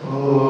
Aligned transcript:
Oh. 0.00 0.47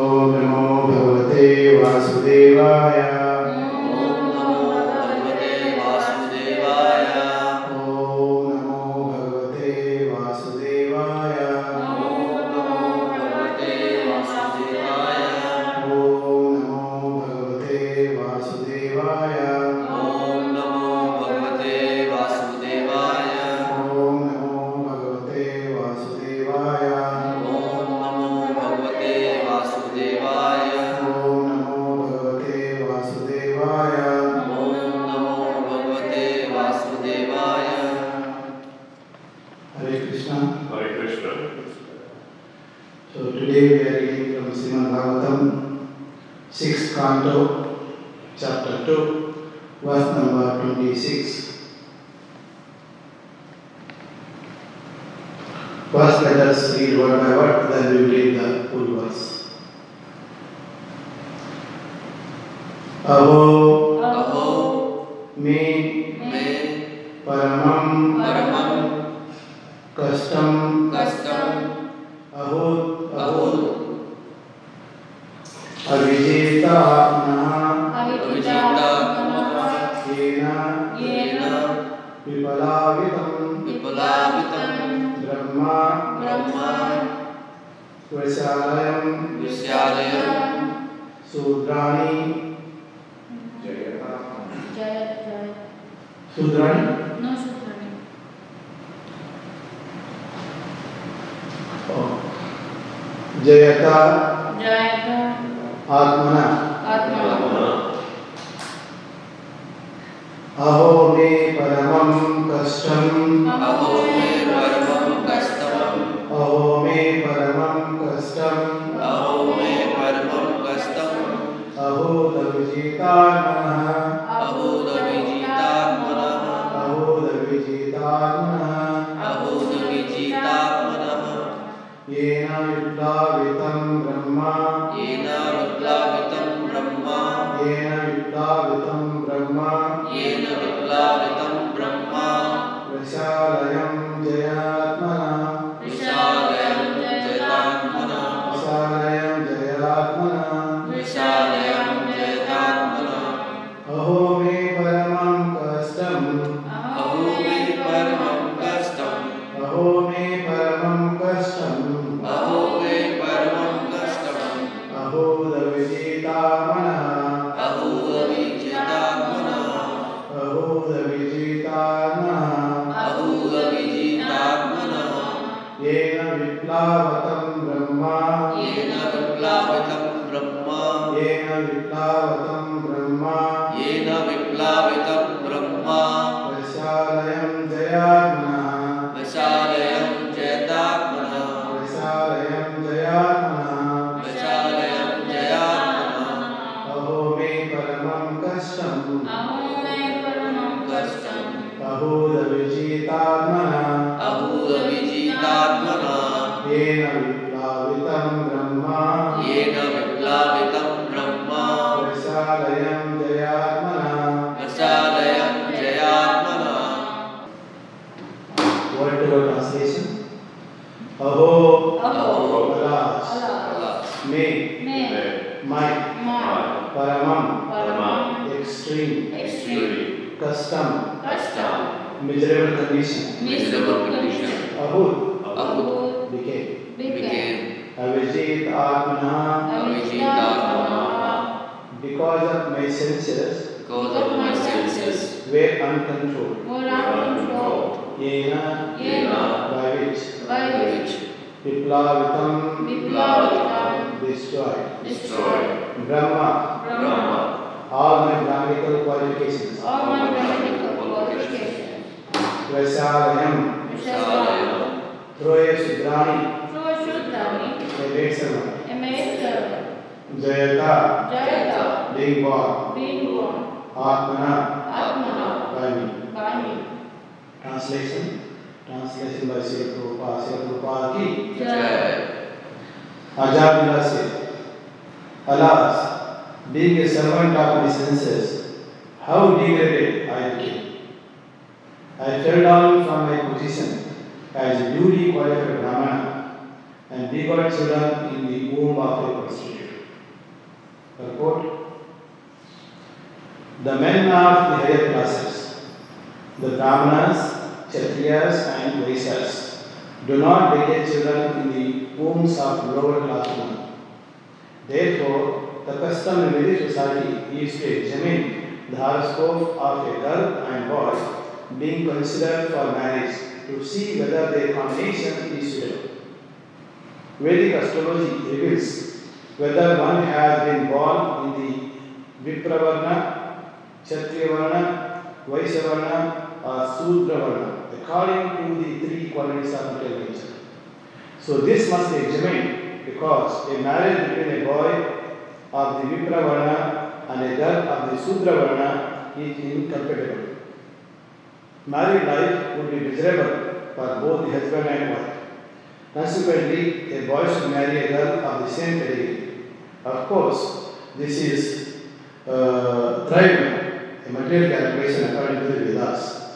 destroyed. 254.28 255.05
Destroyed. 255.05 256.06
Brahma. 256.06 256.82
Brahma. 256.85 257.88
All 257.91 258.26
my 258.26 258.44
grammatical 258.44 259.05
qualifications. 259.05 259.81
All 259.81 260.06
my 260.06 260.31
grammatical 260.31 260.97
qualifications. 260.97 262.06
Prasarayam. 262.69 263.88
Prasarayam. 263.88 265.02
Troya 265.41 265.75
Sudrani. 265.76 266.38
Troya 266.69 266.97
Sudrani. 267.00 267.69
Emetsana. 268.05 268.62
Emetsana. 268.85 269.79
Jayata. 270.37 271.31
Jayata. 271.32 272.17
Being 272.17 272.44
born. 272.44 272.94
Being 272.94 273.25
born. 273.26 273.56
Atmana. 273.97 274.55
Atmana. 274.93 275.49
Bani. 275.75 276.32
Bani. 276.35 276.85
Translation. 277.62 278.41
Translation 278.87 279.49
by 279.49 279.62
Sri 279.62 279.93
Prabhupada. 279.94 280.44
Sri 280.44 280.56
Prabhupada 280.58 281.17
ki. 281.17 281.58
Jai. 281.58 282.38
Ajab 283.38 283.87
Alas, 285.46 286.50
being 286.73 286.99
a 286.99 287.08
servant 287.08 287.56
of 287.56 287.85
the 287.85 287.90
senses, 287.90 288.87
how 289.20 289.56
degraded 289.56 290.29
I 290.29 290.56
became. 290.56 290.99
I 292.19 292.43
fell 292.43 292.62
down 292.62 293.05
from 293.05 293.26
my 293.26 293.52
position 293.52 294.05
as 294.55 294.93
newly 294.93 295.31
qualified 295.32 295.81
Brahmana 295.81 296.69
and 297.11 297.31
begot 297.31 297.70
children 297.70 298.35
in 298.35 298.46
the 298.50 298.75
womb 298.75 298.99
of 298.99 299.25
a 299.25 299.40
prostitute. 299.43 299.90
The 301.17 301.37
quote 301.37 301.93
The 303.85 303.94
men 303.94 304.26
of 304.26 304.70
the 304.70 304.76
higher 304.79 305.12
classes, 305.12 305.93
the 306.58 306.70
Brahmanas, 306.76 307.55
Kshatriyas, 307.88 308.67
and 308.81 309.05
Vaishyas, 309.05 309.68
do 310.26 310.38
not 310.38 310.75
beget 310.75 311.11
children 311.11 311.61
in 311.62 311.73
the 311.73 312.23
wombs 312.23 312.59
of 312.59 312.94
lower 312.94 313.26
class 313.26 313.47
women. 313.56 313.93
Therefore, 314.87 315.85
the 315.87 315.93
custom 315.93 316.44
in 316.44 316.53
Vedic 316.62 316.88
society 316.91 317.59
is 317.59 317.79
to 317.79 318.00
examine 318.00 318.87
the 318.91 318.97
horoscope 318.97 319.76
of 319.79 320.09
a 320.09 320.20
girl 320.20 320.67
and 320.67 320.88
boy 320.88 321.15
being 321.79 322.09
considered 322.09 322.70
for 322.70 322.93
marriage 322.93 323.37
to 323.67 323.85
see 323.85 324.19
whether 324.20 324.50
their 324.50 324.73
combination 324.73 325.56
is 325.56 325.75
suitable. 325.75 326.11
Vedic 327.41 327.75
astrology 327.75 328.37
reveals 328.50 329.09
whether 329.59 329.99
one 329.99 330.23
has 330.25 330.64
been 330.64 330.91
born 330.91 331.44
in 331.44 331.53
the 331.61 331.88
Vipravarna, 332.44 333.75
Kshatriyavarna, 334.05 335.47
Vaishyavarna, 335.47 336.64
or 336.64 336.87
Sudravarna, 336.97 337.77
according 338.08 338.56
to 338.56 338.82
the 338.82 339.06
three 339.06 339.31
qualities 339.31 339.75
of 339.75 339.93
material 339.93 340.20
nature. 340.20 340.55
So 341.40 341.58
this 341.58 341.90
must 341.90 342.10
be 342.10 342.25
examined 342.25 343.05
because 343.05 343.69
a 343.69 343.78
marriage 343.82 344.31
between 344.31 344.62
a 344.62 344.64
boy 344.64 344.93
of 345.72 346.02
the 346.02 346.16
Vipravarna 346.16 347.28
and 347.28 347.52
a 347.52 347.56
girl 347.56 347.88
of 347.88 348.10
the 348.10 348.16
Sudravarna 348.16 349.37
is 349.37 349.58
incompatible. 349.58 350.56
Married 351.87 352.26
life 352.26 352.78
would 352.78 352.90
be 352.90 353.00
miserable 353.00 353.93
for 353.94 354.20
both 354.20 354.46
the 354.46 354.58
husband 354.58 354.88
and 354.88 355.11
wife. 355.11 355.34
Consequently, 356.14 357.12
a 357.12 357.26
boy 357.26 357.44
should 357.44 357.70
marry 357.70 358.06
a 358.06 358.08
girl 358.08 358.44
of 358.44 358.62
the 358.62 358.70
same 358.70 359.00
pedigree. 359.00 359.64
Of 360.04 360.28
course, 360.28 360.93
this 361.16 361.37
is 361.37 361.96
uh, 362.46 363.28
trivial, 363.28 364.08
a 364.26 364.31
material 364.31 364.70
calculation 364.70 365.37
according 365.37 365.61
to 365.61 365.78
the 365.78 365.84
Vedas. 365.93 366.48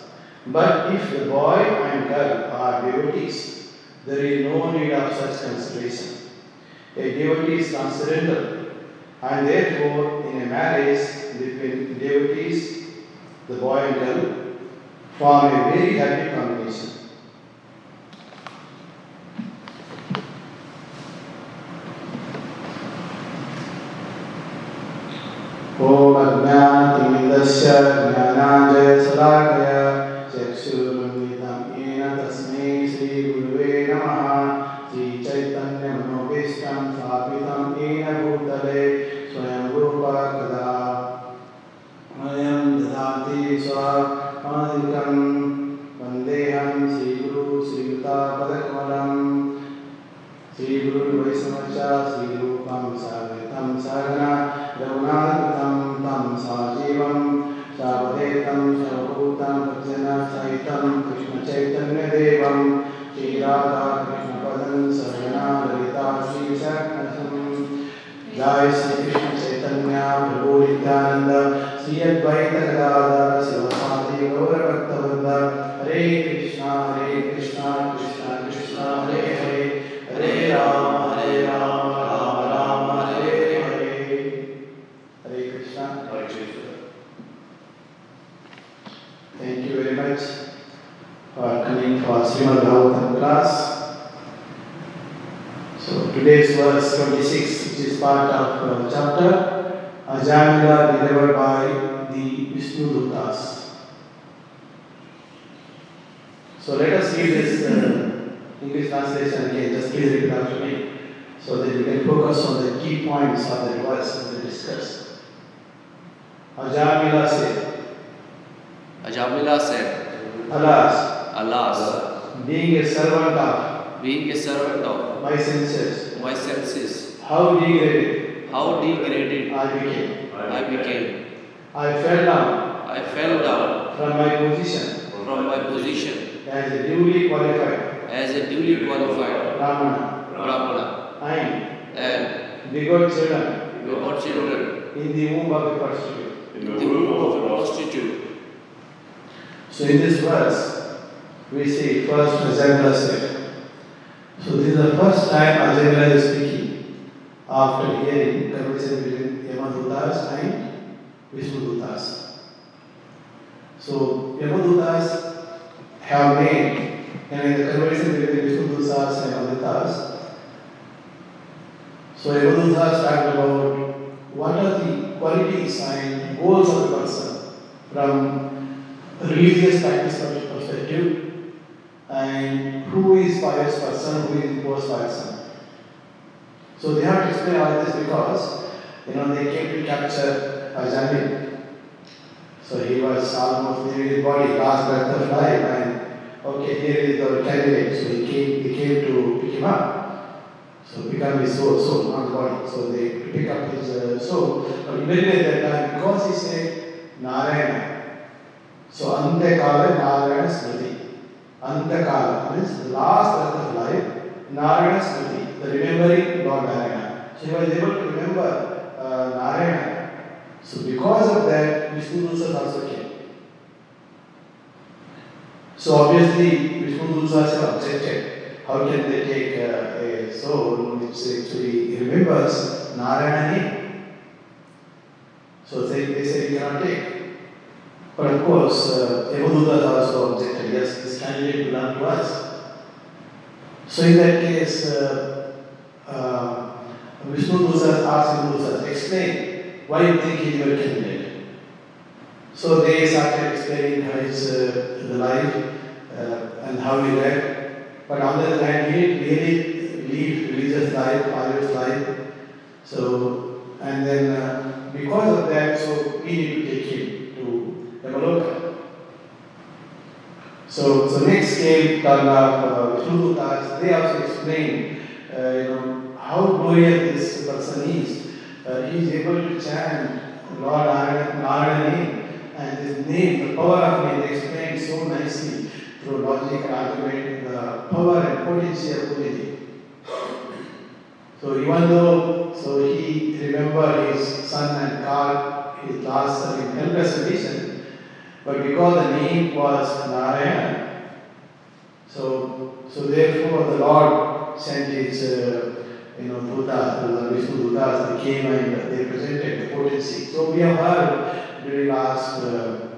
But 0.48 0.96
if 0.96 1.12
the 1.12 1.26
boy 1.26 1.60
and 1.60 2.08
girl 2.08 2.52
are 2.52 2.90
devotees, 2.90 3.74
there 4.06 4.20
is 4.20 4.46
no 4.46 4.72
need 4.72 4.92
of 4.94 5.14
such 5.14 5.50
consideration. 5.50 6.30
A 6.96 7.12
devotee 7.12 7.60
is 7.60 7.72
transcendental, 7.72 8.72
and 9.22 9.48
therefore, 9.48 10.26
in 10.28 10.42
a 10.44 10.46
marriage 10.46 11.38
between 11.38 12.00
devotees, 12.00 12.88
the 13.48 13.56
boy 13.56 13.80
and 13.80 13.96
girl 13.96 14.48
form 15.18 15.46
a 15.46 15.72
very 15.72 15.98
happy 15.98 16.36
combination. 16.36 16.94
ॐ 25.80 26.16
अज्ञानतिमिदस्य 26.20 27.74
ज्ञानाञ्जयशलाकय 28.14 29.71
चक्षुरुन्मिलितं 29.71 29.71
children 142.73 143.63
children 144.21 144.83
in 144.97 145.17
the 145.17 145.35
womb 145.35 145.53
of 145.53 145.73
a 145.73 145.79
prostitute. 145.79 146.55
in 146.57 146.65
the 146.79 146.87
womb 146.87 147.13
of 147.13 147.43
a 147.45 147.47
prostitute. 147.47 148.21
So 149.71 149.85
in 149.85 149.99
this 149.99 150.21
verse, 150.21 150.99
we 151.51 151.69
see 151.69 152.07
first 152.07 152.43
Ajamila 152.45 152.95
said. 152.95 153.55
So 154.39 154.57
this 154.57 154.69
is 154.69 154.77
the 154.77 154.97
first 154.99 155.31
time 155.31 155.77
Ajamila 155.77 156.11
is 156.11 156.25
speaking 156.35 157.11
after 157.49 158.01
hearing 158.05 158.53
conversation 158.53 159.05
between 159.05 159.45
Yamadutas 159.49 160.39
and 160.39 160.89
Vishnudutas. 161.35 162.39
So 163.79 164.39
Yamadutas 164.41 165.61
have 166.03 166.37
made, 166.43 167.05
and 167.31 167.53
in 167.53 167.67
the 167.67 167.73
conversation 167.73 168.21
between 168.21 168.47
Vishnudutas 168.47 169.23
and 169.25 169.33
Yamadutas, 169.35 170.12
so 172.23 172.31
Yamadutas 172.39 173.03
talked 173.03 173.35
about 173.35 173.99
what 174.33 174.55
are 174.57 174.79
the 174.79 175.17
qualities 175.19 175.81
and 175.81 176.39
goals 176.39 176.69
of 176.71 176.91
the 176.91 176.97
person 176.99 177.55
from 177.93 178.87
religious 179.21 179.83
practice 179.83 180.21
perspective 180.53 181.53
and 182.09 182.85
who 182.85 183.17
is 183.17 183.41
pious 183.41 183.81
person, 183.81 184.29
who 184.29 184.39
is 184.39 184.51
imposed 184.51 184.87
person. 184.87 185.47
So 186.79 186.95
they 186.95 187.03
have 187.07 187.25
to 187.25 187.31
explain 187.31 187.57
all 187.57 187.85
this 187.85 187.97
because 187.97 188.71
you 189.09 189.15
know 189.15 189.35
they 189.35 189.57
came 189.57 189.73
to 189.75 189.85
capture 189.85 190.73
Ajamil. 190.77 191.65
So 192.63 192.85
he 192.85 193.01
was 193.01 193.35
almost 193.35 193.97
leaving 193.97 194.15
his 194.15 194.25
body, 194.25 194.53
last 194.53 194.89
breath 194.89 195.21
of 195.23 195.29
life, 195.31 195.65
and 195.65 196.45
okay, 196.45 196.81
here 196.81 196.99
is 196.99 197.19
the 197.19 197.43
candidate. 197.43 198.01
So 198.01 198.09
he 198.15 198.27
came, 198.31 198.63
he 198.63 198.75
came 198.77 199.07
to 199.07 199.41
pick 199.43 199.55
him 199.55 199.65
up. 199.65 200.02
So 200.93 201.09
become 201.09 201.39
his 201.41 201.57
soul, 201.57 201.81
soul, 201.81 202.13
not 202.13 202.33
body. 202.33 202.69
So 202.69 202.93
they 202.93 203.33
pick 203.33 203.49
up 203.49 203.71
his 203.73 203.89
uh, 203.89 204.19
soul. 204.19 204.69
But 204.87 205.01
immediately 205.01 205.47
at 205.47 205.63
that 205.63 205.91
time, 205.91 206.01
because 206.01 206.27
he 206.27 206.33
said 206.35 206.95
Narayana, 207.21 208.29
so 208.91 209.07
Antakala 209.17 209.97
Narayana 209.97 210.49
Smriti. 210.49 210.99
Antakala 211.63 212.55
means 212.55 212.77
the 212.79 212.89
last 212.91 213.55
breath 213.55 213.69
of 213.69 213.75
life, 213.75 214.51
Narayana 214.51 215.01
Smriti, 215.03 215.63
the 215.63 215.79
remembering 215.79 216.47
Lord 216.47 216.65
Narayana. 216.65 217.31
So 217.41 217.47
he 217.47 217.53
was 217.55 217.71
able 217.71 217.95
to 217.95 218.01
remember 218.11 218.95
uh, 218.99 219.31
Narayana. 219.31 220.11
So 220.63 220.83
because 220.83 221.37
of 221.37 221.47
that, 221.47 221.95
Vishnu 221.95 222.29
Dusas 222.29 222.55
also 222.55 222.87
came. 222.87 223.13
So 225.79 225.95
obviously 225.95 226.81
Vishnu 226.85 227.15
Dusas 227.15 227.63
objected 227.63 228.42
how 228.67 228.89
can 228.89 229.11
they 229.11 229.25
take 229.25 229.59
uh, 229.59 229.99
a 229.99 230.33
soul 230.33 230.97
which 230.97 231.17
actually 231.17 231.97
remembers 231.97 232.97
Narayana? 232.97 233.79
So 235.65 235.87
they, 235.87 236.07
they 236.07 236.25
say 236.25 236.53
you 236.53 236.59
cannot 236.59 236.83
take. 236.83 237.23
But 238.17 238.27
of 238.35 238.45
course, 238.45 238.91
uh, 238.91 239.33
Yamaduta 239.35 239.89
also 239.89 240.35
objected, 240.35 240.73
yes, 240.75 241.03
this 241.03 241.21
candidate 241.21 241.67
belongs 241.67 241.99
to 241.99 242.05
us. 242.05 242.53
So 243.89 244.03
in 244.03 244.17
that 244.19 244.43
case, 244.43 244.87
uh, 244.93 245.63
uh, 246.07 246.73
Vishnu 247.25 247.59
Dutas 247.59 248.07
asked 248.07 248.53
Dusas, 248.53 248.87
explain 248.87 249.81
why 249.87 250.09
you 250.09 250.21
think 250.21 250.41
he 250.41 250.49
is 250.51 250.67
your 250.67 250.77
candidate. 250.77 251.47
So 252.55 252.83
they 252.83 253.07
started 253.07 253.53
explaining 253.53 254.03
his 254.03 254.51
uh, 254.51 254.99
the 255.09 255.15
life 255.15 255.55
uh, 256.17 256.67
and 256.69 256.79
how 256.79 257.03
he 257.03 257.13
led. 257.13 257.62
But 258.09 258.21
on 258.21 258.39
the 258.39 258.47
other 258.47 258.65
hand, 258.67 258.95
he 258.95 259.01
didn't 259.01 259.23
really 259.23 260.09
lead 260.09 260.51
religious 260.51 260.95
life, 260.95 261.33
pious 261.33 261.75
life. 261.75 262.19
So, 262.85 263.63
and 263.81 264.07
then 264.07 264.31
uh, 264.31 264.91
because 264.93 265.39
of 265.39 265.49
that, 265.49 265.79
so 265.79 266.21
we 266.25 266.33
need 266.33 266.55
to 266.55 266.71
take 266.71 266.85
him 266.87 267.35
to 267.37 268.01
Yamaloka. 268.05 268.75
So, 270.69 271.07
so 271.09 271.27
next 271.27 271.59
came 271.59 272.03
Karna, 272.03 272.31
uh, 272.31 272.97
Vishnu 272.97 273.35
Dutas, 273.35 273.81
they 273.81 273.93
also 273.93 274.23
explained, 274.25 275.03
uh, 275.35 275.51
you 275.51 275.65
know, 275.65 276.17
how 276.19 276.47
glorious 276.47 277.13
this 277.15 277.47
person 277.47 277.91
is. 277.91 278.27
Uh, 278.67 278.83
he 278.91 278.99
is 278.99 279.13
able 279.13 279.37
to 279.49 279.61
chant 279.61 280.23
Lord 280.61 280.87
Narayana 280.87 281.97
name 281.97 282.41
and 282.57 282.79
his 282.79 283.07
name, 283.07 283.49
the 283.49 283.57
power 283.57 283.79
of 283.79 284.05
name, 284.05 284.21
they 284.21 284.37
explained 284.37 284.81
so 284.81 285.09
nicely 285.09 285.71
through 286.03 286.19
logic 286.19 286.71
argument, 286.71 287.45
the 287.49 287.87
power 287.91 288.21
and 288.21 288.49
of 288.49 289.17
Puriji. 289.17 289.59
So 291.41 291.59
even 291.59 291.89
though, 291.89 292.55
so 292.55 292.85
he 292.85 293.39
remembered 293.41 294.15
his 294.15 294.27
son 294.27 294.91
and 294.91 295.05
God, 295.05 295.79
his 295.81 296.05
last 296.05 296.43
son 296.43 296.61
in 296.61 296.77
helpless 296.77 297.15
condition, 297.23 297.85
but 298.45 298.63
because 298.63 299.05
the 299.05 299.17
name 299.17 299.55
was 299.57 300.09
Narayana, 300.09 301.13
so 302.07 302.79
so 302.89 303.07
therefore 303.07 303.65
the 303.65 303.77
Lord 303.79 304.61
sent 304.61 304.93
his 304.93 305.23
uh, 305.25 305.85
you 306.19 306.29
know 306.29 306.41
Dutas, 306.41 307.07
the 307.07 307.35
Vishnu 307.35 307.71
Dutas, 307.71 308.17
they 308.17 308.23
came 308.23 308.47
and 308.47 308.93
they 308.93 309.05
presented 309.07 309.63
the 309.71 309.75
potency. 309.75 310.27
So 310.27 310.53
we 310.53 310.61
have 310.61 310.79
heard 310.79 311.65
during 311.65 311.89
the 311.89 311.93
last 311.93 312.43
uh, 312.43 312.89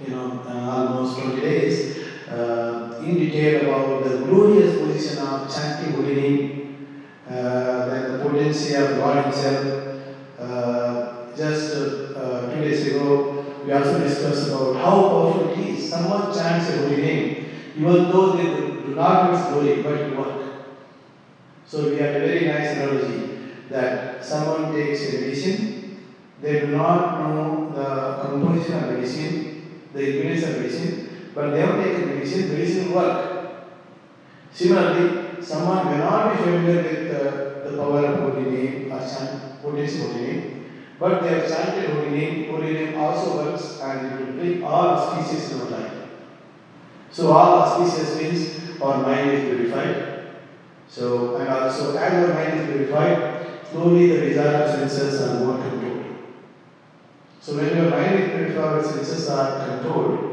you 0.00 0.08
know 0.08 0.42
uh, 0.46 0.88
almost 0.88 1.18
20 1.18 1.40
days 1.40 1.99
uh, 2.32 3.00
in 3.02 3.14
detail 3.16 3.62
about 3.66 4.04
the 4.04 4.24
glorious 4.24 4.78
position 4.78 5.18
of 5.18 5.52
chanting 5.52 5.94
holy 5.94 6.14
name, 6.14 6.88
then 7.26 8.12
the 8.12 8.18
potency 8.24 8.74
of 8.74 8.96
God 8.96 9.24
Himself. 9.24 9.90
Uh, 10.38 11.34
just 11.36 11.76
uh, 11.76 12.50
two 12.50 12.60
days 12.60 12.86
ago, 12.86 13.44
we 13.64 13.72
also 13.72 13.98
discussed 13.98 14.48
about 14.48 14.76
how 14.76 15.08
powerful 15.08 15.50
it 15.50 15.58
is. 15.58 15.90
Someone 15.90 16.32
chants 16.32 16.70
a 16.70 16.78
holy 16.78 16.96
name, 16.96 17.46
even 17.76 18.10
though 18.10 18.32
they 18.32 18.44
do 18.44 18.94
not 18.94 19.34
have 19.34 19.52
glory, 19.52 19.82
but 19.82 19.94
it 19.94 20.16
work. 20.16 20.42
So 21.66 21.90
we 21.90 21.98
have 21.98 22.16
a 22.16 22.20
very 22.20 22.46
nice 22.46 22.76
analogy 22.76 23.38
that 23.68 24.24
someone 24.24 24.72
takes 24.72 25.08
a 25.08 25.20
medicine, 25.20 25.98
they 26.40 26.60
do 26.60 26.66
not 26.68 27.20
know 27.20 27.70
the 27.70 28.22
composition 28.22 28.82
of 28.82 28.90
medicine, 28.92 29.84
the 29.92 30.00
ingredients 30.08 30.44
of 30.44 30.56
medicine, 30.56 31.09
but 31.34 31.50
they 31.50 31.60
have 31.60 31.76
taken 31.82 32.08
medicine, 32.08 32.52
medicine 32.52 32.94
work. 32.94 33.40
Similarly, 34.50 35.42
someone 35.42 35.86
may 35.86 35.98
not 35.98 36.30
be 36.30 36.44
familiar 36.44 36.82
with 36.82 37.10
uh, 37.14 37.70
the 37.70 37.76
power 37.76 38.04
of 38.06 38.20
holy 38.20 38.50
name 38.50 38.92
or 38.92 38.98
chant 39.00 39.62
potency 39.62 40.00
holy 40.00 40.20
name, 40.20 40.66
but 40.98 41.22
they 41.22 41.28
have 41.28 41.48
chanted 41.48 41.90
holy 41.90 42.10
name, 42.10 42.50
holy 42.50 42.72
name 42.72 42.96
also 42.96 43.36
works 43.36 43.80
and 43.80 44.06
it 44.06 44.26
will 44.26 44.32
bring 44.34 44.62
all 44.64 44.96
species 44.96 45.52
in 45.52 45.60
our 45.60 45.70
life. 45.70 45.92
So 47.10 47.32
all 47.32 47.58
auspicious 47.58 48.16
means 48.16 48.80
our 48.80 49.02
mind 49.02 49.30
is 49.30 49.44
purified. 49.44 50.24
So 50.88 51.36
and 51.36 51.48
also 51.48 51.96
as 51.96 52.12
our 52.12 52.34
mind 52.34 52.60
is 52.60 52.66
purified, 52.66 53.46
slowly 53.70 54.08
the 54.08 54.20
desire 54.26 54.64
of 54.64 54.68
senses 54.68 55.20
are 55.22 55.38
more 55.38 55.56
controlled. 55.56 56.06
So 57.40 57.56
when 57.56 57.76
your 57.76 57.90
mind 57.90 58.16
is 58.16 58.30
purified, 58.30 58.84
senses 58.84 59.28
are 59.28 59.64
controlled 59.64 60.29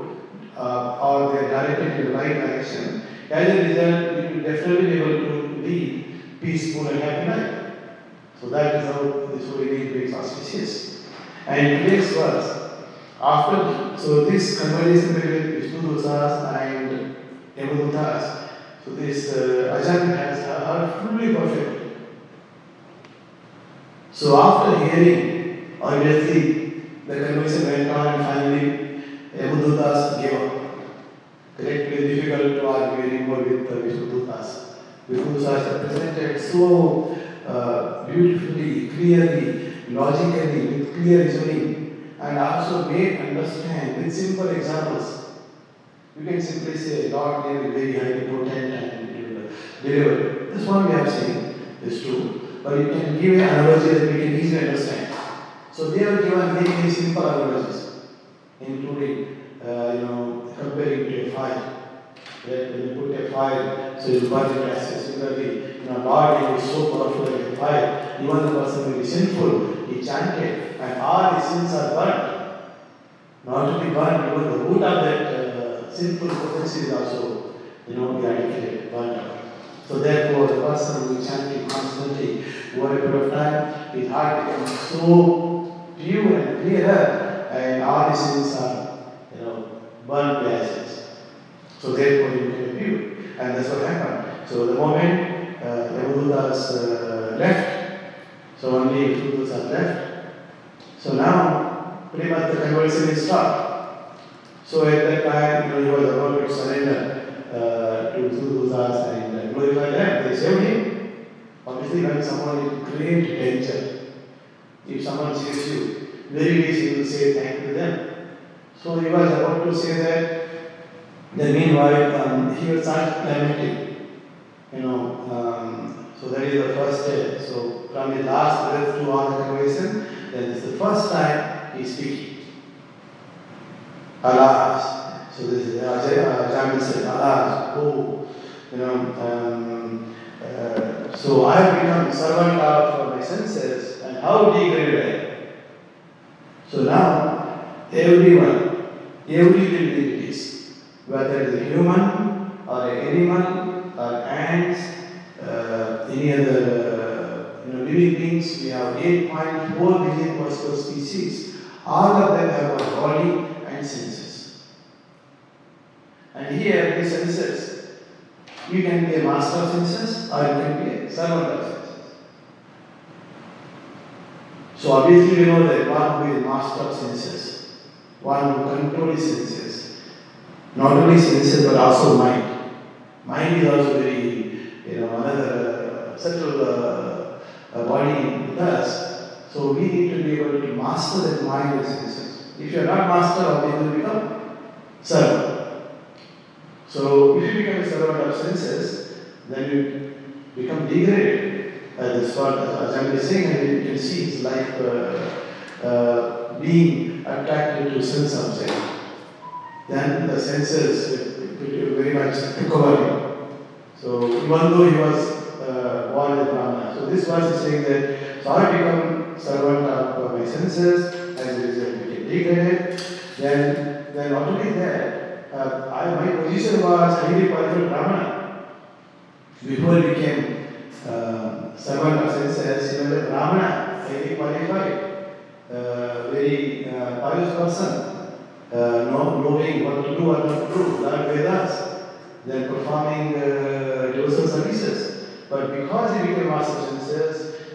uh, 0.57 0.99
or 1.01 1.31
they 1.33 1.45
are 1.45 1.49
directed 1.49 1.99
in 1.99 2.05
the 2.07 2.17
right 2.17 2.33
direction, 2.33 3.03
as 3.29 3.49
a 3.49 3.67
result, 3.67 4.31
you 4.31 4.35
will 4.35 4.43
definitely 4.43 4.87
be 4.87 5.01
able 5.01 5.17
to 5.25 5.61
lead 5.61 6.39
peaceful 6.41 6.87
and 6.87 6.99
happy 6.99 7.27
life. 7.29 7.73
So 8.39 8.49
that 8.49 8.75
is 8.75 8.93
how 8.93 9.01
this 9.33 9.49
holy 9.49 9.71
name 9.71 9.91
brings 9.91 10.13
auspicious. 10.13 11.07
And 11.47 11.83
today's 11.83 12.13
verse, 12.13 12.85
after 13.21 13.97
so 13.97 14.25
this 14.25 14.61
conversation 14.61 15.15
between 15.15 15.61
Vishnu 15.61 15.81
Dutas 15.81 16.61
and 16.61 17.15
Yamadutas, 17.57 18.49
so 18.83 18.91
this 18.91 19.33
uh, 19.35 19.79
Ajahn 19.81 20.15
has 20.15 20.45
heard 20.45 21.09
fully 21.09 21.33
perfectly. 21.33 21.91
So 24.11 24.37
after 24.39 24.85
hearing, 24.85 25.77
obviously 25.81 26.83
the 27.07 27.25
conversation 27.25 27.71
went 27.71 27.89
on 27.89 28.07
and 28.07 28.23
finally 28.23 28.86
Yamadutas 29.37 30.21
gave 30.21 30.33
up. 30.33 30.63
Correctly 31.57 32.15
difficult 32.15 32.61
to 32.61 32.67
argue 32.67 33.03
anymore 33.09 33.43
with 33.43 33.71
uh, 33.71 33.75
Vishnu 33.81 34.11
Dutas. 34.11 34.75
Vishnu 35.07 35.33
presented 35.33 36.39
so 36.39 37.17
uh, 37.47 38.05
beautifully, 38.05 38.89
clearly, 38.89 39.73
logically, 39.89 40.67
with 40.67 40.93
clear 40.93 41.23
reasoning, 41.23 42.13
and 42.19 42.37
also 42.37 42.89
made 42.91 43.19
understand 43.21 44.03
with 44.03 44.13
simple 44.13 44.49
examples. 44.49 45.25
You 46.19 46.25
can 46.25 46.41
simply 46.41 46.77
say, 46.77 47.09
Lord 47.09 47.45
name 47.45 47.65
is 47.65 47.73
very 47.73 47.93
highly 47.93 48.27
potent 48.27 48.73
and 48.73 49.09
it 49.09 49.51
deliver. 49.81 50.53
This 50.53 50.67
one 50.67 50.85
we 50.87 50.91
have 50.93 51.11
seen 51.11 51.55
is 51.83 52.01
true, 52.01 52.59
but 52.63 52.77
you 52.79 52.87
can 52.87 53.21
give 53.21 53.33
an 53.35 53.41
analogy 53.41 53.93
that 53.93 54.13
we 54.13 54.19
can 54.19 54.39
easily 54.39 54.67
understand. 54.67 55.13
So 55.71 55.91
they 55.91 55.99
have 55.99 56.23
given 56.23 56.55
very, 56.55 56.67
very 56.67 56.89
simple 56.89 57.27
analogies, 57.27 57.86
including, 58.61 59.37
uh, 59.63 59.91
you 59.95 60.01
know, 60.01 60.53
comparing 60.57 61.05
to 61.05 61.27
a 61.27 61.31
fire. 61.31 61.73
When 62.45 62.81
you 62.81 62.95
put 62.95 63.19
a 63.19 63.29
fire, 63.31 63.99
so 63.99 64.07
you 64.07 64.29
burn 64.29 64.57
it 64.57 64.69
as 64.69 65.05
similarly, 65.05 65.81
you 65.81 65.89
know, 65.89 65.99
Lord 66.05 66.57
is 66.57 66.63
so 66.63 66.91
powerful 66.91 67.25
like 67.25 67.53
a 67.53 67.55
fire. 67.57 68.17
Even 68.21 68.37
the 68.37 68.51
person 68.63 68.91
will 68.91 68.99
be 68.99 69.05
sinful, 69.05 69.85
he 69.87 70.01
chanted, 70.01 70.79
and 70.79 71.01
all 71.01 71.35
his 71.35 71.43
sins 71.43 71.73
are 71.73 71.93
burnt. 71.93 72.33
Not 73.45 73.83
be 73.83 73.89
burned, 73.89 74.31
even 74.31 74.51
the 74.51 74.57
root 74.59 74.83
of 74.83 75.03
that 75.03 75.25
uh, 75.33 75.93
sinful 75.93 76.29
potency 76.29 76.87
is 76.87 76.93
also, 76.93 77.55
you 77.87 77.95
know, 77.95 78.17
eradicated, 78.17 78.91
burnt. 78.91 79.21
So 79.87 79.99
therefore, 79.99 80.47
the 80.47 80.61
person 80.61 81.07
who 81.07 81.17
is 81.17 81.27
chanting 81.27 81.67
constantly 81.67 82.43
over 82.77 82.97
a 82.97 83.01
period 83.01 83.23
of 83.23 83.31
time, 83.31 83.97
his 83.97 84.09
heart 84.09 84.45
becomes 84.45 84.79
so 84.79 85.91
pure 85.97 86.33
and 86.33 86.61
clearer, 86.61 87.26
and 87.77 87.83
all 87.83 88.09
his 88.09 88.19
sins 88.19 88.55
are, 88.55 88.97
you 89.35 89.41
know, 89.45 89.81
burned 90.07 90.45
to 90.45 90.51
ashes. 90.51 91.09
So 91.79 91.93
therefore, 91.93 92.31
he 92.31 92.47
became 92.47 92.77
pure, 92.77 92.99
and 93.39 93.55
that's 93.55 93.69
what 93.69 93.87
happened. 93.87 94.49
So 94.49 94.65
the 94.65 94.73
moment 94.73 95.61
uh, 95.61 95.89
Yamadutas 95.93 96.61
uh, 96.73 97.37
left, 97.37 98.15
so 98.59 98.77
only 98.77 99.13
Vishnudutas 99.13 99.53
are 99.53 99.69
left. 99.69 100.25
So 100.97 101.13
now, 101.13 102.09
pretty 102.11 102.31
much 102.31 102.51
the 102.51 102.61
conversion 102.61 103.09
is 103.09 103.27
stopped. 103.27 104.19
So 104.65 104.87
at 104.87 105.05
that 105.07 105.31
time, 105.31 105.69
you 105.69 105.75
know, 105.75 105.97
he 105.97 106.03
was 106.03 106.13
about 106.13 106.47
to 106.47 106.53
surrender 106.53 107.43
uh, 107.53 108.15
to 108.15 108.29
Vishnudutas 108.29 109.13
and 109.13 109.39
uh, 109.39 109.53
glorify 109.53 109.91
them. 109.91 110.27
They 110.27 110.35
saved 110.35 110.61
him. 110.61 111.27
Obviously, 111.67 112.05
when 112.05 112.23
someone 112.23 112.57
is 112.65 112.89
great 112.89 113.27
danger, 113.27 113.99
if 114.87 115.03
someone 115.03 115.35
saves 115.35 115.67
you, 115.69 116.06
very 116.31 116.69
easy 116.69 116.97
will 116.97 117.05
say 117.05 117.33
thank 117.33 117.61
you 117.61 117.67
to 117.67 117.73
them. 117.73 118.09
So 118.81 118.99
he 118.99 119.09
was 119.09 119.31
about 119.31 119.63
to 119.63 119.75
say 119.75 119.97
that. 120.01 120.47
Then 121.35 121.53
meanwhile, 121.53 122.15
um, 122.21 122.55
he 122.55 122.71
will 122.71 122.81
start 122.81 123.25
lamenting. 123.25 124.21
You 124.73 124.81
know, 124.81 125.21
um, 125.31 126.13
so 126.19 126.29
that 126.29 126.43
is 126.43 126.67
the 126.67 126.73
first 126.73 127.03
step. 127.03 127.41
So 127.41 127.89
from 127.91 128.17
the 128.17 128.23
last 128.23 128.71
breath 128.71 128.99
to 128.99 129.11
all 129.11 129.31
the 129.31 129.37
conversation, 129.43 130.31
then 130.31 130.53
this 130.53 130.63
the 130.63 130.77
first 130.77 131.11
time 131.11 131.77
he 131.77 131.83
is 131.83 131.97
speaking. 131.97 132.37
Alas. 134.23 135.35
So 135.35 135.47
this 135.47 135.67
is 135.67 135.81
Ajay, 135.81 136.25
Ajay 136.25 136.81
said, 136.81 137.03
Alas, 137.03 137.77
oh, 137.77 138.27
you 138.71 138.77
know, 138.79 138.93
um, 139.21 140.15
uh, 140.43 141.15
so 141.15 141.45
I 141.45 141.61
have 141.61 141.81
become 141.81 142.11
servant 142.11 142.59
of 142.59 143.15
my 143.15 143.23
senses, 143.23 144.01
and 144.01 144.17
how 144.17 144.51
degraded 144.51 145.05
I 145.05 145.09
am. 145.09 145.26
So 146.69 146.83
now, 146.83 147.87
everyone, 147.93 148.89
every 149.29 149.61
living 149.61 149.89
entities, 149.89 150.79
whether 151.05 151.41
it 151.41 151.53
is 151.53 151.61
a 151.61 151.63
human 151.63 152.51
or 152.67 152.89
an 152.89 153.07
animal 153.07 153.93
or 153.97 154.13
ants, 154.27 154.81
uh, 155.41 156.09
any 156.11 156.33
other 156.33 157.63
uh, 157.63 157.65
you 157.65 157.73
know, 157.73 157.83
living 157.85 158.15
beings. 158.15 158.61
We 158.61 158.69
have 158.71 158.95
8.4 158.97 159.77
billion 159.77 160.37
possible 160.43 160.75
species. 160.75 161.55
All 161.85 162.21
of 162.21 162.37
them 162.37 162.49
have 162.49 162.73
a 162.73 162.95
body 162.95 163.47
and 163.65 163.85
senses. 163.85 164.63
And 166.35 166.59
here, 166.59 167.01
the 167.01 167.09
senses, 167.09 168.01
you 168.69 168.83
can 168.83 169.05
be 169.05 169.15
a 169.15 169.23
master 169.23 169.59
of 169.59 169.71
senses 169.71 170.29
or 170.29 170.41
you 170.41 170.53
can 170.61 170.83
be 170.83 170.89
a 171.05 171.09
servant 171.09 171.45
of 171.45 171.63
senses. 171.63 171.76
So 174.77 174.91
obviously 174.91 175.39
we 175.39 175.45
know 175.51 175.65
that 175.67 175.89
one 175.89 176.27
who 176.27 176.37
is 176.37 176.45
master 176.45 176.83
of 176.83 176.95
senses, 176.95 177.79
one 178.21 178.53
who 178.53 178.77
controls 178.77 179.23
senses, 179.23 180.01
not 180.75 180.91
only 180.91 181.19
senses 181.19 181.65
but 181.65 181.75
also 181.75 182.17
mind. 182.19 182.73
Mind 183.25 183.61
is 183.61 183.67
also 183.67 183.99
very, 183.99 184.69
you 184.87 185.01
know, 185.01 185.17
another 185.17 186.13
uh, 186.13 186.17
subtle 186.17 186.61
uh, 186.61 187.39
uh, 187.73 187.87
body 187.87 188.45
with 188.45 188.59
us. 188.59 189.49
So 189.51 189.73
we 189.73 189.81
need 189.81 190.09
to 190.11 190.23
be 190.23 190.39
able 190.39 190.61
to 190.61 190.67
master 190.75 191.21
that 191.21 191.43
mind 191.43 191.79
and 191.79 191.85
senses. 191.87 192.53
If 192.59 192.71
you 192.71 192.81
are 192.81 192.85
not 192.85 193.07
master, 193.07 193.45
obviously 193.45 193.87
you 193.87 194.03
become 194.03 194.59
servant. 195.01 195.91
So 196.87 197.39
if 197.41 197.53
you 197.53 197.63
become 197.63 197.81
a 197.81 197.89
servant 197.89 198.29
of 198.29 198.35
senses, 198.35 199.25
then 199.49 199.71
you 199.71 200.15
become 200.55 200.87
degraded. 200.87 201.46
That's 201.97 202.35
what 202.35 202.59
is 203.15 203.29
saying, 203.29 203.57
and 203.57 203.77
you 203.77 203.89
can 203.89 203.97
see 203.97 204.25
it's 204.25 204.43
like 204.43 204.79
uh, 204.79 205.87
uh, 205.87 206.59
being 206.59 207.21
attracted 207.25 207.93
to 207.93 208.03
sense 208.03 208.35
object. 208.35 208.73
Then 209.89 210.27
the 210.27 210.39
senses 210.39 211.37
very 211.59 212.13
much 212.13 212.35
recover 212.61 213.03
him. 213.03 213.47
So 213.99 214.27
even 214.27 214.49
though 214.49 214.89
he 214.91 214.97
was 214.97 215.19
uh, 215.59 216.11
born 216.13 216.37
as 216.37 216.47
Brahmana, 216.49 216.95
so 216.95 217.07
this 217.07 217.25
verse 217.27 217.55
is 217.55 217.61
saying 217.61 217.83
that 217.83 218.43
so 218.43 218.51
I 218.51 218.77
become 218.77 219.35
servant 219.39 219.87
of 219.87 220.39
my 220.39 220.45
senses, 220.45 221.13
as 221.39 221.57
a 221.57 221.67
result 221.67 222.09
get 222.09 222.29
degraded. 222.29 223.01
Then, 223.37 224.13
then 224.13 224.31
not 224.31 224.47
only 224.49 224.71
that, 224.73 225.51
uh, 225.53 225.89
I, 225.91 226.15
my 226.15 226.43
position 226.43 226.81
was 226.81 227.19
highly 227.21 227.47
qualified 227.47 227.89
Brahmana. 227.89 228.65
Before 229.65 230.01
he 230.01 230.09
became 230.09 230.66
uh, 231.05 231.75
servant 231.75 232.25
of 232.25 232.31
senses, 232.31 232.91
he 232.91 233.03
was 233.03 233.11
a 233.11 233.29
Brahmana, 233.29 234.07
highly 234.07 234.35
qualified, 234.35 235.35
uh, 235.69 236.31
very 236.31 236.89
uh, 236.89 237.19
pious 237.19 237.55
person, 237.55 238.17
uh, 238.71 239.03
know, 239.11 239.41
knowing 239.41 239.83
what 239.83 240.05
to 240.05 240.17
do, 240.17 240.23
what 240.23 240.45
not 240.45 240.67
to 240.67 240.73
do, 240.73 240.97
learn 240.99 241.35
Vedas, 241.35 242.05
then 242.45 242.69
performing 242.69 243.35
uh, 243.35 244.11
devotional 244.13 244.47
services. 244.47 245.27
But 245.49 245.71
because 245.71 246.21
he 246.21 246.27
became 246.27 246.47
master 246.47 246.79
of 246.79 246.97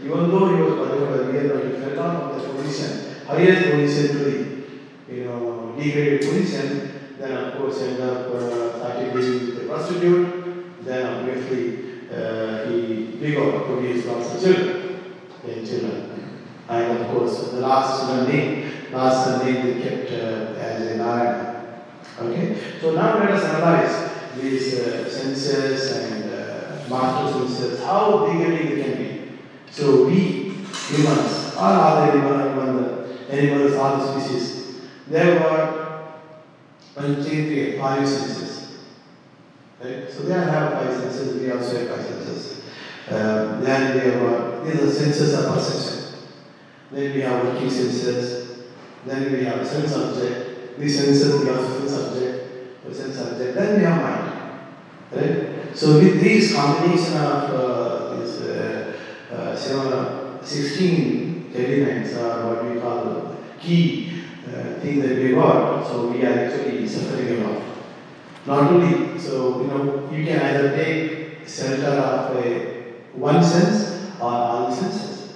even 0.03 0.31
though 0.31 0.55
he 0.55 0.63
was 0.63 0.75
qualified 0.75 1.21
earlier, 1.21 1.55
but 1.55 1.65
he 1.65 1.73
fell 1.73 1.95
down 1.95 2.31
from 2.31 2.39
that 2.39 2.57
position, 2.57 3.25
highest 3.27 3.71
position 3.71 4.17
to 4.17 4.25
the 4.25 5.15
you 5.15 5.25
know, 5.25 5.75
degraded 5.79 6.21
position, 6.21 6.93
then 7.19 7.33
of 7.33 7.57
course 7.57 7.81
end 7.83 8.01
up 8.01 8.35
uh, 8.35 8.79
started 8.79 9.15
with 9.15 9.63
a 9.63 9.67
prostitute, 9.69 10.85
then 10.85 11.15
obviously 11.15 12.09
uh, 12.11 12.69
he 12.69 13.02
to 13.23 13.81
his 13.81 14.07
lots 14.07 14.35
of 14.35 14.43
children, 14.43 15.17
ten 15.45 15.65
children. 15.65 16.09
And 16.69 16.99
of 16.99 17.09
course, 17.09 17.51
the 17.51 17.61
last 17.61 18.29
name, 18.29 18.71
last 18.93 19.45
name 19.45 19.67
they 19.67 19.83
kept 19.83 20.11
uh, 20.13 20.59
as 20.59 20.93
a 20.93 20.97
Narayana. 20.97 21.83
Okay, 22.19 22.57
so 22.81 22.95
now 22.95 23.19
let 23.19 23.31
us 23.31 23.45
analyze 23.45 24.41
these 24.41 24.75
uh, 24.81 25.09
senses 25.09 25.97
and 25.97 26.33
uh, 26.33 26.89
master 26.89 27.39
senses, 27.39 27.85
how 27.85 28.27
degrading 28.27 28.77
they 28.77 28.83
can 28.83 28.97
be. 28.97 29.39
So 29.71 30.07
we 30.07 30.55
humans, 30.89 31.55
all 31.57 31.73
other 31.73 32.13
animal, 32.13 32.77
the 32.81 33.33
animals, 33.33 33.75
all 33.75 33.97
the 33.97 34.21
species, 34.21 34.81
they 35.09 35.39
were 35.39 36.03
Panchendriya, 36.95 37.81
five 37.81 38.07
senses. 38.07 38.79
Right? 39.83 40.11
So 40.11 40.23
they 40.25 40.35
have 40.35 40.73
five 40.73 40.95
senses, 40.95 41.41
we 41.41 41.51
also 41.51 41.79
have 41.79 41.97
five 41.97 42.07
senses. 42.07 42.62
Um, 43.11 43.61
then 43.63 43.95
we 43.95 44.11
have, 44.11 44.65
these 44.65 44.83
are 44.83 44.91
senses 44.91 45.35
of 45.35 45.55
perception. 45.55 46.03
Then 46.93 47.15
we 47.15 47.21
have 47.23 47.45
working 47.45 47.71
senses. 47.71 48.65
Then 49.05 49.33
we 49.33 49.45
have 49.45 49.67
sense 49.67 49.97
object. 49.97 50.79
These 50.79 50.99
senses 50.99 51.43
we 51.43 51.51
also 51.51 51.81
sense 51.81 51.93
object, 51.93 52.95
sense 52.95 53.19
object. 53.19 53.55
Then 53.55 53.79
we 53.79 53.85
have 53.85 54.03
mind. 54.03 54.33
Right? 55.11 55.77
So 55.77 55.99
with 55.99 56.21
these 56.21 56.55
combination 56.55 57.17
of 57.17 57.51
uh, 57.51 58.17
these 58.17 58.41
uh, 58.43 58.97
uh, 59.33 59.57
seven, 59.57 60.39
16 60.45 61.53
elements 61.55 62.15
are 62.17 62.55
what 62.55 62.65
we 62.65 62.81
call 62.81 63.37
key 63.59 64.23
uh, 64.47 64.81
thing 64.81 65.01
that 65.01 65.17
we 65.17 65.33
got. 65.33 65.85
So 65.87 66.09
we 66.09 66.25
are 66.25 66.47
actually 66.47 66.87
suffering 66.87 67.41
a 67.41 67.49
lot. 67.49 67.63
Not 68.47 68.73
only, 68.73 69.19
so 69.19 69.63
you 69.63 69.69
know, 69.69 70.11
you 70.13 70.25
can 70.25 70.41
either 70.41 70.77
take 70.77 71.49
shelter 71.49 71.87
of 71.87 72.37
a 72.37 72.82
one 73.15 73.43
sense 73.43 74.13
or 74.21 74.31
all 74.31 74.73
senses. 74.73 75.35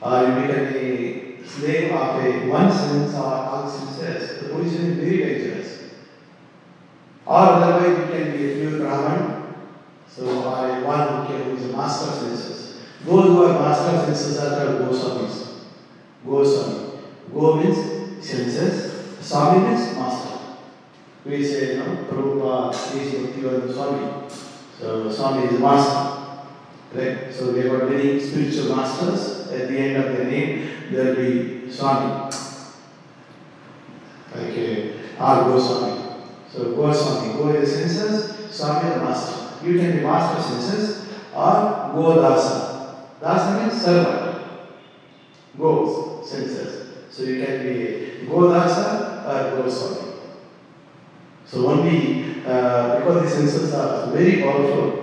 Or 0.00 0.20
you 0.20 0.46
become 0.46 0.74
a 0.74 1.44
slave 1.44 1.92
of 1.92 2.24
a 2.24 2.48
one 2.48 2.72
sense 2.72 3.14
or 3.14 3.24
all 3.24 3.68
senses. 3.68 4.42
The 4.42 4.48
position 4.48 4.92
is 4.92 4.96
very 4.98 5.18
dangerous. 5.18 5.92
Or 7.26 7.36
otherwise 7.36 7.98
you 7.98 8.04
can 8.06 8.36
be 8.36 8.52
a 8.52 8.56
pure 8.56 8.78
Brahman, 8.78 9.54
so 10.08 10.44
or 10.44 10.68
a 10.68 10.84
one 10.84 11.26
who 11.26 11.32
can 11.32 11.50
who 11.50 11.56
is 11.56 11.64
a 11.64 11.76
master 11.76 12.10
of 12.10 12.16
senses. 12.16 12.78
Those 13.04 13.24
who 13.26 13.42
are 13.42 13.60
master 13.60 13.96
of 13.96 14.04
senses 14.06 14.38
are 14.38 14.56
called 14.56 14.88
Goswamis. 14.88 15.48
Goswami. 16.26 16.90
Go 17.32 17.56
means 17.56 18.24
senses, 18.24 19.16
Swami 19.20 19.68
means 19.68 19.94
master. 19.94 20.38
We 21.24 21.44
say, 21.44 21.74
you 21.74 21.78
know, 21.80 22.06
Prabhupada 22.08 22.96
is 22.96 23.12
Bhaktivedanta 23.12 23.74
Swami. 23.74 24.30
So 24.80 25.12
Swami 25.12 25.44
is 25.44 25.60
master. 25.60 26.17
Right? 26.94 27.32
So 27.32 27.52
they 27.52 27.68
were 27.68 27.88
many 27.88 28.18
spiritual 28.20 28.76
masters. 28.76 29.50
At 29.52 29.68
the 29.68 29.78
end 29.78 29.96
of 30.02 30.16
their 30.16 30.26
name, 30.26 30.70
there 30.90 31.04
will 31.06 31.16
be 31.16 31.70
Swami. 31.70 32.30
Like 34.34 34.56
a 34.56 34.92
R. 35.18 35.44
Goswami. 35.44 36.08
So 36.50 36.74
Go 36.74 36.86
Goswami, 36.86 37.34
go 37.34 37.52
the 37.52 37.66
senses, 37.66 38.54
Swami 38.54 38.88
the 38.90 39.00
master. 39.04 39.66
You 39.66 39.78
can 39.78 39.98
be 39.98 40.02
master 40.02 40.42
senses 40.42 41.08
or 41.34 41.92
go 41.92 42.16
dasa. 42.22 43.08
Dasa 43.20 43.60
means 43.60 43.82
servant. 43.82 44.46
Goes, 45.58 46.28
senses. 46.28 46.88
So 47.10 47.24
you 47.24 47.44
can 47.44 47.62
be 47.62 48.26
go 48.26 48.48
dasa 48.48 49.26
or 49.26 49.62
Goswami. 49.62 50.12
So 51.44 51.66
only 51.66 52.44
uh, 52.46 52.98
because 52.98 53.22
the 53.22 53.30
senses 53.30 53.74
are 53.74 54.10
very 54.10 54.42
powerful 54.42 54.97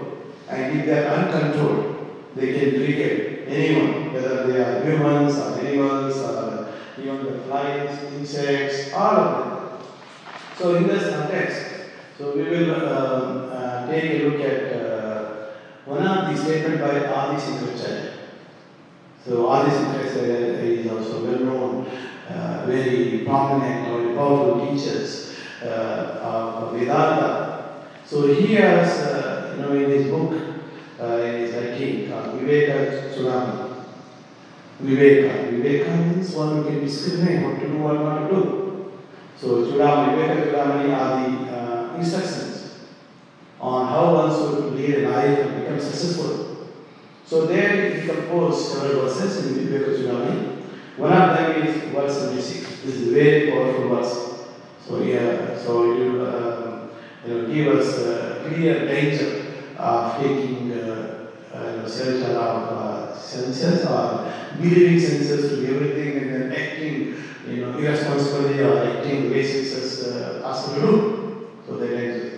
and 0.49 0.79
if 0.79 0.86
they 0.86 1.05
are 1.05 1.15
uncontrolled, 1.15 1.95
they 2.36 2.53
can 2.60 2.69
trigger 2.75 3.45
anyone, 3.47 4.13
whether 4.13 4.47
they 4.47 4.62
are 4.62 4.84
humans 4.84 5.38
or 5.38 5.60
animals 5.60 6.17
or 6.17 6.73
even 6.99 7.25
the 7.25 7.39
flies, 7.43 8.03
insects, 8.13 8.93
all 8.93 9.15
of 9.15 9.29
them. 9.39 9.79
So 10.58 10.75
in 10.75 10.88
this 10.88 11.13
context, 11.13 11.65
so 12.17 12.36
we 12.36 12.43
will 12.43 12.71
um, 12.75 13.49
uh, 13.51 13.88
take 13.88 14.21
a 14.21 14.29
look 14.29 14.41
at 14.41 14.73
uh, 14.73 15.47
one 15.86 16.05
of 16.08 16.34
the 16.34 16.41
statement 16.41 16.79
by 16.79 17.05
Adi 17.05 17.41
Shankaracharya. 17.41 18.13
So 19.25 19.47
Adi 19.49 19.71
Shankaracharya 19.71 20.63
is 20.63 20.91
also 20.91 21.25
well 21.25 21.39
known, 21.39 21.88
uh, 22.29 22.63
very 22.65 23.25
prominent 23.25 23.89
or 23.89 24.15
powerful 24.15 24.65
teachers 24.65 25.36
uh, 25.62 26.19
of 26.21 26.73
Vedanta. 26.73 27.88
So 28.05 28.34
he 28.34 28.53
has, 28.55 28.99
uh, 28.99 29.34
you 29.55 29.61
know, 29.61 29.71
in 29.73 29.89
his 29.89 30.07
book, 30.07 30.33
uh, 30.99 31.17
in 31.21 31.41
his 31.41 31.55
writing 31.55 32.09
called 32.09 32.39
Viveka 32.39 33.13
Chudamani. 33.13 33.85
Viveka. 34.83 35.49
Viveka 35.49 36.15
means 36.15 36.31
one 36.31 36.57
who 36.57 36.63
can 36.65 36.79
discriminate 36.81 37.43
what 37.43 37.59
to 37.59 37.67
do, 37.67 37.77
what 37.77 37.93
not 37.95 38.27
to 38.27 38.35
do. 38.35 38.93
So 39.37 39.65
Chudamani, 39.65 40.15
Viveka 40.15 40.51
Chudamani 40.51 40.93
are 40.93 41.29
the 41.29 41.57
uh, 41.57 41.95
instructions 41.97 42.79
on 43.59 43.87
how 43.87 44.13
one 44.13 44.31
should 44.31 44.73
lead 44.75 45.05
a 45.05 45.09
life 45.09 45.39
and 45.39 45.61
become 45.61 45.79
successful. 45.79 46.67
So 47.25 47.47
there 47.47 47.93
he 47.93 48.07
composed 48.07 48.73
several 48.73 49.03
verses 49.03 49.45
in 49.45 49.65
Viveka 49.65 49.97
Chudamani. 49.97 50.51
One 50.97 51.11
of 51.13 51.37
them 51.37 51.67
is 51.67 51.83
verse 51.91 52.19
76. 52.19 52.81
This 52.83 52.95
is 52.95 53.07
a 53.07 53.11
very 53.11 53.51
powerful 53.51 53.89
verse. 53.89 54.47
So 54.85 55.01
yeah, 55.01 55.57
so 55.57 55.91
it 55.93 55.99
you 57.27 57.33
know, 57.33 57.47
give 57.51 57.67
us 57.75 57.97
uh, 57.99 58.45
clear 58.47 58.85
danger 58.85 59.44
uh, 59.79 61.25
uh, 61.55 61.71
you 61.71 61.77
know, 61.77 61.88
shelter 61.88 62.38
of 62.38 62.77
uh, 62.77 63.15
senses 63.15 63.85
or 63.85 64.31
believing 64.57 64.99
senses 64.99 65.49
to 65.49 65.75
everything 65.75 66.17
and 66.17 66.33
then 66.33 66.51
acting 66.51 67.15
you 67.47 67.65
know, 67.65 67.77
irresponsibly 67.77 68.61
or 68.61 68.83
acting 68.83 69.23
the 69.23 69.29
way 69.29 69.43
senses 69.43 70.07
uh, 70.07 70.41
ask 70.45 70.73
to 70.73 70.81
do. 70.81 71.49
So 71.65 71.77
they 71.77 71.89
danger. 71.89 72.31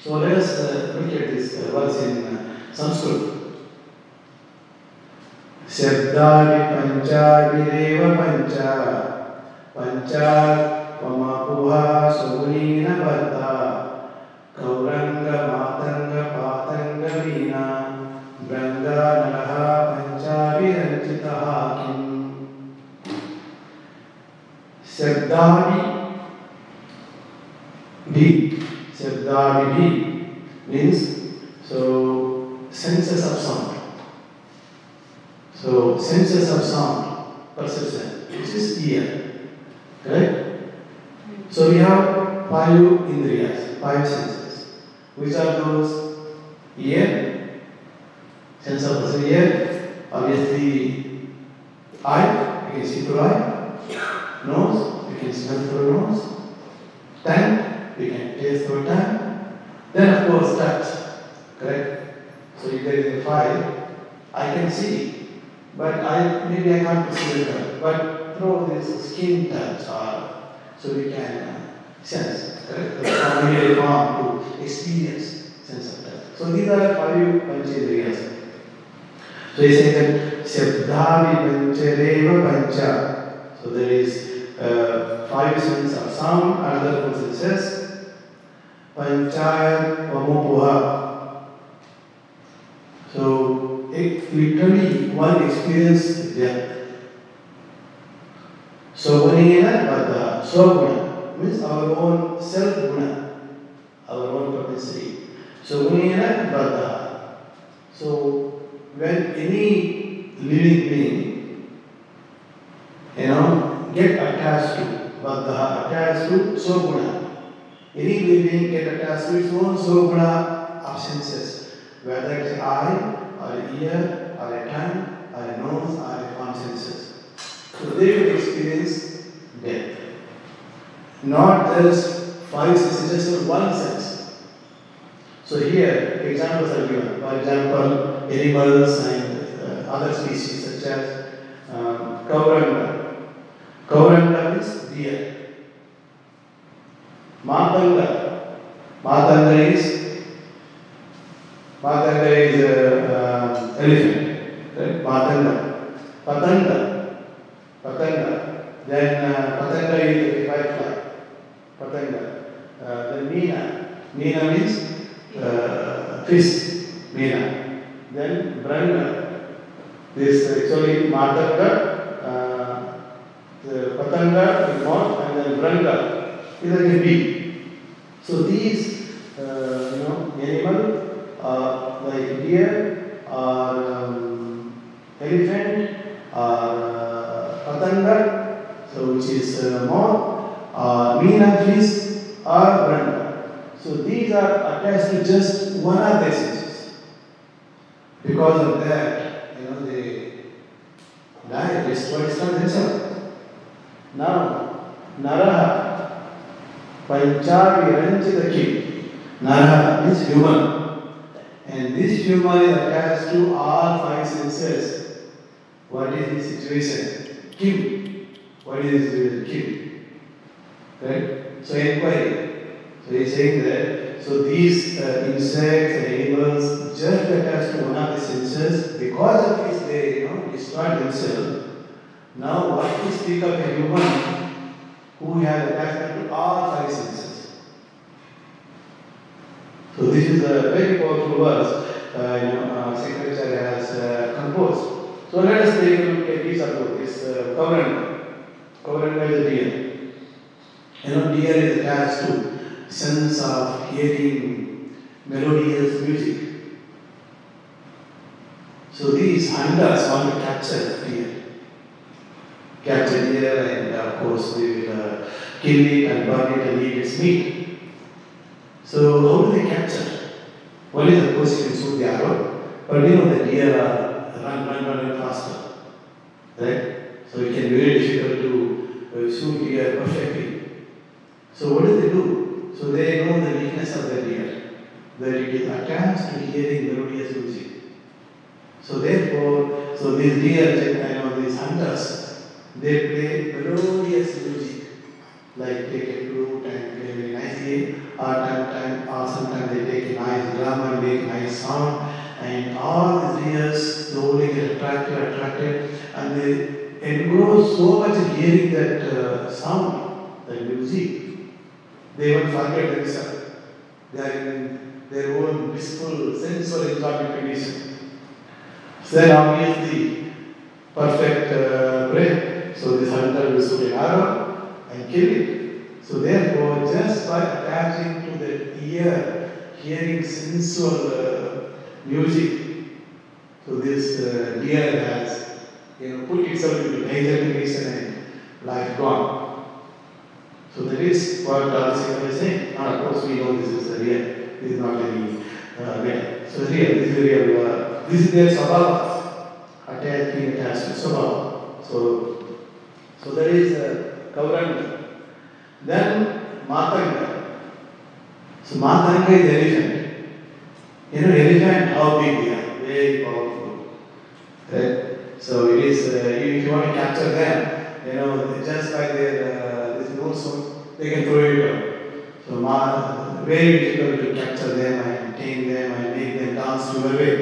So 0.00 0.18
let 0.18 0.32
us 0.38 0.60
uh, 0.60 1.00
look 1.00 1.12
at 1.20 1.30
this 1.30 1.58
uh, 1.58 1.70
verse 1.72 2.02
in 2.02 2.24
uh, 2.24 2.72
Sanskrit. 2.72 3.34
शब्दानि 5.76 6.60
पञ्चाभिरेव 6.68 8.00
पञ्च 8.18 8.54
पञ्चा 9.74 10.30
ममपुहा 11.02 11.84
सुमुनीन 12.18 12.86
बद्धा 13.00 13.52
गौरङ्गमातङ्गपातङ्गवीणा 17.08 17.64
बृङ्गानलः 18.48 19.52
पञ्चाभिरञ्जितः 19.90 21.44
किम् 21.78 22.08
शब्दानि 24.96 25.80
भी 28.12 28.26
शब्दानि 29.00 29.88
means 30.68 31.00
so 31.68 31.78
senses 32.70 33.22
of 33.30 33.38
sound 33.38 33.76
so 35.54 35.98
senses 35.98 36.50
of 36.56 36.64
sound 36.64 37.04
perception 37.56 38.26
which 38.30 38.50
is 38.60 38.86
ear 38.88 39.06
correct 40.04 40.36
so 41.50 41.70
we 41.70 41.78
have 41.78 42.04
five 42.50 42.76
indriyas 43.14 43.78
five 43.80 44.06
senses 44.06 44.54
which 45.16 45.34
are 45.34 45.52
those 45.62 46.07
ear 46.78 47.60
sense 48.60 48.84
of 48.84 49.02
perception 49.02 49.32
ear 49.32 50.06
obviously 50.12 51.28
eye 52.04 52.66
you 52.66 52.80
can 52.80 52.88
see 52.88 53.02
through 53.02 53.20
eye 53.20 53.78
nose 54.46 55.10
you 55.10 55.16
can 55.18 55.32
smell 55.32 55.66
through 55.68 55.92
nose. 55.92 56.22
Tongue 57.24 57.94
we 57.98 58.10
can 58.10 58.38
taste 58.38 58.66
through 58.66 58.84
tongue 58.86 59.58
then 59.92 60.14
of 60.14 60.30
course 60.30 60.58
touch 60.58 60.86
correct? 61.58 62.14
So 62.56 62.68
if 62.68 62.84
there 62.84 62.94
is 62.94 63.20
a 63.20 63.24
fire 63.24 63.88
i 64.34 64.54
can 64.54 64.70
see. 64.70 65.14
But 65.76 65.94
i 66.04 66.48
maybe 66.48 66.74
i 66.74 66.80
can't 66.84 67.08
perceive 67.08 67.48
it 67.48 67.80
but 67.80 68.36
through 68.36 68.70
this 68.72 69.12
skin 69.12 69.48
touch 69.50 69.88
or 69.88 70.54
so 70.78 70.94
we 70.94 71.10
can 71.12 71.42
uh, 71.42 71.60
sense 72.02 72.66
correct? 72.66 73.02
The 73.02 73.10
familiar 73.10 73.76
form 73.76 74.44
to 74.44 74.62
experience 74.62 75.37
so 76.38 76.52
these 76.52 76.68
are 76.68 76.94
five 76.94 77.16
panchendriyas 77.50 78.38
so 79.58 79.64
he 79.64 79.74
says 79.74 79.92
that 79.94 80.46
Shabdhavi 80.46 81.34
Panchareva 81.42 82.34
Pancha. 82.46 83.54
So 83.60 83.70
there 83.70 83.90
is 83.90 84.56
uh, 84.56 85.26
five 85.28 85.60
senses 85.60 85.98
of 85.98 86.08
sound, 86.08 86.64
another 86.64 87.02
four 87.02 87.14
senses. 87.14 88.14
Panchaya 88.96 90.10
Vamupuha. 90.10 91.42
So 93.12 93.90
it, 93.92 94.32
literally 94.32 95.10
one 95.10 95.42
experience 95.42 96.36
death. 96.36 96.86
Sogunena 98.94 99.88
Bada. 99.88 100.40
Soguna 100.40 101.36
means 101.36 101.64
our 101.64 101.96
own 101.96 102.40
self 102.40 102.76
guna, 102.76 103.40
our 104.08 104.24
own 104.28 104.52
propensity. 104.52 105.27
Sogunena 105.68 106.50
Bada. 106.50 107.36
So 107.92 108.62
when 108.96 109.34
any 109.34 110.32
living 110.40 110.88
being, 110.88 111.78
you 113.18 113.26
know, 113.26 113.90
get 113.94 114.12
attached 114.12 114.76
to, 114.76 115.10
Baddha, 115.22 115.88
attached 115.88 116.30
to 116.30 116.38
Soguna, 116.56 117.42
any 117.94 118.20
living 118.20 118.70
get 118.70 118.94
attached 118.94 119.26
to 119.26 119.38
its 119.38 119.52
own 119.52 119.76
Soguna 119.76 120.80
of 120.84 120.98
senses, 120.98 121.76
whether 122.02 122.32
it's 122.38 122.58
eye, 122.60 123.28
or 123.38 123.78
ear, 123.78 124.36
or 124.40 124.56
a 124.56 124.72
tongue, 124.72 125.28
or 125.34 125.42
a 125.42 125.58
nose, 125.58 125.98
or 125.98 126.24
a 126.24 126.34
consciences. 126.38 127.24
So 127.78 127.90
they 127.90 128.18
will 128.18 128.36
experience 128.36 129.26
death. 129.62 129.98
Not 131.22 131.76
just 131.76 132.36
five 132.46 132.78
senses, 132.78 133.26
just 133.26 133.46
one 133.46 133.74
sense. 133.74 134.17
So 135.48 135.58
here, 135.58 136.20
examples 136.28 136.72
are 136.72 136.86
given. 136.86 137.22
For 137.22 137.38
example, 137.38 138.28
animals 138.30 138.98
and 139.06 139.48
uh, 139.62 139.90
other 139.90 140.12
species 140.12 140.82
such 140.82 140.92
as 140.92 141.40
um, 141.72 142.28
Kauranga. 142.28 143.32
Kauranga 143.86 144.52
means 144.52 144.68
deer. 144.92 145.54
Matanga. 147.42 148.58
Matanga 149.02 149.72
is 149.72 150.20
Matanga 151.82 152.28
is 152.28 152.64
uh, 152.64 153.08
uh, 153.08 153.76
elephant. 153.78 154.76
Right? 154.76 155.02
Matanga. 155.02 155.94
Patanga. 156.26 156.78
Patanga. 157.82 158.64
Then 158.86 159.32
uh, 159.32 159.58
Patanga 159.62 159.98
is 159.98 160.44
a 160.44 160.46
firefly. 160.46 160.92
Patanga. 161.80 162.44
Uh, 162.84 163.16
then 163.16 163.30
Meena. 163.30 163.88
Meena 164.14 164.52
means 164.52 164.97
uh, 165.36 166.24
fish, 166.24 167.12
Meena. 167.12 167.82
Then 168.12 168.62
Branga. 168.64 169.28
This 170.14 170.50
actually 170.50 171.10
Matanga, 171.10 172.22
uh, 172.24 173.00
the 173.62 173.96
Patanga 173.98 174.74
is 174.74 174.84
not, 174.84 175.20
and 175.22 175.38
then 175.38 175.60
Branga 175.60 176.38
is 176.62 176.72
like 176.72 177.06
a. 177.06 177.54
So 178.22 178.42
these, 178.42 179.10
uh, 179.38 179.92
you 179.94 180.02
know, 180.02 180.32
animal 180.40 181.08
uh, 181.40 182.00
like 182.04 182.42
deer 182.42 183.22
or 183.30 183.94
um, 183.94 184.82
elephant 185.20 185.96
or 186.32 186.38
uh, 186.38 187.62
Patanga, 187.64 188.66
so 188.92 189.14
which 189.14 189.26
is 189.26 189.64
uh, 189.64 189.86
more, 189.86 190.56
uh, 190.74 191.20
Meena 191.20 191.64
fish 191.64 192.24
or 192.44 192.88
Branga. 192.88 193.17
So 193.82 194.02
these 194.02 194.32
are 194.32 194.80
attached 194.80 195.12
to 195.12 195.24
just 195.24 195.76
one 195.76 195.98
of 195.98 196.24
the 196.24 196.32
senses. 196.32 196.98
Because 198.24 198.60
of 198.60 198.80
that, 198.88 199.56
you 199.58 199.70
know, 199.70 199.80
they 199.86 200.32
die, 201.48 201.86
destroy 201.86 202.26
themselves. 202.26 203.32
Now, 204.14 204.94
Naraha, 205.20 206.22
Panchavi 207.06 207.92
Ranchita 207.92 208.52
king. 208.52 209.10
Naraha 209.40 210.10
is 210.10 210.26
human. 210.26 210.78
And 211.66 211.94
this 211.94 212.24
human 212.24 212.62
is 212.62 212.76
attached 212.76 213.32
to 213.32 213.54
all 213.54 213.98
five 213.98 214.26
senses. 214.26 215.28
What 215.90 216.12
is 216.14 216.46
his 216.46 216.64
situation? 216.64 217.50
Kim. 217.52 218.36
What 218.64 218.84
is 218.84 218.90
his 218.90 219.10
situation? 219.12 219.44
Kim. 219.46 220.18
Right? 221.00 221.64
So 221.64 221.76
inquiry. 221.76 222.47
So 223.08 223.14
he 223.14 223.22
is 223.22 223.34
saying 223.34 223.62
that 223.64 224.22
so 224.22 224.42
these 224.42 225.00
uh, 225.00 225.32
insects 225.34 225.96
and 225.96 226.06
animals 226.06 227.00
just 227.00 227.30
attached 227.30 227.78
to 227.78 227.84
one 227.84 227.96
of 227.96 228.14
the 228.14 228.20
senses 228.20 228.98
because 229.00 229.50
of 229.50 229.66
which 229.66 229.88
they 229.88 230.20
you 230.20 230.28
know 230.28 230.52
destroy 230.52 230.98
themselves. 230.98 231.64
Now 232.36 232.76
what 232.76 233.02
we 233.02 233.10
speak 233.10 233.42
of 233.44 233.54
a 233.54 233.76
human 233.76 234.74
who 235.18 235.40
has 235.40 235.70
attachment 235.70 236.28
to 236.28 236.34
all 236.34 236.76
five 236.76 236.92
senses. 236.92 237.60
So 239.96 240.10
this 240.10 240.28
is 240.28 240.44
a 240.44 240.76
very 240.76 240.98
powerful 240.98 241.42
verse 241.42 241.88
uh, 242.14 242.36
you 242.36 242.52
know, 242.52 242.74
uh, 242.74 242.94
Secretary 242.94 243.56
has 243.56 243.90
uh, 243.92 244.34
composed. 244.36 245.30
So 245.30 245.40
let 245.40 245.62
us 245.62 245.80
take 245.80 246.00
a 246.00 246.02
look 246.02 246.28
at 246.28 246.42
these 246.42 246.60
of 246.60 246.98
this 246.98 247.24
uh, 247.24 247.54
Kauranga. 247.56 248.44
Kauranga 248.84 249.30
is 249.30 249.50
deer. 249.50 250.12
You 251.04 251.14
know, 251.14 251.34
deer 251.34 251.54
is 251.54 251.78
attached 251.78 252.26
to 252.26 252.57
sense 252.90 253.42
of 253.42 253.90
hearing 253.90 254.96
melodious 255.26 256.00
music. 256.06 256.48
So 258.92 259.12
these 259.12 259.54
hunters 259.54 260.08
want 260.10 260.34
to 260.34 260.40
capture 260.40 260.78
the 260.78 261.08
deer. 261.08 261.42
Capture 262.82 263.32
deer 263.32 263.64
and 263.64 263.94
of 263.94 264.20
course 264.20 264.54
they 264.56 264.80
will 264.80 264.92
uh, 264.92 265.30
kill 265.60 265.86
it 265.86 266.10
and 266.10 266.26
burn 266.26 266.58
it 266.58 266.66
and 266.68 266.82
eat 266.82 266.98
its 266.98 267.18
meat. 267.20 267.78
So 268.82 269.20
how 269.20 269.52
do 269.52 269.62
they 269.62 269.68
capture? 269.68 270.30
One 270.92 271.08
is 271.08 271.28
of 271.28 271.36
course 271.36 271.60
you 271.60 271.68
can 271.68 271.76
shoot 271.76 271.98
the 271.98 272.06
arrow, 272.06 272.70
but 272.88 273.02
you 273.02 273.16
know 273.16 273.28
the 273.38 273.44
deer 273.44 273.78
are 273.78 274.32
run, 274.42 274.66
run, 274.66 274.84
run, 274.84 275.10
run 275.10 275.18
faster. 275.20 275.74
Right? 276.56 276.98
So 277.30 277.40
it 277.40 277.54
can 277.54 277.68
be 277.68 277.76
very 277.76 277.98
difficult 277.98 278.40
to 278.40 279.10
uh, 279.14 279.30
shoot 279.30 279.58
deer 279.58 279.96
perfectly. 279.96 280.62
So 281.52 281.74
what 281.74 281.84
do 281.84 282.00
they 282.00 282.08
do? 282.08 282.47
So 282.78 282.92
they 282.92 283.26
know 283.26 283.40
the 283.40 283.58
weakness 283.58 283.96
of 283.96 284.08
the 284.08 284.22
deer, 284.22 284.62
that 285.18 285.34
it 285.34 285.52
is 285.52 285.66
attached 285.66 286.32
to 286.32 286.38
hearing 286.38 286.94
melodious 286.94 287.32
music. 287.32 287.66
So 288.80 289.00
therefore, 289.00 289.96
so 289.96 290.12
these 290.12 290.40
deer, 290.40 290.76
you 291.10 291.18
know, 291.18 291.40
these 291.40 291.58
hunters, 291.58 292.46
they 292.80 293.08
play 293.08 293.52
melodious 293.52 294.46
music, 294.46 294.86
like 295.56 295.90
take 295.90 296.08
a 296.08 296.26
flute 296.28 296.66
and 296.66 296.92
play 296.92 297.10
very 297.16 297.32
nicely, 297.32 297.96
or 298.16 298.34
time, 298.46 299.08
or 299.08 299.26
sometimes 299.26 299.72
they 299.72 299.84
take 299.84 300.16
a 300.16 300.20
nice 300.20 300.56
drum 300.56 300.84
and 300.84 301.02
make 301.02 301.26
nice 301.26 301.58
sound, 301.58 302.08
and 302.40 302.78
all 302.78 303.18
these 303.18 303.54
ears 303.54 304.10
slowly 304.12 304.54
get 304.54 304.76
attracted, 304.76 305.18
attracted, 305.18 305.90
and 306.14 306.40
they 306.40 306.78
engrow 307.02 307.60
so 307.60 307.98
much 307.98 308.16
hearing 308.36 308.72
that 308.72 309.02
uh, 309.02 309.50
sound, 309.50 310.30
that 310.46 310.62
music, 310.62 311.27
they 312.18 312.36
even 312.36 312.50
forget 312.50 312.96
themselves. 312.96 313.52
They 314.12 314.20
are 314.20 314.30
in 314.32 315.02
their 315.10 315.36
own 315.38 315.70
blissful 315.70 316.36
sensual 316.36 316.88
enjoyment 316.88 317.38
condition. 317.38 317.98
So 319.04 319.16
then 319.16 319.36
obviously 319.36 320.32
perfect 320.94 321.52
uh, 321.52 322.10
prey. 322.10 322.74
So 322.74 322.96
this 322.96 323.10
hunter 323.10 323.50
will 323.50 323.66
shoot 323.66 323.92
an 323.92 323.98
arrow 323.98 324.74
and 324.90 325.08
kill 325.08 325.30
it. 325.30 325.58
So 326.02 326.18
therefore, 326.18 326.92
just 326.92 327.28
by 327.28 327.40
attaching 327.42 328.32
to 328.32 328.38
the 328.38 328.82
ear, 328.82 329.50
hearing 329.80 330.24
sensual 330.24 331.06
uh, 331.06 331.68
music, 332.04 332.60
so 333.66 333.76
this 333.76 334.20
uh, 334.20 334.60
deer 334.60 335.04
has 335.04 335.68
you 336.00 336.16
know 336.16 336.26
put 336.26 336.46
itself 336.46 336.84
into 336.86 337.06
danger 337.06 337.38
condition 337.38 337.92
and 337.92 338.66
life 338.66 338.96
gone. 338.98 339.47
So 341.14 341.14
that 341.14 341.16
is 341.16 341.46
what 341.46 341.62
Alcina 341.72 342.32
saying. 342.32 342.74
Now, 342.74 342.94
of 342.94 343.12
course, 343.12 343.24
we 343.24 343.36
know 343.36 343.56
this 343.56 343.68
is 343.68 343.90
a 343.92 344.04
real. 344.04 344.18
This 344.60 344.72
is 344.72 344.78
not 344.80 345.00
any 345.00 345.38
uh, 345.78 346.02
real. 346.02 346.48
So 346.48 346.64
real. 346.64 346.94
This 346.94 347.08
is 347.08 347.16
real. 347.16 347.66
Uh, 347.66 348.08
this 348.08 348.20
is 348.20 348.30
their 348.32 348.50
sabha. 348.50 349.52
Attached, 349.86 350.36
being 350.36 350.52
attached 350.52 350.86
to 350.86 350.92
sabha. 350.92 351.84
So, 351.84 352.58
so 353.22 353.30
there 353.30 353.48
is 353.48 353.72
uh, 353.74 354.32
Kauranga. 354.34 355.04
Then 355.82 356.66
Matanga. 356.68 357.60
So 358.64 358.76
Matanga 358.76 359.30
is 359.30 359.50
elephant. 359.50 360.28
You 361.12 361.20
know, 361.22 361.34
elephant, 361.34 361.88
how 361.94 362.20
big 362.20 362.44
they 362.44 362.54
are? 362.54 362.78
Very 362.80 363.24
powerful. 363.24 363.86
Right? 364.70 365.40
So 365.40 365.78
it 365.78 365.84
is, 365.84 366.14
uh, 366.14 366.28
if 366.28 366.64
you 366.64 366.72
want 366.72 366.84
to 366.86 366.92
capture 366.92 367.30
them, 367.30 368.06
you 368.06 368.12
know, 368.12 368.62
just 368.62 368.92
by 368.92 369.06
their, 369.06 369.62
uh, 369.62 369.98
this 369.98 370.10
nose, 370.10 370.42
so 370.44 370.77
they 370.98 371.10
can 371.10 371.24
throw 371.24 371.38
it 371.38 371.70
out. 371.70 371.80
So 372.46 372.60
ma- 372.60 373.44
very 373.44 373.78
difficult 373.78 374.20
to 374.20 374.34
capture 374.34 374.74
them 374.74 375.00
and 375.00 375.36
tame 375.36 375.64
them 375.64 375.92
and 375.92 376.16
make 376.16 376.34
them 376.34 376.54
dance 376.54 376.90
to 376.92 377.00
your 377.00 377.16
way. 377.16 377.32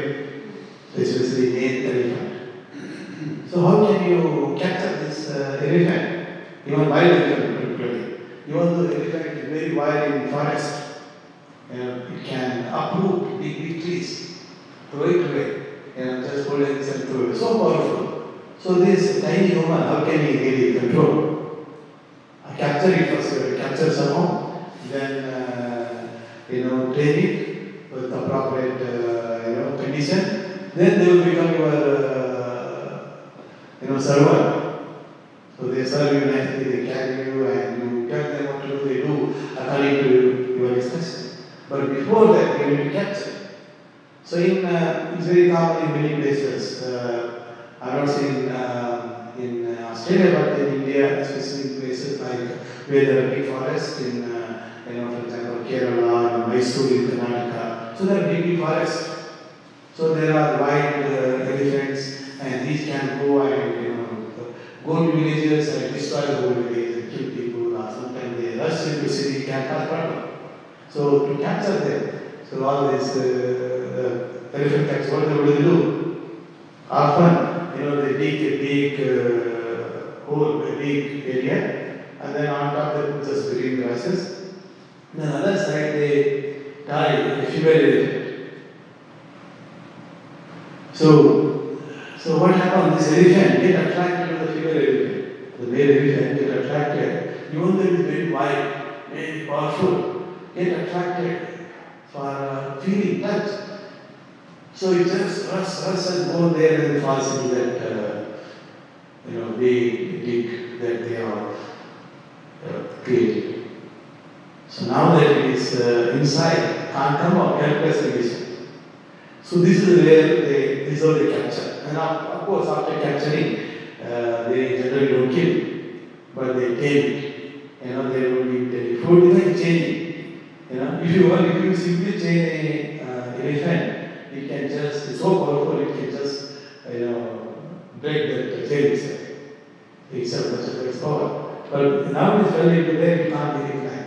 So 0.94 1.00
especially 1.02 1.46
native 1.52 1.94
elephant. 1.94 3.46
So 3.50 3.62
how 3.66 3.76
can 3.88 4.10
you 4.10 4.54
capture 4.58 4.90
this 4.90 5.30
uh, 5.30 5.58
elephant? 5.62 6.28
Even 6.66 6.88
wild 6.90 7.12
elephant 7.12 7.54
particularly. 7.56 8.04
Even 8.48 8.74
though 8.74 8.84
elephant 8.84 9.38
is 9.38 9.48
very 9.48 9.68
wild 9.72 10.02
in 10.02 10.28
forest, 10.28 10.82
you 11.72 11.78
know, 11.78 11.90
it 12.08 12.24
can 12.24 12.64
uproot 12.66 13.40
big, 13.40 13.58
big 13.58 13.80
trees, 13.80 14.10
throw 14.90 15.04
it 15.04 15.24
away, 15.24 15.46
you 15.96 16.04
know, 16.04 16.16
just 16.20 16.44
hold 16.44 16.62
itself 16.62 17.02
through. 17.04 17.34
So 17.34 17.54
powerful. 17.54 18.02
So 18.58 18.74
this 18.74 19.20
tiny 19.20 19.48
human, 19.48 19.82
how 19.82 20.00
can 20.00 20.20
he 20.20 20.36
really 20.36 20.72
control? 20.72 21.35
Capture 22.56 22.92
it 22.94 23.10
first, 23.10 23.34
you 23.34 23.40
have 23.40 23.50
to 23.50 23.56
capture 23.58 23.90
somehow, 23.92 24.64
then 24.90 25.24
uh, 25.24 26.08
you 26.50 26.64
know, 26.64 26.94
train 26.94 27.18
it 27.18 27.92
with 27.92 28.12
appropriate 28.12 28.80
uh, 28.80 29.48
you 29.48 29.56
know, 29.56 29.76
condition, 29.76 30.70
then 30.74 30.98
they 30.98 31.06
will 31.12 31.24
become 31.24 31.52
your 31.52 31.68
uh, 31.68 33.08
you 33.82 33.88
know, 33.88 33.98
servant. 33.98 34.88
So 35.58 35.68
they 35.68 35.84
serve 35.84 36.14
you 36.14 36.32
nicely, 36.32 36.64
they 36.64 36.86
carry 36.86 37.26
you 37.26 37.46
and 37.46 37.82
you 37.82 38.08
tell 38.08 38.30
them 38.32 38.46
what 38.46 38.62
to 38.62 38.68
do, 38.68 38.84
they 38.88 39.06
do 39.06 39.34
according 39.58 40.04
to 40.04 40.56
your 40.58 40.74
instruction. 40.76 41.46
But 41.68 41.88
before 41.94 42.32
that, 42.34 42.58
they 42.58 42.70
will 42.70 42.84
be 42.84 42.90
captured. 42.90 43.50
So 44.24 44.36
in, 44.38 44.64
uh, 44.64 45.14
it's 45.16 45.26
very 45.26 45.50
common 45.50 45.94
in 45.94 46.02
many 46.02 46.22
places. 46.22 46.82
Uh, 46.82 47.54
I've 47.80 47.94
not 47.94 48.08
seen 48.08 48.48
uh, 48.48 49.15
in 49.38 49.76
uh, 49.76 49.88
Australia, 49.90 50.38
but 50.38 50.60
in 50.60 50.82
India, 50.82 51.20
especially 51.20 51.74
in 51.74 51.80
places 51.80 52.20
like 52.20 52.48
where 52.88 53.04
there 53.04 53.26
are 53.26 53.30
big 53.34 53.46
forests 53.46 54.00
in, 54.00 54.24
uh, 54.30 54.70
you 54.88 55.00
know, 55.00 55.10
for 55.10 55.24
example, 55.24 55.64
Kerala 55.64 56.44
and 56.44 56.52
Mysore 56.52 56.92
in 56.96 57.08
Karnataka. 57.08 57.96
So 57.96 58.04
there 58.04 58.24
are 58.24 58.28
big, 58.28 58.44
big 58.44 58.58
forests. 58.58 59.10
So 59.94 60.14
there 60.14 60.36
are 60.36 60.60
wild 60.60 61.04
uh, 61.06 61.50
elephants, 61.50 62.38
and 62.40 62.68
these 62.68 62.84
can 62.86 63.18
go 63.18 63.42
and 63.42 63.82
you 63.82 63.94
know 63.94 64.54
go 64.84 65.06
to 65.06 65.12
villages 65.12 65.74
and 65.74 65.94
destroy 65.94 66.20
the 66.20 66.36
whole 66.36 66.50
village 66.50 66.96
and 66.96 67.10
kill 67.10 67.30
people. 67.30 67.76
Or 67.76 67.90
sometimes 67.90 68.36
they 68.36 68.58
rush 68.58 68.86
into 68.86 69.08
city, 69.08 69.44
can 69.46 69.66
cause 69.68 69.88
problem. 69.88 70.28
So 70.90 71.26
to 71.26 71.42
capture 71.42 71.78
them, 71.78 72.20
so 72.48 72.64
all 72.64 72.92
these 72.92 73.16
uh, 73.16 74.28
elephant 74.52 74.88
tax, 74.88 75.10
what 75.10 75.28
they 75.28 75.34
will 75.34 75.56
do? 75.56 76.32
Often, 76.88 77.65
you 77.76 77.84
know, 77.84 78.00
they 78.00 78.18
dig 78.18 78.52
a 78.52 78.58
big 78.58 79.00
uh, 79.00 80.24
hole, 80.26 80.62
a 80.62 80.76
big 80.76 81.26
area, 81.26 82.04
and 82.20 82.34
then 82.34 82.46
on 82.48 82.74
top 82.74 82.94
they 82.94 83.12
put 83.12 83.24
just 83.24 83.50
green 83.52 83.76
grasses. 83.76 84.54
Then 85.14 85.28
other 85.28 85.56
side 85.56 85.92
they 85.94 86.54
tie 86.86 87.12
a 87.12 87.46
female. 87.46 88.26
So, 90.92 91.78
so 92.18 92.38
what 92.38 92.54
happened? 92.54 92.98
This 92.98 93.12
elephant 93.12 93.60
get 93.60 93.86
attracted 93.86 94.38
to 94.38 94.46
the 94.46 94.52
female 94.52 94.76
elephant. 94.76 95.60
The 95.60 95.66
male 95.66 95.90
elephant 95.90 96.38
get 96.40 96.58
attracted, 96.58 97.52
even 97.52 97.76
though 97.76 97.82
it 97.82 98.00
is 98.00 98.06
very 98.06 98.32
wide, 98.32 98.84
very 99.10 99.46
powerful, 99.46 100.36
get 100.54 100.80
attracted 100.80 101.48
for 102.10 102.24
uh, 102.24 102.80
feeling 102.80 103.20
touch. 103.20 103.65
So 104.76 104.92
it 104.92 105.06
just 105.06 105.50
rush, 105.50 105.86
rush 105.86 106.06
and 106.10 106.32
go 106.32 106.50
there 106.50 106.90
and 106.90 107.02
falls 107.02 107.38
into 107.38 107.54
that, 107.54 107.80
uh, 107.80 108.24
you 109.26 109.40
know, 109.40 109.52
big 109.52 110.22
dig 110.22 110.80
that 110.82 111.08
they 111.08 111.16
are 111.16 111.48
uh, 111.48 112.82
created. 113.02 113.70
So 114.68 114.84
now 114.84 115.14
that 115.14 115.30
it 115.30 115.46
is 115.46 115.80
uh, 115.80 116.10
inside, 116.18 116.92
can't 116.92 117.18
come 117.18 117.38
out, 117.38 117.58
helpless. 117.58 117.96
So 119.40 119.60
this 119.60 119.78
is 119.78 120.04
where 120.04 120.42
they, 120.44 120.84
this 120.84 121.00
is 121.00 121.06
how 121.06 121.14
they 121.14 121.30
capture. 121.30 121.86
And 121.88 121.96
of, 121.96 122.26
of 122.26 122.46
course, 122.46 122.68
after 122.68 123.00
capturing, 123.00 123.60
uh, 124.02 124.48
they 124.50 124.76
generally 124.76 125.08
don't 125.08 125.32
kill, 125.32 126.00
but 126.34 126.54
they 126.54 126.74
take 126.74 127.04
it. 127.06 127.52
You 127.82 127.94
know, 127.94 128.12
they 128.12 128.30
will 128.30 128.52
give 128.52 128.72
the 128.72 128.96
food, 128.96 129.36
it's 129.38 129.60
like. 129.62 130.02
You 130.68 130.84
know, 130.84 131.00
if 131.00 131.10
you 131.12 131.30
want, 131.30 131.46
if 131.46 131.64
you 131.64 131.74
simply 131.74 132.20
chain 132.20 132.38
a 132.38 133.00
uh, 133.02 133.40
elephant, 133.40 133.95
it 134.32 134.48
can 134.48 134.68
just, 134.68 135.08
it's 135.08 135.20
so 135.20 135.44
powerful, 135.44 135.80
it 135.80 135.98
can 135.98 136.10
just, 136.10 136.52
you 136.92 137.10
know, 137.10 137.54
break 138.00 138.28
the 138.28 138.68
chain 138.68 138.92
itself. 138.92 139.20
It's 140.12 140.32
a 140.32 140.56
much 140.56 140.68
of 140.68 140.86
its 140.86 141.00
power. 141.00 141.56
But 141.70 142.12
now 142.12 142.40
it's 142.40 142.50
well 142.52 142.68
into 142.68 142.92
there, 142.92 143.26
you 143.26 143.32
can't 143.32 143.56
be 143.56 143.78
inclined. 143.78 144.06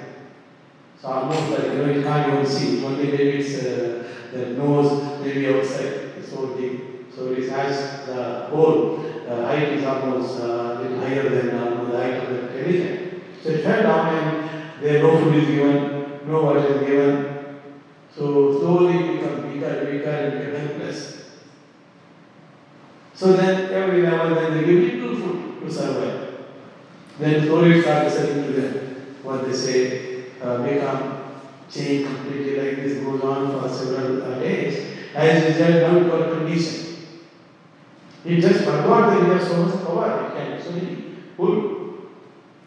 So 1.02 1.08
almost 1.10 1.50
like, 1.52 1.64
you 1.64 1.78
know, 1.78 1.92
you 1.92 2.04
can't 2.04 2.34
even 2.34 2.46
see. 2.46 2.86
Only 2.86 3.12
maybe 3.12 3.30
it's 3.40 3.66
uh, 3.66 4.04
the 4.32 4.50
nose, 4.52 5.20
maybe 5.22 5.48
outside, 5.48 6.14
it's 6.18 6.30
so 6.30 6.56
deep. 6.56 7.06
So 7.14 7.32
it 7.32 7.40
is 7.40 7.52
as 7.52 8.06
the 8.06 8.48
whole, 8.50 8.98
the 8.98 9.46
height 9.46 9.74
is 9.74 9.86
almost 9.86 10.40
uh, 10.40 10.80
little 10.82 11.00
higher 11.00 11.30
than 11.30 11.50
uh, 11.50 11.84
the 11.92 11.98
height 11.98 12.14
of 12.24 12.30
the 12.30 12.60
elephant. 12.60 13.24
So 13.42 13.50
it 13.50 13.64
fell 13.64 13.84
down 13.84 14.16
and 14.16 14.82
there 14.82 15.04
no 15.04 15.18
food 15.18 15.36
is 15.36 15.48
given, 15.48 16.20
no 16.26 16.44
water 16.44 16.66
is 16.66 16.88
given. 16.88 17.39
So 18.16 18.60
slowly 18.60 18.98
it 18.98 19.22
becomes 19.22 19.54
weaker, 19.54 19.88
weaker 19.92 20.10
and 20.10 20.40
become 20.40 20.68
helpless. 20.68 21.30
So 23.14 23.34
then 23.34 23.72
every 23.74 24.04
now 24.04 24.28
and 24.28 24.38
then 24.38 24.54
they 24.54 24.66
give 24.66 25.02
little 25.02 25.16
food 25.16 25.62
to 25.62 25.72
survive. 25.72 26.46
Then 27.20 27.46
slowly 27.46 27.80
it 27.80 27.82
starts 27.84 28.16
selling 28.16 28.44
to 28.46 28.52
them. 28.54 29.16
What 29.24 29.46
they 29.46 29.54
say, 29.54 30.26
uh, 30.42 30.64
become 30.64 31.20
change 31.70 32.08
completely 32.08 32.60
like 32.60 32.76
this 32.78 33.04
goes 33.04 33.22
on 33.22 33.52
for 33.52 33.70
several 33.70 34.24
uh, 34.24 34.40
days. 34.40 34.88
As 35.14 35.44
a 35.44 35.48
result, 35.48 35.94
now 35.94 35.98
it 36.00 36.10
got 36.10 36.38
condition. 36.38 36.98
It 38.26 38.42
just 38.42 38.64
forgot 38.64 39.10
that 39.10 39.24
it 39.24 39.40
has 39.40 39.48
so 39.48 39.66
much 39.66 39.86
power, 39.86 40.28
it 40.28 40.36
can 40.36 40.54
actually 40.54 41.18
pull. 41.38 41.98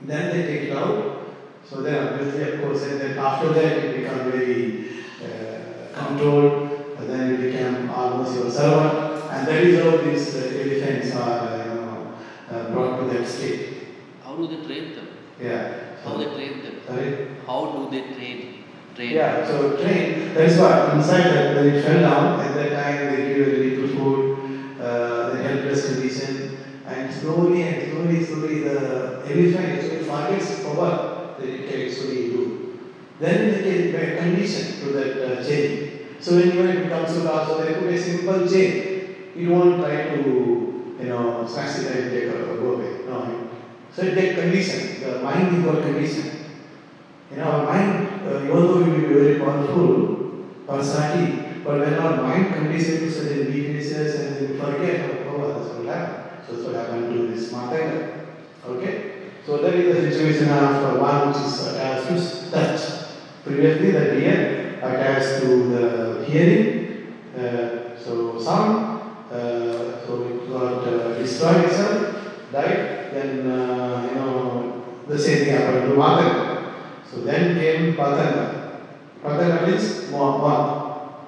Then 0.01 0.37
they 0.37 0.43
take 0.47 0.71
it 0.71 0.77
out. 0.77 1.19
So 1.65 1.83
then 1.83 2.09
obviously, 2.09 2.53
of 2.53 2.63
course, 2.63 2.83
and 2.83 3.01
then 3.01 3.19
after 3.19 3.53
that 3.53 3.65
it 3.65 3.97
becomes 3.97 4.33
very 4.33 4.92
uh, 5.25 5.93
controlled, 5.93 6.97
and 6.99 7.11
then 7.11 7.35
it 7.35 7.41
became 7.43 7.91
almost 7.91 8.35
your 8.35 8.51
servant. 8.51 9.25
And 9.33 9.47
that 9.49 9.63
is 9.63 9.83
how 9.83 9.97
these 9.97 10.35
uh, 10.37 10.61
elephants 10.63 11.15
are, 11.17 11.57
you 11.59 11.75
know, 11.75 12.15
uh, 12.51 12.71
brought 12.71 13.01
to 13.01 13.05
that 13.17 13.27
state. 13.27 13.89
How 14.23 14.37
do 14.37 14.47
they 14.47 14.65
train 14.67 14.95
them? 14.95 15.09
Yeah. 15.41 15.97
How 16.05 16.17
they 16.17 16.27
train 16.27 16.63
them? 16.63 16.81
Sorry? 16.87 17.29
How 17.47 17.73
do 17.73 17.91
they 17.91 18.15
train? 18.15 18.65
Train. 18.95 19.15
Yeah, 19.15 19.47
so 19.47 19.77
train, 19.77 20.35
that's 20.35 20.59
why 20.59 20.93
inside 20.95 21.25
that 21.33 21.57
when 21.57 21.75
it 21.75 21.83
fell 21.83 22.01
down, 22.03 22.41
at 22.41 22.55
that 22.55 22.71
time 22.83 23.17
they 23.17 23.35
give 23.35 23.49
a 23.49 23.57
little 23.57 23.89
food, 23.89 24.81
uh, 24.81 25.31
the 25.31 25.43
helpless 25.43 25.95
condition, 25.95 26.59
and 26.87 27.13
slowly 27.13 27.63
and 27.63 27.91
slowly, 27.91 28.23
slowly 28.23 28.59
the 28.65 29.23
elephant 29.25 29.79
actually 29.79 30.05
forgets 30.05 30.63
power. 30.63 31.37
it 31.41 31.71
can 31.71 31.81
actually 31.89 32.29
do. 32.29 32.72
Then 33.21 33.53
they 33.53 33.63
can 33.63 33.93
make 33.93 34.19
condition 34.19 34.81
to 34.81 34.93
that 34.93 35.39
uh, 35.39 35.45
chain. 35.45 36.07
So 36.21 36.37
when 36.37 36.55
you 36.55 36.63
it 36.69 36.89
comes 36.89 37.13
to 37.15 37.33
also 37.33 37.65
they 37.65 37.75
put 37.75 37.93
a 37.93 38.01
simple 38.01 38.49
chain. 38.49 39.33
You 39.35 39.49
don't 39.49 39.81
try 39.81 40.15
to, 40.15 40.97
you 41.01 41.09
know, 41.09 41.47
smash 41.47 41.79
it 41.81 41.97
and 41.97 42.11
take 42.11 42.35
or 42.35 42.57
go 42.57 42.73
away. 42.75 43.05
No. 43.07 43.49
So 43.93 44.03
it 44.03 44.15
take 44.15 44.37
condition. 44.37 45.01
The 45.03 45.21
mind 45.21 45.57
is 45.57 45.65
your 45.65 45.83
condition. 45.83 46.47
You 47.31 47.39
know, 47.39 47.45
our 47.45 47.65
mind, 47.65 48.27
uh, 48.27 48.43
even 48.45 48.49
though 48.49 48.83
we 48.83 49.01
be 49.01 49.07
very 49.07 49.39
powerful 49.41 50.45
personality, 50.67 51.61
but 51.65 51.79
when 51.79 51.95
our 51.95 52.23
mind 52.23 52.55
conditioned 52.55 53.01
to 53.01 53.11
certain 53.11 53.53
weaknesses 53.53 54.21
and 54.21 54.37
then 54.37 54.59
forget, 54.59 55.27
oh, 55.29 55.59
this 55.59 55.73
will 55.77 55.87
happen. 55.87 56.45
So 56.47 56.53
that's 56.55 56.67
what 56.67 56.75
happened 56.75 57.13
to 57.15 57.35
this 57.35 57.53
Matanga. 57.53 58.27
Okay? 58.67 59.13
So 59.47 59.59
that 59.59 59.75
is 59.75 59.97
the 59.97 60.13
situation 60.13 60.51
of 60.51 60.85
uh, 60.85 61.01
one 61.01 61.29
which 61.29 61.39
is 61.39 61.67
attached 61.67 62.09
to 62.09 62.51
touch. 62.51 63.02
Previously, 63.45 63.91
the 63.91 64.19
ear 64.23 64.79
attached 64.79 65.43
to 65.43 65.69
the 65.69 66.25
hearing. 66.25 67.15
Uh, 67.37 67.99
so 67.99 68.39
sound, 68.39 69.01
uh, 69.33 70.07
so 70.07 70.23
it 70.29 70.49
got 70.49 70.87
uh, 70.87 71.19
destroyed 71.19 71.65
itself, 71.65 72.53
died. 72.53 73.11
Then 73.13 73.51
uh, 73.51 74.09
you 74.09 74.15
know 74.15 74.85
the 75.09 75.19
same 75.19 75.45
thing 75.45 75.55
happened 75.57 75.91
to 75.91 75.97
Matanga. 75.97 76.75
So 77.11 77.23
then 77.23 77.59
came 77.59 77.97
Patanga. 77.97 78.79
Patanga 79.25 79.67
means 79.67 80.11
moth. 80.11 81.25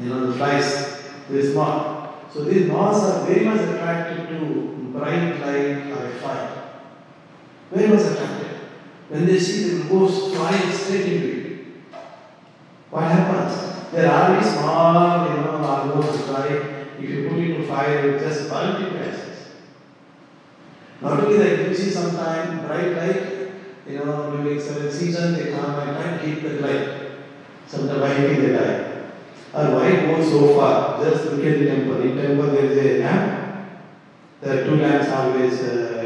You 0.00 0.08
know 0.08 0.26
the 0.28 0.32
flies. 0.34 1.02
This 1.28 1.54
moth. 1.54 2.32
So 2.32 2.44
these 2.44 2.68
moths 2.68 3.04
are 3.04 3.26
very 3.26 3.44
much 3.44 3.60
attracted 3.60 4.28
to 4.28 4.90
bright 4.92 5.40
light 5.40 5.90
or 5.90 6.10
fire. 6.20 6.62
Very 7.70 7.88
much 7.88 8.00
attracted. 8.00 8.35
When 9.08 9.26
they 9.26 9.38
see 9.38 9.70
the 9.70 9.88
ghost 9.88 10.34
flying 10.34 10.72
straight 10.72 11.12
into 11.12 11.28
it, 11.28 11.56
what 12.90 13.04
happens? 13.04 13.92
They 13.92 14.04
are 14.04 14.30
already 14.30 14.44
small, 14.44 15.28
you 15.28 15.34
know, 15.42 15.64
almost 15.64 16.26
dry. 16.26 16.46
If 16.98 17.08
you 17.10 17.28
put 17.28 17.38
it 17.38 17.56
to 17.56 17.66
fire, 17.66 18.10
it 18.10 18.20
just 18.20 18.50
ashes. 18.50 19.36
Not 21.00 21.20
only 21.20 21.38
that, 21.38 21.68
you 21.68 21.74
see 21.74 21.90
sometime 21.90 22.66
bright 22.66 22.96
light, 22.96 23.52
you 23.86 23.98
know, 23.98 24.30
during 24.32 24.60
certain 24.60 24.90
season, 24.90 25.34
they 25.34 25.52
come 25.52 25.78
and 25.78 25.96
try 25.96 26.16
to 26.16 26.24
keep 26.24 26.42
the 26.42 26.60
light. 26.60 27.10
Sometimes 27.66 28.00
why 28.00 28.14
they 28.14 28.52
die. 28.52 29.02
Or 29.52 29.74
why 29.76 29.90
go 30.06 30.22
so 30.22 30.54
far? 30.54 31.02
Just 31.02 31.26
look 31.26 31.44
at 31.44 31.58
the 31.58 31.66
temple. 31.66 32.00
In 32.00 32.16
temple 32.16 32.50
there 32.50 32.64
is 32.64 32.78
a 32.78 32.98
lamp. 33.02 33.68
There 34.40 34.62
are 34.62 34.64
two 34.64 34.76
lamps 34.76 35.08
always, 35.10 35.60
uh, 35.60 36.05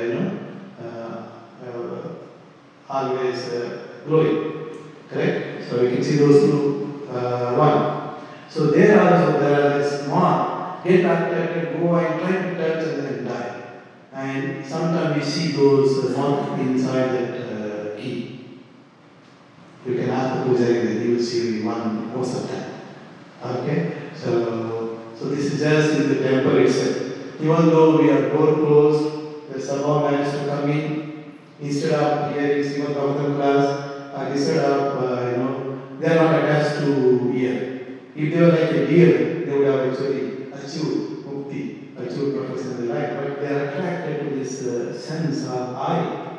always 2.90 3.48
uh, 3.48 3.78
glowing. 4.04 4.66
Correct? 5.08 5.68
So 5.68 5.82
you 5.82 5.94
can 5.94 6.02
see 6.02 6.16
those 6.16 6.42
two, 6.42 7.08
uh, 7.10 7.54
one. 7.54 8.20
So 8.48 8.66
there 8.72 9.00
also 9.00 9.38
there 9.38 9.54
are 9.54 9.78
this 9.78 10.08
moth, 10.08 10.84
get 10.84 11.00
attracted, 11.00 11.80
go 11.80 11.94
and 11.94 12.20
try 12.20 12.32
to 12.32 12.54
touch 12.56 12.86
and 12.88 13.06
then 13.06 13.24
die. 13.24 13.62
And 14.12 14.66
sometimes 14.66 15.16
we 15.16 15.22
see 15.22 15.52
those 15.52 16.04
uh, 16.04 16.18
moth 16.18 16.58
inside 16.58 17.12
that 17.12 17.40
uh, 17.40 17.96
ghee. 17.96 18.40
You 19.86 19.94
can 19.94 20.10
ask 20.10 20.44
the 20.44 20.50
pujari 20.50 20.84
that 20.84 21.04
you 21.04 21.14
will 21.14 21.22
see 21.22 21.62
one 21.62 22.12
most 22.14 22.42
of 22.42 22.50
time. 22.50 22.80
Okay? 23.42 24.10
So, 24.14 25.00
so 25.16 25.26
this 25.26 25.54
is 25.54 25.60
just 25.60 26.00
in 26.00 26.08
the 26.08 26.22
temple 26.22 26.58
itself. 26.58 27.40
Even 27.40 27.70
though 27.70 28.02
we 28.02 28.10
are 28.10 28.28
door 28.28 28.54
closed, 28.54 29.50
the 29.50 29.60
somehow 29.60 30.10
managed 30.10 30.32
to 30.32 30.46
come 30.46 30.70
in. 30.70 31.09
Instead 31.60 31.92
of 31.92 32.32
hearing 32.32 32.64
Srimad 32.64 32.94
Bhagavatam 32.94 33.36
class, 33.36 33.90
and 34.14 34.32
instead 34.32 34.64
of, 34.64 35.02
uh, 35.02 35.30
you 35.30 35.36
know, 35.36 35.80
they 35.98 36.16
are 36.16 36.24
not 36.24 36.42
attached 36.42 36.80
to 36.80 37.32
ear. 37.34 37.98
If 38.14 38.32
they 38.32 38.40
were 38.40 38.48
like 38.48 38.72
a 38.72 38.86
deer, 38.86 39.44
they 39.44 39.58
would 39.58 39.66
have 39.66 39.92
actually 39.92 40.50
achieved 40.52 41.24
mukti, 41.26 41.96
achieved 41.96 42.36
perfection 42.36 42.78
in 42.78 42.88
life. 42.88 43.10
But 43.16 43.40
they 43.40 43.48
are 43.48 43.68
attracted 43.68 44.20
to 44.20 44.36
this 44.36 44.66
uh, 44.66 44.98
sense 44.98 45.46
of 45.46 45.76
eye. 45.76 46.38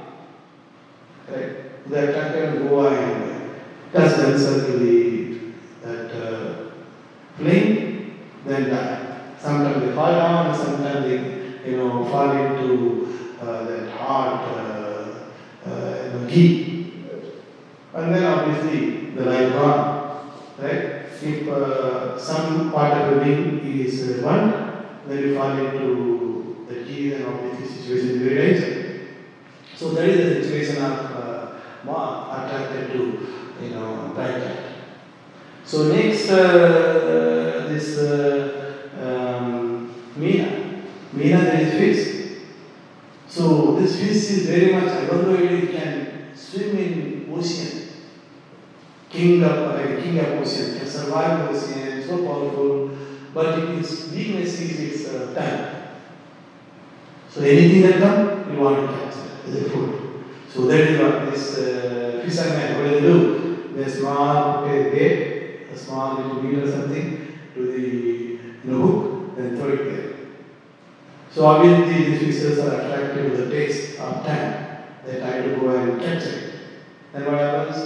Correct? 1.27 1.87
They 1.89 1.99
are 1.99 2.09
attracted 2.09 2.53
to 2.53 2.67
go 2.67 2.87
and 2.87 3.61
touch 3.93 4.17
themselves 4.17 4.65
to 4.65 4.79
the 4.79 5.21
that 5.81 6.11
uh, 6.11 6.71
flame, 7.37 8.19
then 8.45 8.69
die. 8.69 9.21
Sometimes 9.37 9.81
they 9.83 9.95
fall 9.95 10.11
down, 10.11 10.55
sometimes 10.55 11.05
they, 11.05 11.69
you 11.71 11.77
know, 11.77 12.05
fall 12.05 12.31
into 12.31 13.35
uh, 13.41 13.63
that 13.65 13.89
hard, 13.89 14.80
uh, 15.65 16.27
ghee. 16.27 16.93
And 17.93 18.15
then 18.15 18.23
obviously 18.23 19.11
the 19.11 19.23
light 19.23 19.51
gone, 19.53 20.31
right? 20.57 21.01
If 21.23 21.47
uh, 21.47 22.17
some 22.17 22.71
part 22.71 22.97
of 22.97 23.15
the 23.15 23.23
being 23.23 23.59
is 23.79 24.21
burnt, 24.21 25.07
then 25.07 25.17
you 25.19 25.35
fall 25.35 25.55
into 25.57 26.65
the 26.67 26.83
ghee, 26.83 27.09
then 27.09 27.25
obviously 27.25 27.67
situation 27.67 28.09
is 28.09 28.17
very 28.21 28.35
dangerous. 28.35 29.09
So 29.75 29.91
that 29.91 30.09
is 30.09 30.17
the 30.17 30.43
situation 30.43 30.83
of 30.83 31.11
uh, 31.11 31.51
moth 31.83 32.45
attracted 32.45 32.91
to, 32.93 33.27
you 33.61 33.69
know, 33.71 34.11
bright 34.15 34.37
light. 34.39 34.57
So 35.63 35.93
next, 35.93 36.29
uh, 36.29 37.67
this 37.69 37.97
uh, 37.99 38.83
um, 38.99 39.93
Meena. 40.17 40.83
Meena, 41.13 41.43
there 41.43 41.61
is 41.61 41.73
fish. 41.73 42.20
This 43.81 43.99
fish 43.99 44.37
is 44.37 44.45
very 44.45 44.73
much, 44.73 44.91
I 44.91 45.05
don't 45.07 45.27
know 45.27 45.33
if 45.33 45.51
it 45.51 45.71
can 45.71 46.35
swim 46.35 46.77
in 46.77 47.33
ocean. 47.33 47.87
King 49.09 49.43
of, 49.43 49.73
like 49.73 50.03
king 50.03 50.19
of 50.19 50.39
ocean, 50.39 50.77
can 50.77 50.85
survive 50.85 51.49
ocean, 51.49 52.03
so 52.07 52.17
powerful, 52.23 52.91
but 53.33 53.57
its 53.57 54.11
weakness 54.11 54.61
is 54.61 54.79
its 54.79 55.09
uh, 55.09 55.33
tongue. 55.33 55.95
So 57.27 57.41
anything 57.41 57.81
that 57.81 57.99
comes, 57.99 58.53
you 58.53 58.59
want 58.59 58.87
to 58.87 58.95
capture 58.95 59.47
as 59.47 59.55
a 59.55 59.69
food. 59.71 60.25
So 60.47 60.67
that 60.67 60.79
is 60.81 60.99
what 60.99 61.31
this 61.31 61.57
uh, 61.57 62.21
fisherman, 62.23 62.77
what 62.77 62.87
do 62.87 62.93
they 62.93 63.01
do? 63.01 63.73
They 63.73 63.89
small 63.89 64.63
a 64.63 64.91
bait, 64.91 65.69
a 65.71 65.75
small 65.75 66.17
little 66.17 66.39
bead 66.43 66.59
or 66.59 66.71
something 66.71 67.35
to 67.55 67.65
the 67.65 68.37
hook, 68.69 69.35
then 69.35 69.57
throw 69.57 69.69
it 69.69 69.85
there. 69.85 70.10
So 71.33 71.45
obviously 71.45 72.03
these 72.03 72.19
fishes 72.19 72.59
are 72.59 72.81
attracted 72.81 73.31
to 73.31 73.37
the 73.37 73.49
taste 73.49 73.99
of 74.01 74.25
tongue. 74.25 74.67
They 75.05 75.19
try 75.19 75.41
to 75.41 75.55
go 75.55 75.69
and 75.69 76.01
capture 76.01 76.29
it. 76.29 76.53
Then 77.13 77.25
what 77.25 77.39
happens? 77.39 77.77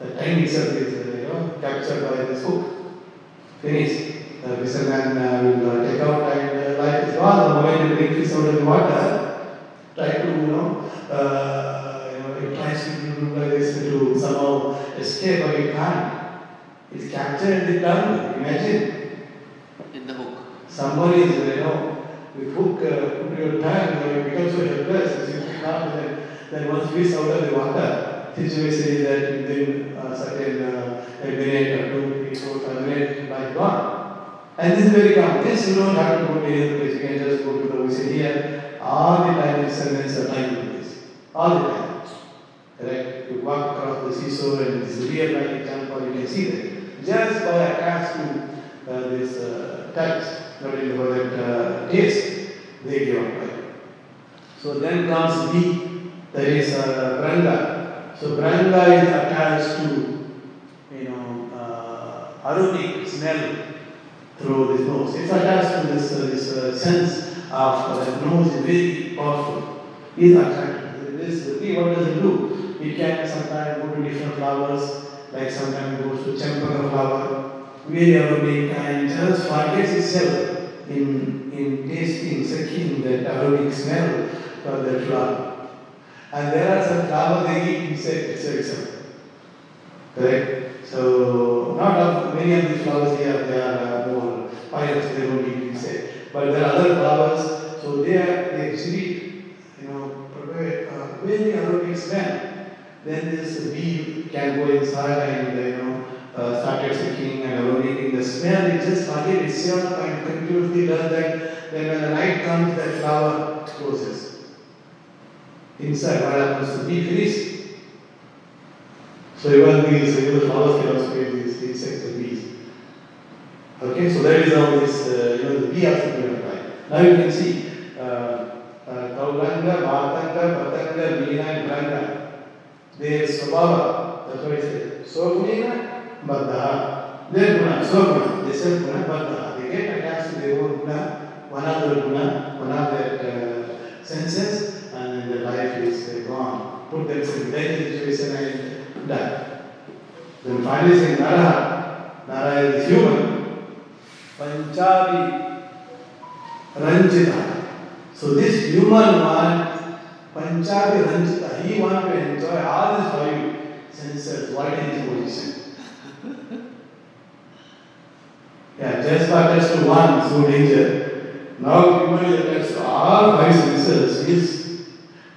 The 0.00 0.10
tongue 0.10 0.40
itself 0.42 0.74
is 0.74 0.94
uh, 0.94 1.16
you 1.16 1.28
know 1.28 1.58
captured 1.60 2.10
by 2.10 2.24
this 2.24 2.44
hook. 2.44 2.66
Finish. 3.62 4.14
The 4.42 4.56
fisherman 4.56 5.16
uh, 5.16 5.42
will 5.42 5.70
uh, 5.70 5.88
take 5.88 6.00
out 6.00 6.32
and 6.32 6.50
uh, 6.58 6.82
life 6.82 7.08
is 7.08 7.14
gone. 7.14 7.48
The 7.48 7.54
moment 7.62 7.88
you 7.88 7.96
bring 7.96 8.14
fish 8.14 8.32
out 8.34 8.48
of 8.48 8.54
the 8.56 8.64
water, 8.64 9.58
try 9.94 10.12
to 10.12 10.28
you 10.28 10.46
know, 10.48 10.90
uh, 11.10 12.10
you 12.12 12.18
know, 12.18 12.34
it 12.34 12.56
tries 12.56 12.84
to 12.84 12.90
do 13.14 13.34
like 13.36 13.50
this 13.50 13.78
to 13.78 14.18
somehow 14.18 14.72
escape, 14.96 15.44
but 15.44 15.54
it 15.54 15.72
can't. 15.72 16.42
It's 16.92 17.12
captured 17.12 17.62
in 17.62 17.74
the 17.74 17.80
tongue. 17.80 18.34
Imagine 18.34 19.26
in 19.94 20.06
the 20.06 20.14
hook. 20.14 20.38
somebody 20.68 21.22
is 21.22 21.56
you 21.56 21.64
know 21.64 21.95
with 22.38 22.54
hook 22.54 22.80
uh, 22.82 23.34
your 23.36 23.60
tongue, 23.60 23.88
you 23.92 24.00
know, 24.00 24.16
you 24.16 24.24
become 24.24 24.50
so 24.50 24.66
helpless. 24.66 25.34
You 25.34 25.60
can't. 25.60 25.94
Then, 25.94 26.28
then 26.50 26.68
once 26.68 26.90
fish 26.92 27.12
out 27.14 27.30
of 27.30 27.50
the 27.50 27.56
water, 27.56 28.32
situation 28.34 28.96
is 28.96 29.02
that 29.02 29.32
within 29.32 29.96
a 29.96 30.16
certain 30.16 30.62
uh, 30.62 31.06
a 31.22 31.26
minute 31.26 31.80
or 31.80 31.92
two, 31.92 32.28
three, 32.28 32.34
four, 32.34 32.60
five 32.60 32.86
minutes, 32.86 33.30
life 33.30 33.54
gone. 33.54 33.96
And 34.58 34.72
this 34.72 34.86
is 34.86 34.92
very 34.92 35.14
common. 35.14 35.44
This 35.44 35.68
you 35.68 35.74
don't 35.76 35.96
have 35.96 36.20
to 36.20 36.26
go 36.26 36.40
to 36.40 36.46
any 36.46 36.68
other 36.68 36.78
place. 36.78 36.94
You 36.94 37.00
can 37.00 37.18
just 37.18 37.44
go 37.44 37.60
to 37.60 37.68
the 37.68 37.78
ocean 37.78 38.12
here. 38.12 38.78
All 38.80 39.18
the 39.18 39.32
time 39.32 39.64
it's 39.64 39.74
sentence 39.74 40.16
are 40.18 40.28
time 40.28 40.54
to 40.54 40.62
this. 40.72 41.04
All 41.34 41.50
the 41.58 41.68
time. 41.68 41.86
Correct? 42.78 43.30
You 43.30 43.40
walk 43.40 43.78
across 43.78 44.04
the 44.04 44.30
seashore 44.30 44.62
and 44.62 44.82
this 44.82 44.98
is 44.98 45.10
real 45.10 45.32
life 45.32 45.60
example, 45.62 46.06
you 46.06 46.12
can 46.12 46.26
see 46.26 46.50
that. 46.50 47.04
Just 47.04 47.44
by 47.44 47.56
attached 47.56 48.16
to 48.16 48.92
uh, 48.92 49.08
this 49.08 49.36
uh, 49.38 49.92
touch, 49.94 50.45
not 50.62 50.74
in 50.74 50.96
that 50.96 51.38
uh, 51.38 51.90
taste, 51.90 52.52
they 52.84 53.04
give 53.06 53.42
up. 53.42 53.50
So 54.60 54.78
then 54.80 55.08
comes 55.08 55.52
bee, 55.52 56.10
there 56.32 56.46
is 56.46 56.74
uh. 56.74 58.16
So 58.18 58.36
Branga 58.38 59.02
is 59.02 59.08
attached 59.08 59.76
to, 59.82 60.26
you 60.90 61.04
know, 61.10 61.50
uh, 61.54 62.48
aromatic 62.48 63.06
smell 63.06 63.56
through 64.38 64.78
this 64.78 64.86
nose. 64.86 65.14
It's 65.14 65.30
attached 65.30 65.82
to 65.82 65.92
this, 65.92 66.12
uh, 66.12 66.26
this 66.26 66.52
uh, 66.52 66.78
sense 66.78 67.36
of 67.50 67.50
uh, 67.50 68.04
that 68.04 68.24
nose 68.24 68.54
is 68.54 68.64
very 68.64 69.16
powerful. 69.16 69.84
Is 70.16 70.34
attracted. 70.34 71.18
This 71.18 71.58
tree, 71.58 71.76
what 71.76 71.94
does 71.94 72.06
it 72.08 72.22
do? 72.22 72.78
It 72.80 72.96
can 72.96 73.28
sometimes 73.28 73.82
go 73.82 73.94
to 73.94 74.02
different 74.02 74.34
flowers, 74.36 75.06
like 75.30 75.50
sometimes 75.50 76.00
it 76.00 76.04
goes 76.04 76.24
to 76.24 76.38
champaka 76.38 76.88
flower, 76.88 77.55
aromatic 77.94 78.76
and 78.76 79.08
just 79.08 79.48
forgets 79.48 79.92
itself 79.92 80.88
in, 80.88 81.52
in 81.52 81.88
tasting, 81.88 82.44
sucking 82.44 83.02
that 83.02 83.26
aromatic 83.26 83.72
smell 83.72 84.28
from 84.62 84.84
the 84.84 85.00
flower. 85.06 85.68
And 86.32 86.52
there 86.52 86.78
are 86.78 86.84
some 86.84 87.06
flowers 87.06 87.46
they 87.46 87.76
eat 87.76 87.90
insect 87.90 88.28
itself. 88.30 88.88
Correct? 90.14 90.84
So, 90.84 91.74
not 91.78 91.96
of 91.98 92.34
many 92.34 92.52
of 92.54 92.68
these 92.68 92.82
flowers 92.82 93.18
here, 93.18 93.44
they 93.46 93.60
are 93.60 94.02
uh, 94.02 94.12
more 94.12 94.50
pirates, 94.70 95.08
they 95.08 95.26
don't 95.26 95.46
eat 95.46 95.68
insect. 95.70 96.32
But 96.32 96.52
there 96.52 96.64
are 96.64 96.76
other 96.76 96.94
flowers, 96.96 97.42
so 97.82 98.02
they 98.02 98.16
are, 98.16 98.56
they 98.56 98.72
actually, 98.72 99.44
you 99.80 99.88
know, 99.88 100.28
provide 100.32 100.88
uh, 100.88 101.24
very 101.24 101.54
aromatic 101.54 101.96
smell. 101.96 102.40
Then 103.04 103.36
this 103.36 103.68
bee 103.68 104.28
can 104.30 104.56
go 104.56 104.70
inside 104.70 105.28
and, 105.28 105.58
you 105.58 105.76
know, 105.76 105.85
uh, 106.36 106.62
started 106.62 106.94
sucking 106.94 107.42
and 107.42 107.64
aromating. 107.64 108.16
The 108.16 108.22
smell, 108.22 108.66
it 108.66 108.82
just 108.82 109.08
forget 109.10 109.42
itself 109.42 109.98
and 110.00 110.26
continuously 110.26 110.86
does 110.86 111.10
that. 111.10 111.70
Then 111.70 111.88
when 111.88 112.02
the 112.02 112.10
night 112.10 112.44
comes, 112.44 112.76
that 112.76 113.00
flower 113.00 113.64
closes. 113.66 114.44
Inside, 115.78 116.22
what 116.22 116.32
happens? 116.34 116.78
The 116.78 116.84
bee 116.84 117.04
finished. 117.04 117.56
So 119.36 119.50
even 119.50 119.92
these 119.92 120.18
even 120.18 120.40
the 120.40 120.46
flowers 120.46 120.80
can 120.80 120.96
also 120.96 121.12
create 121.12 121.32
these 121.32 121.62
insects 121.62 122.04
and 122.04 122.22
bees. 122.22 122.44
Okay, 123.82 124.12
so 124.12 124.22
that 124.22 124.40
is 124.40 124.54
how 124.54 124.70
this, 124.80 125.06
uh, 125.08 125.38
you 125.38 125.42
know, 125.44 125.60
the 125.60 125.66
bee 125.68 125.86
also 125.86 126.10
can 126.12 126.36
apply. 126.36 126.62
Now 126.88 127.00
you 127.00 127.16
can 127.16 127.30
see, 127.30 127.70
uh, 127.98 128.02
uh, 128.02 128.54
Kaulanga, 128.86 129.82
Matanga, 129.82 130.72
Patanga, 130.72 131.26
Meena 131.26 131.44
and 131.44 131.70
Branga, 131.70 132.32
their 132.98 133.26
Swabhava, 133.26 134.26
that's 134.28 134.42
what 134.42 134.52
it 134.52 134.62
says. 134.62 135.14
Swaguna, 135.14 135.85
They 139.66 139.72
get 139.72 139.98
attached 139.98 140.34
to 140.34 140.40
their 140.40 140.62
own 140.62 140.78
Guna, 140.78 141.46
one 141.50 141.64
of 141.64 141.80
their 141.82 141.94
Guna, 142.04 142.56
one 142.58 142.72
of 142.72 142.90
their 142.92 143.10
uh, 143.20 144.04
senses, 144.04 144.92
and 144.92 145.22
then 145.22 145.30
the 145.30 145.36
life 145.44 145.78
is 145.78 146.08
uh, 146.08 146.28
gone. 146.28 146.86
Put 146.90 147.08
themselves 147.08 147.40
in 147.42 147.50
that 147.50 147.78
situation 147.78 148.36
and 148.36 149.08
die. 149.08 149.62
Then 150.44 150.62
finally 150.62 150.96
saying 150.98 151.18
Nara, 151.18 152.24
Nara 152.28 152.60
is 152.60 152.88
human. 152.88 153.46
Panchabi 154.38 155.68
Ranjita. 156.74 157.64
So 158.14 158.34
this 158.34 158.72
human 158.74 159.20
one, 159.20 159.98
Panchabi 160.34 161.04
Ranjita, 161.04 161.64
he 161.64 161.80
want 161.80 162.06
to 162.06 162.12
enjoy 162.18 162.62
all 162.62 163.00
these 163.00 163.10
five 163.10 163.56
senses, 163.90 164.54
what 164.54 164.72
is 164.74 164.78
his 164.94 165.08
position? 165.08 165.65
Yeah, 168.78 169.02
just 169.02 169.30
touch 169.30 169.72
to 169.72 169.88
one, 169.88 170.28
so 170.28 170.50
danger. 170.50 171.06
Now 171.58 172.16
is 172.18 172.40
attached 172.40 172.74
to 172.74 172.84
all 172.84 173.38
five 173.38 173.54
senses, 173.54 174.26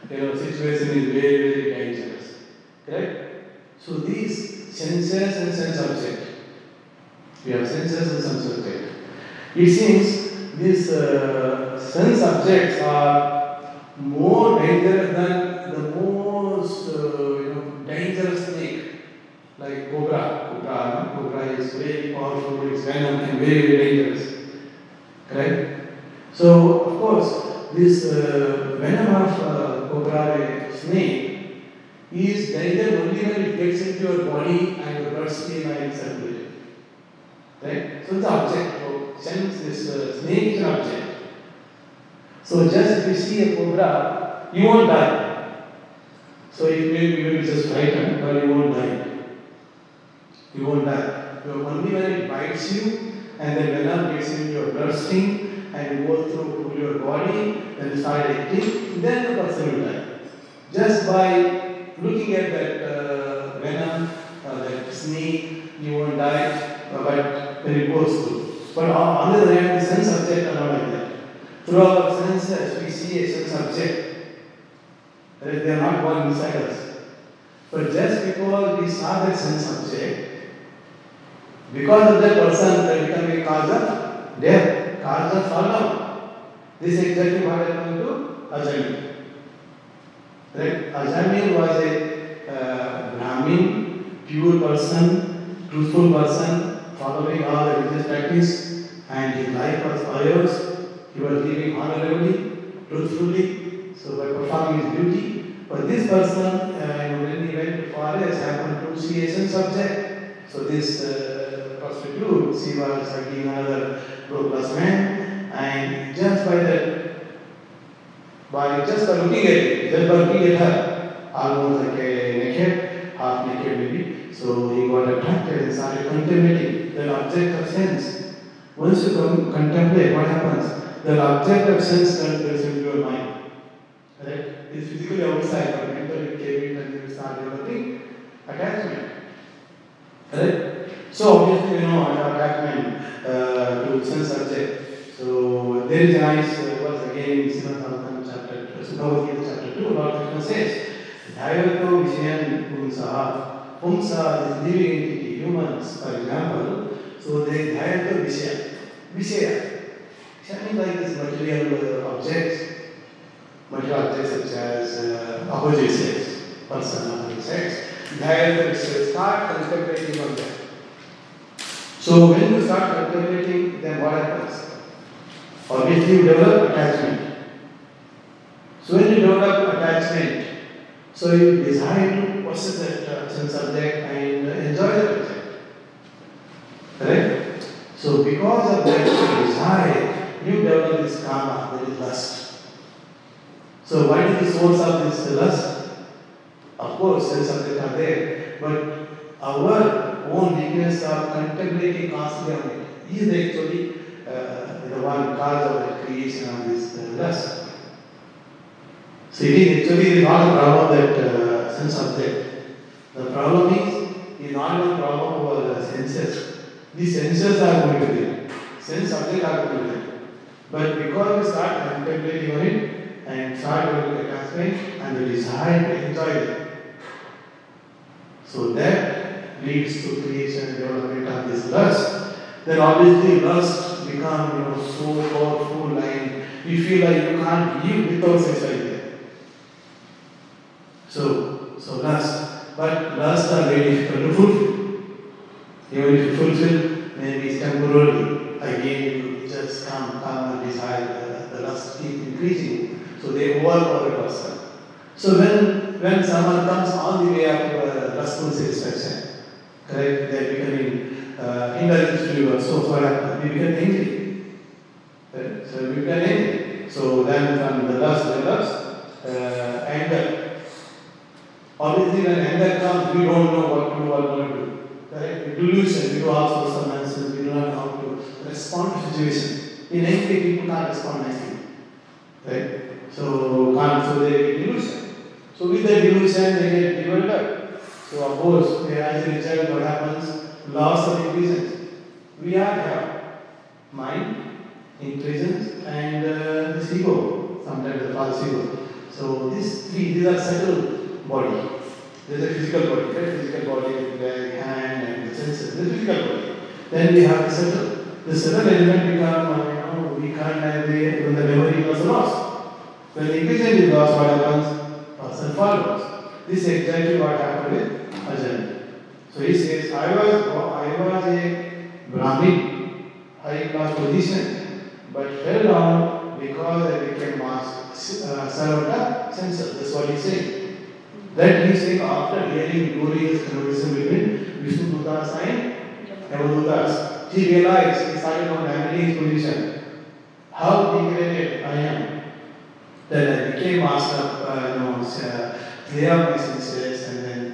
you 0.09 0.17
know, 0.17 0.35
situation 0.35 0.89
is 0.89 1.05
very, 1.13 1.37
very 1.37 1.73
dangerous. 1.73 2.35
Correct? 2.85 3.45
So 3.79 3.93
these 3.99 4.75
senses 4.75 5.37
and 5.37 5.53
sense 5.53 5.79
object. 5.79 6.27
We 7.45 7.51
have 7.51 7.67
senses 7.67 8.13
and 8.13 8.23
sense 8.23 8.57
object. 8.57 8.93
It 9.55 9.69
seems 9.69 10.57
these 10.57 10.91
uh, 10.91 11.79
sense 11.79 12.21
objects 12.23 12.81
are 12.81 13.75
more 13.97 14.59
dangerous 14.59 15.15
than 15.15 15.71
the 15.71 15.95
most 15.95 16.89
uh, 16.89 17.39
you 17.39 17.53
know, 17.53 17.85
dangerous 17.85 18.47
snake, 18.47 19.01
like 19.57 19.91
cobra. 19.91 20.38
Is 21.59 21.73
very 21.73 22.13
powerful, 22.13 22.73
its 22.73 22.85
venom 22.85 23.19
and 23.19 23.39
very, 23.39 23.67
very 23.67 23.97
dangerous. 23.97 24.33
Correct? 25.29 25.91
So, 26.33 26.83
of 26.83 26.99
course, 26.99 27.49
this 27.73 28.05
uh, 28.05 28.77
venom 28.79 29.13
of 29.15 29.39
uh, 29.41 29.89
cobra 29.89 30.71
snake 30.73 31.29
is 32.11 32.49
danger 32.49 33.01
only 33.01 33.23
when 33.23 33.41
it 33.41 33.57
gets 33.57 33.81
into 33.81 34.03
your 34.03 34.25
body 34.25 34.77
and 34.79 35.03
your 35.03 35.11
bloodstream 35.11 35.69
and 35.69 35.93
circulation. 35.93 36.53
Right? 37.61 38.05
So 38.07 38.17
it's 38.17 38.25
an 38.25 38.33
object. 38.33 38.79
So 38.79 39.15
sense 39.19 39.61
this 39.61 39.89
uh, 39.89 40.21
snake 40.21 40.55
is 40.55 40.61
an 40.61 40.65
object. 40.65 41.17
So 42.43 42.69
just 42.69 42.99
if 42.99 43.07
you 43.09 43.15
see 43.15 43.53
a 43.53 43.55
cobra, 43.57 44.49
you 44.53 44.65
won't 44.65 44.87
die. 44.87 45.65
So 46.51 46.67
you 46.69 46.91
may, 46.91 47.05
you 47.05 47.23
may 47.23 47.41
be 47.41 47.45
just 47.45 47.69
frightened, 47.69 48.21
but 48.21 48.43
you 48.43 48.49
won't 48.49 48.73
die. 48.73 49.05
You 50.55 50.65
won't 50.65 50.85
die. 50.85 51.28
You 51.45 51.67
only 51.67 51.93
when 51.93 52.11
it 52.11 52.29
bites 52.29 52.73
you 52.73 53.13
and 53.39 53.57
the 53.57 53.63
venom 53.71 54.15
gets 54.15 54.29
into 54.31 54.51
your 54.53 54.71
bloodstream 54.71 55.71
and 55.73 56.07
goes 56.07 56.31
through 56.33 56.73
your 56.77 56.99
body, 56.99 57.75
then 57.77 57.97
start 57.97 58.29
acting, 58.29 59.01
then 59.01 59.35
the 59.35 59.41
person 59.41 59.79
will 59.81 59.91
die. 59.91 60.05
Just 60.73 61.07
by 61.07 61.89
looking 62.01 62.33
at 62.35 62.51
that 62.51 62.81
uh, 62.83 63.59
venom, 63.59 64.09
uh, 64.45 64.63
that 64.63 64.93
snake, 64.93 65.63
you 65.81 65.97
won't 65.97 66.17
die, 66.17 66.51
uh, 66.91 67.03
but 67.03 67.63
when 67.63 67.75
it 67.75 67.87
goes 67.87 68.27
through. 68.27 68.55
But 68.75 68.89
on, 68.91 69.33
the 69.33 69.41
other 69.41 69.61
hand, 69.61 69.81
the 69.81 69.85
sense 69.85 70.07
object 70.19 70.47
are 70.47 70.55
not 70.55 70.73
like 70.73 70.91
that. 70.91 71.11
Through 71.65 71.81
our 71.81 72.21
senses, 72.21 72.83
we 72.83 72.89
see 72.89 73.23
a 73.23 73.27
sense 73.31 73.55
object. 73.55 74.05
That 75.39 75.63
they 75.63 75.71
are 75.71 75.81
not 75.81 76.03
born 76.03 76.27
inside 76.27 76.55
us. 76.57 76.97
But 77.71 77.91
just 77.91 78.25
because 78.25 78.81
we 78.81 78.89
saw 78.89 79.25
that 79.25 79.37
sense 79.37 79.69
object, 79.79 80.28
because 81.73 82.15
of 82.15 82.21
that 82.21 82.39
person, 82.39 82.87
they 82.87 83.07
become 83.07 83.31
a 83.31 83.45
cause 83.45 83.69
of 83.69 84.41
death, 84.41 85.03
cause 85.03 85.37
of 85.37 85.49
down. 85.49 85.99
This 86.79 86.99
is 86.99 87.09
exactly 87.09 87.45
what 87.45 87.59
happened 87.59 87.97
to 87.99 88.47
Ajami. 88.51 89.09
Right? 90.55 90.93
Ajami 90.93 91.55
was 91.55 91.75
a 91.77 92.49
uh, 92.49 93.17
Brahmin, 93.17 94.23
pure 94.25 94.59
person, 94.59 95.67
truthful 95.69 96.11
person, 96.11 96.95
following 96.95 97.43
all 97.45 97.65
the 97.65 97.75
religious 97.81 98.07
practice, 98.07 98.89
and 99.09 99.35
his 99.35 99.53
life 99.55 99.85
was 99.85 100.03
pious. 100.03 100.87
He 101.13 101.21
was 101.21 101.43
living 101.43 101.75
honorably, 101.75 102.63
truthfully, 102.87 103.93
so 103.95 104.17
by 104.17 104.27
performing 104.39 104.81
his 104.81 104.91
duty. 104.91 105.55
But 105.67 105.87
this 105.87 106.07
person, 106.07 106.71
uh, 106.81 107.19
when 107.21 107.47
he 107.47 107.55
went 107.55 107.75
to 107.75 107.91
forest, 107.91 108.41
happened 108.41 108.87
to 108.87 108.99
see 108.99 109.25
a 109.25 109.29
sense 109.31 109.53
object. 109.55 110.08
So 110.51 110.63
this 110.63 111.03
uh, 111.05 111.77
prostitute, 111.79 112.47
was 112.47 113.11
hugging 113.11 113.49
another 113.49 114.01
low 114.31 114.49
class 114.49 114.73
man, 114.75 115.51
and 115.51 116.15
just 116.15 116.45
by 116.45 116.55
that, 116.55 117.09
by 118.51 118.83
just 118.83 119.05
by 119.05 119.13
looking 119.13 119.45
at 119.45 119.53
it, 119.53 119.91
just 119.91 120.09
by 120.09 120.15
looking 120.15 120.53
at 120.53 120.59
her, 120.59 121.31
almost 121.35 121.85
like 121.85 121.99
a 121.99 122.37
naked, 122.39 123.13
half 123.15 123.45
naked 123.45 123.77
maybe. 123.77 124.33
So 124.33 124.69
he 124.69 124.87
got 124.87 125.07
attracted 125.09 125.61
and 125.61 125.73
started 125.73 126.07
contemplating 126.07 126.95
the 126.95 127.13
object 127.13 127.61
of 127.61 127.69
sense. 127.69 128.33
Once 128.75 129.07
you 129.07 129.15
con- 129.15 129.53
contemplate, 129.53 130.15
what 130.15 130.25
happens? 130.25 131.03
The 131.03 131.21
object 131.21 131.69
of 131.69 131.83
sense 131.83 132.21
enters 132.21 132.65
into 132.65 132.81
your 132.81 133.05
mind. 133.05 133.51
Right? 134.23 134.45
It's 134.73 134.89
physically 134.89 135.23
outside, 135.23 135.73
but 135.73 135.93
mentally 135.93 136.29
it 136.29 136.39
came 136.39 136.71
in 136.71 136.77
and 136.81 136.93
you 137.07 137.13
start 137.13 137.43
developing 137.43 138.01
attachment. 138.47 139.08
Right? 140.31 140.89
So 141.11 141.37
obviously, 141.37 141.81
you 141.81 141.87
know, 141.87 142.03
attachment 142.11 143.25
uh, 143.25 143.85
to 143.85 144.05
sense 144.05 144.39
object. 144.39 145.17
So 145.17 145.87
there 145.87 146.01
is 146.01 146.15
a 146.15 146.19
nice 146.19 146.59
uh, 146.59 146.75
verse 146.81 147.11
again 147.11 147.39
in 147.39 147.49
Srimad 147.49 148.25
chapter, 148.25 148.67
Bhagavad 148.97 149.35
Gita 149.35 149.55
chapter 149.55 149.73
2, 149.73 149.89
Lord 149.89 150.15
Krishna 150.15 150.41
says, 150.41 150.89
Dhyayato 151.35 152.05
Vishayan 152.05 152.69
Pumsa. 152.69 153.79
Pumsa 153.81 154.45
is 154.45 154.63
living 154.63 155.03
entity, 155.03 155.35
humans, 155.39 156.01
for 156.01 156.15
example. 156.17 156.97
So 157.19 157.45
they 157.45 157.75
Dhyayato. 157.75 158.69
Vishaya. 159.15 159.79
Vishaya 160.43 160.65
means 160.65 160.79
like 160.79 160.99
this 160.99 161.17
material 161.17 162.05
uh, 162.05 162.17
objects, 162.17 162.63
material 163.69 164.07
objects 164.09 164.31
such 164.31 164.57
as 164.57 164.97
uh, 165.05 165.49
opposite 165.51 165.91
sex, 165.91 166.41
person, 166.67 167.19
opposite 167.19 167.41
sex. 167.41 167.88
Dhyayato 168.17 168.71
Vishaya. 168.71 169.11
Start 169.11 169.55
contemplating 169.55 170.21
on 170.21 170.35
that. 170.35 170.51
So 171.99 172.31
when 172.31 172.53
you 172.53 172.65
start 172.65 173.11
contemplating, 173.11 173.81
then 173.81 174.01
what 174.01 174.13
happens? 174.13 174.65
Obviously 175.69 176.17
you 176.17 176.23
develop 176.23 176.71
attachment. 176.71 177.37
So 178.83 178.95
when 178.95 179.09
you 179.09 179.15
develop 179.19 179.75
attachment, 179.75 180.47
so 181.13 181.33
you 181.33 181.63
desire 181.63 182.25
to 182.25 182.43
possess 182.43 183.05
that 183.05 183.09
uh, 183.09 183.29
sense 183.29 183.53
object 183.53 183.97
and 183.97 184.47
enjoy 184.47 184.87
that 184.87 185.19
object. 185.19 185.45
Correct? 186.97 187.67
So 187.97 188.23
because 188.23 188.79
of 188.79 188.85
that 188.85 189.45
desire, 189.45 190.31
you 190.45 190.63
develop 190.63 191.01
this 191.01 191.23
kama, 191.23 191.77
that 191.77 191.89
is 191.89 191.99
lust. 191.99 192.61
So 193.85 194.09
why 194.09 194.25
what 194.25 194.41
is 194.41 194.53
the 194.53 194.59
source 194.59 194.79
of 194.79 195.03
this 195.03 195.31
lust? 195.31 195.68
Of 196.79 196.97
course, 196.97 197.31
sense 197.31 197.51
objects 197.51 197.81
are 197.81 197.97
there, 197.97 198.57
but 198.61 199.09
our 199.41 200.29
own 200.31 200.55
weakness 200.55 201.03
of 201.03 201.33
contemplating 201.33 202.11
constantly 202.11 202.53
on 202.55 202.69
it 202.69 203.11
is 203.11 203.27
actually 203.29 203.99
uh, 204.25 204.87
the 204.87 205.01
one 205.01 205.35
cause 205.35 205.65
of 205.65 205.75
the 205.87 206.05
creation 206.05 206.49
of 206.49 206.69
this 206.69 206.97
uh, 206.97 207.21
lust. 207.21 207.65
So 209.31 209.43
it 209.43 209.55
is 209.55 209.89
actually 209.89 210.23
not 210.23 210.47
a 210.47 210.53
problem 210.53 210.91
that 210.95 211.17
uh, 211.19 211.77
sense 211.77 211.99
object. 211.99 212.45
The 213.13 213.25
problem 213.31 213.73
is, 213.73 214.39
is 214.39 214.53
not 214.53 214.79
a 214.79 214.95
problem 214.97 215.33
over 215.33 215.73
the 215.73 215.83
senses. 215.83 216.63
The 216.95 217.05
senses 217.05 217.61
are 217.61 217.81
going 217.81 217.99
to 217.99 218.07
be. 218.07 218.49
Sense 218.79 219.11
object 219.11 219.43
are 219.43 219.65
going 219.65 219.85
to 219.85 219.93
be. 219.93 220.05
But 220.71 220.97
because 220.97 221.37
we 221.37 221.43
start 221.43 221.83
contemplating 221.83 222.51
on 222.51 222.61
it 222.61 222.99
and 223.25 223.57
start 223.57 223.93
with 223.93 224.13
the 224.13 224.27
attachment 224.27 225.01
and 225.01 225.17
the 225.17 225.25
desire 225.25 225.83
to 225.83 226.07
enjoy 226.07 226.29
it. 226.29 226.68
So 228.49 228.73
that 228.73 229.63
leads 229.63 230.01
to 230.03 230.21
creation 230.23 230.69
and 230.69 230.77
development 230.79 231.27
of 231.27 231.51
this 231.51 231.69
lust. 231.71 232.35
Then 232.65 232.79
obviously 232.79 233.41
lust 233.41 234.09
become 234.09 234.57
you 234.57 234.65
know 234.65 234.87
so 234.87 235.13
powerful 235.29 235.97
and 235.99 236.43
you 236.65 236.83
feel 236.83 237.05
like 237.05 237.31
you 237.31 237.43
can't 237.43 237.85
live 237.85 238.21
without 238.21 238.39
sex 238.39 238.59
sexuality. 238.59 239.01
So 241.07 241.75
so 241.77 241.97
lust. 241.97 242.75
But 242.75 243.17
lust 243.19 243.51
are 243.53 243.69
very 243.69 243.91
difficult 243.91 244.19
to 244.23 244.33
fulfill. 244.33 244.69
Even 245.91 246.15
if 246.15 246.25
you 246.25 246.37
fulfill, 246.37 247.17
maybe 247.17 247.49
it's 247.49 247.61
temporarily. 247.61 248.57
Again 248.59 249.03
you 249.13 249.47
just 249.47 249.87
come, 249.87 250.21
come 250.21 250.59
and 250.59 250.71
desire 250.71 251.49
the, 251.51 251.55
the 251.57 251.67
lust 251.67 252.01
keep 252.01 252.15
increasing. 252.15 253.05
So 253.21 253.31
they 253.31 253.59
overpower 253.61 254.07
a 254.07 254.23
person. 254.23 254.59
So 255.15 255.37
when 255.37 255.99
when 256.01 256.23
someone 256.23 256.65
comes 256.65 256.91
all 256.91 257.23
the 257.23 257.31
way 257.31 257.45
up 257.49 257.71
to 257.71 257.88
uh, 258.19 258.23
lustful 258.23 258.51
satisfaction, 258.51 259.43
correct, 259.87 260.31
they're 260.31 260.53
becoming 260.55 261.35
uh, 261.39 261.77
hindrance 261.77 262.21
to 262.21 262.41
you. 262.41 262.61
So 262.61 262.81
for 262.81 262.97
example, 262.97 263.43
we 263.43 263.55
become 263.55 263.73
angry. 263.73 264.45
Right? 265.33 265.67
So 265.67 265.89
we 265.89 265.95
become 265.95 266.19
angry. 266.19 266.89
So 266.89 267.23
then 267.23 267.57
from 267.57 267.87
the 267.87 267.99
lust 267.99 268.25
develops 268.25 269.25
uh, 269.25 269.85
anger. 269.87 270.61
Obviously, 271.79 272.23
when 272.23 272.39
anger 272.39 272.79
comes, 272.79 273.15
we 273.15 273.23
don't 273.23 273.53
know 273.53 273.67
what 273.67 273.97
do, 273.97 274.03
what 274.09 274.21
not 274.21 274.47
to 274.47 274.53
do. 274.53 274.89
Correct? 275.09 275.55
Delusion, 275.55 276.13
we 276.13 276.19
do 276.19 276.29
also 276.29 276.81
some 276.81 276.91
answers, 276.91 277.31
we 277.31 277.43
do 277.43 277.53
not 277.53 277.67
know 277.67 277.79
how 277.79 277.87
to 278.01 278.49
respond 278.49 278.93
to 278.93 279.11
situation. 279.11 279.87
In 279.91 280.05
angry, 280.05 280.41
people 280.41 280.67
can't 280.67 280.89
respond 280.89 281.27
nicely. 281.27 281.57
Right? 282.45 282.81
So, 283.13 283.73
can't, 283.75 284.05
so 284.05 284.19
they 284.19 284.29
get 284.31 284.65
delusion. 284.65 285.15
So 285.57 285.69
with 285.69 285.83
the 285.83 286.01
delusion, 286.01 286.55
they 286.55 286.69
get 286.69 287.05
bewildered. 287.05 287.58
So 288.09 288.25
of 288.25 288.39
course, 288.39 288.89
as 288.89 289.27
a 289.27 289.31
result, 289.31 289.69
what 289.69 289.83
happens? 289.83 290.49
Loss 290.69 291.09
of 291.09 291.25
intelligence. 291.27 291.91
We 292.41 292.55
are 292.55 292.73
here. 292.73 293.39
Mind, 293.91 294.65
intelligence, 294.99 295.85
and 295.85 296.25
uh, 296.25 296.73
this 296.73 296.91
ego. 296.91 297.61
Sometimes 297.63 298.01
the 298.01 298.13
false 298.15 298.43
ego. 298.47 298.87
So 299.11 299.49
these 299.51 299.91
three, 299.91 300.13
these 300.13 300.25
are 300.25 300.39
subtle 300.39 301.19
body. 301.27 301.69
There's 302.27 302.43
a 302.43 302.53
physical 302.55 302.95
body, 302.95 303.11
right? 303.15 303.41
Physical 303.41 303.75
body, 303.75 303.93
the 304.17 304.61
hand 304.63 305.07
and 305.07 305.29
the 305.29 305.35
senses. 305.35 305.75
The 305.75 305.93
physical 305.93 306.15
body. 306.15 306.55
Then 306.89 307.13
we 307.13 307.23
have 307.25 307.45
the 307.45 307.51
subtle. 307.51 308.05
The 308.25 308.35
subtle 308.35 308.73
element 308.73 309.13
become, 309.13 309.59
you 309.59 309.73
know, 309.75 310.17
we 310.19 310.29
can't 310.29 310.61
have 310.61 310.87
the, 310.87 311.25
when 311.25 311.35
the 311.35 311.43
memory 311.43 311.83
was 311.83 312.03
lost. 312.05 312.71
When 313.13 313.27
the 313.27 313.37
intelligence 313.37 313.81
is 313.81 313.93
lost, 313.93 314.13
what 314.17 314.29
happens? 314.31 315.19
Person 315.19 315.53
follows. 315.53 316.33
This 316.47 316.63
is 316.63 316.69
exactly 316.69 317.19
what 317.19 317.39
happened 317.39 317.75
with 317.75 317.98
Ajahn. 318.31 318.79
So 319.31 319.41
he 319.41 319.53
says, 319.55 319.91
I 319.93 320.15
was, 320.15 320.47
I 320.47 321.01
was 321.01 321.25
a 321.25 321.89
Brahmin, 322.09 323.11
high 323.41 323.67
class 323.67 323.95
position, 323.95 324.91
but 325.13 325.27
fell 325.43 325.63
down 325.63 326.39
because 326.39 326.93
I 326.93 327.05
became 327.05 327.37
master, 327.39 328.33
uh, 328.33 328.49
servant 328.49 329.35
censor. 329.35 329.73
That's 329.73 329.93
what 329.93 330.09
he's 330.09 330.23
saying. 330.23 330.77
Then 331.35 331.71
he's 331.71 331.81
saying 331.81 332.01
after 332.01 332.49
hearing 332.49 332.99
glorious 332.99 333.47
conversation 333.49 333.95
between 333.95 334.63
Vishnu 334.63 335.03
Dutas 335.03 335.35
and 335.45 335.75
Yamadutas. 336.31 337.31
He 337.31 337.55
realized, 337.55 338.11
he 338.11 338.17
started 338.19 338.49
on 338.49 338.97
his 338.97 339.17
position. 339.17 339.83
How 340.51 340.97
degraded 340.97 341.63
I 341.63 341.75
am. 341.75 342.21
Then 343.09 343.53
I 343.53 343.55
became 343.55 343.79
master 343.79 344.21
uh, 344.47 344.73
you 344.73 344.79
know, 344.79 344.95
uh, 345.01 345.57
clear 345.87 346.17
my 346.17 346.37
senses 346.37 346.98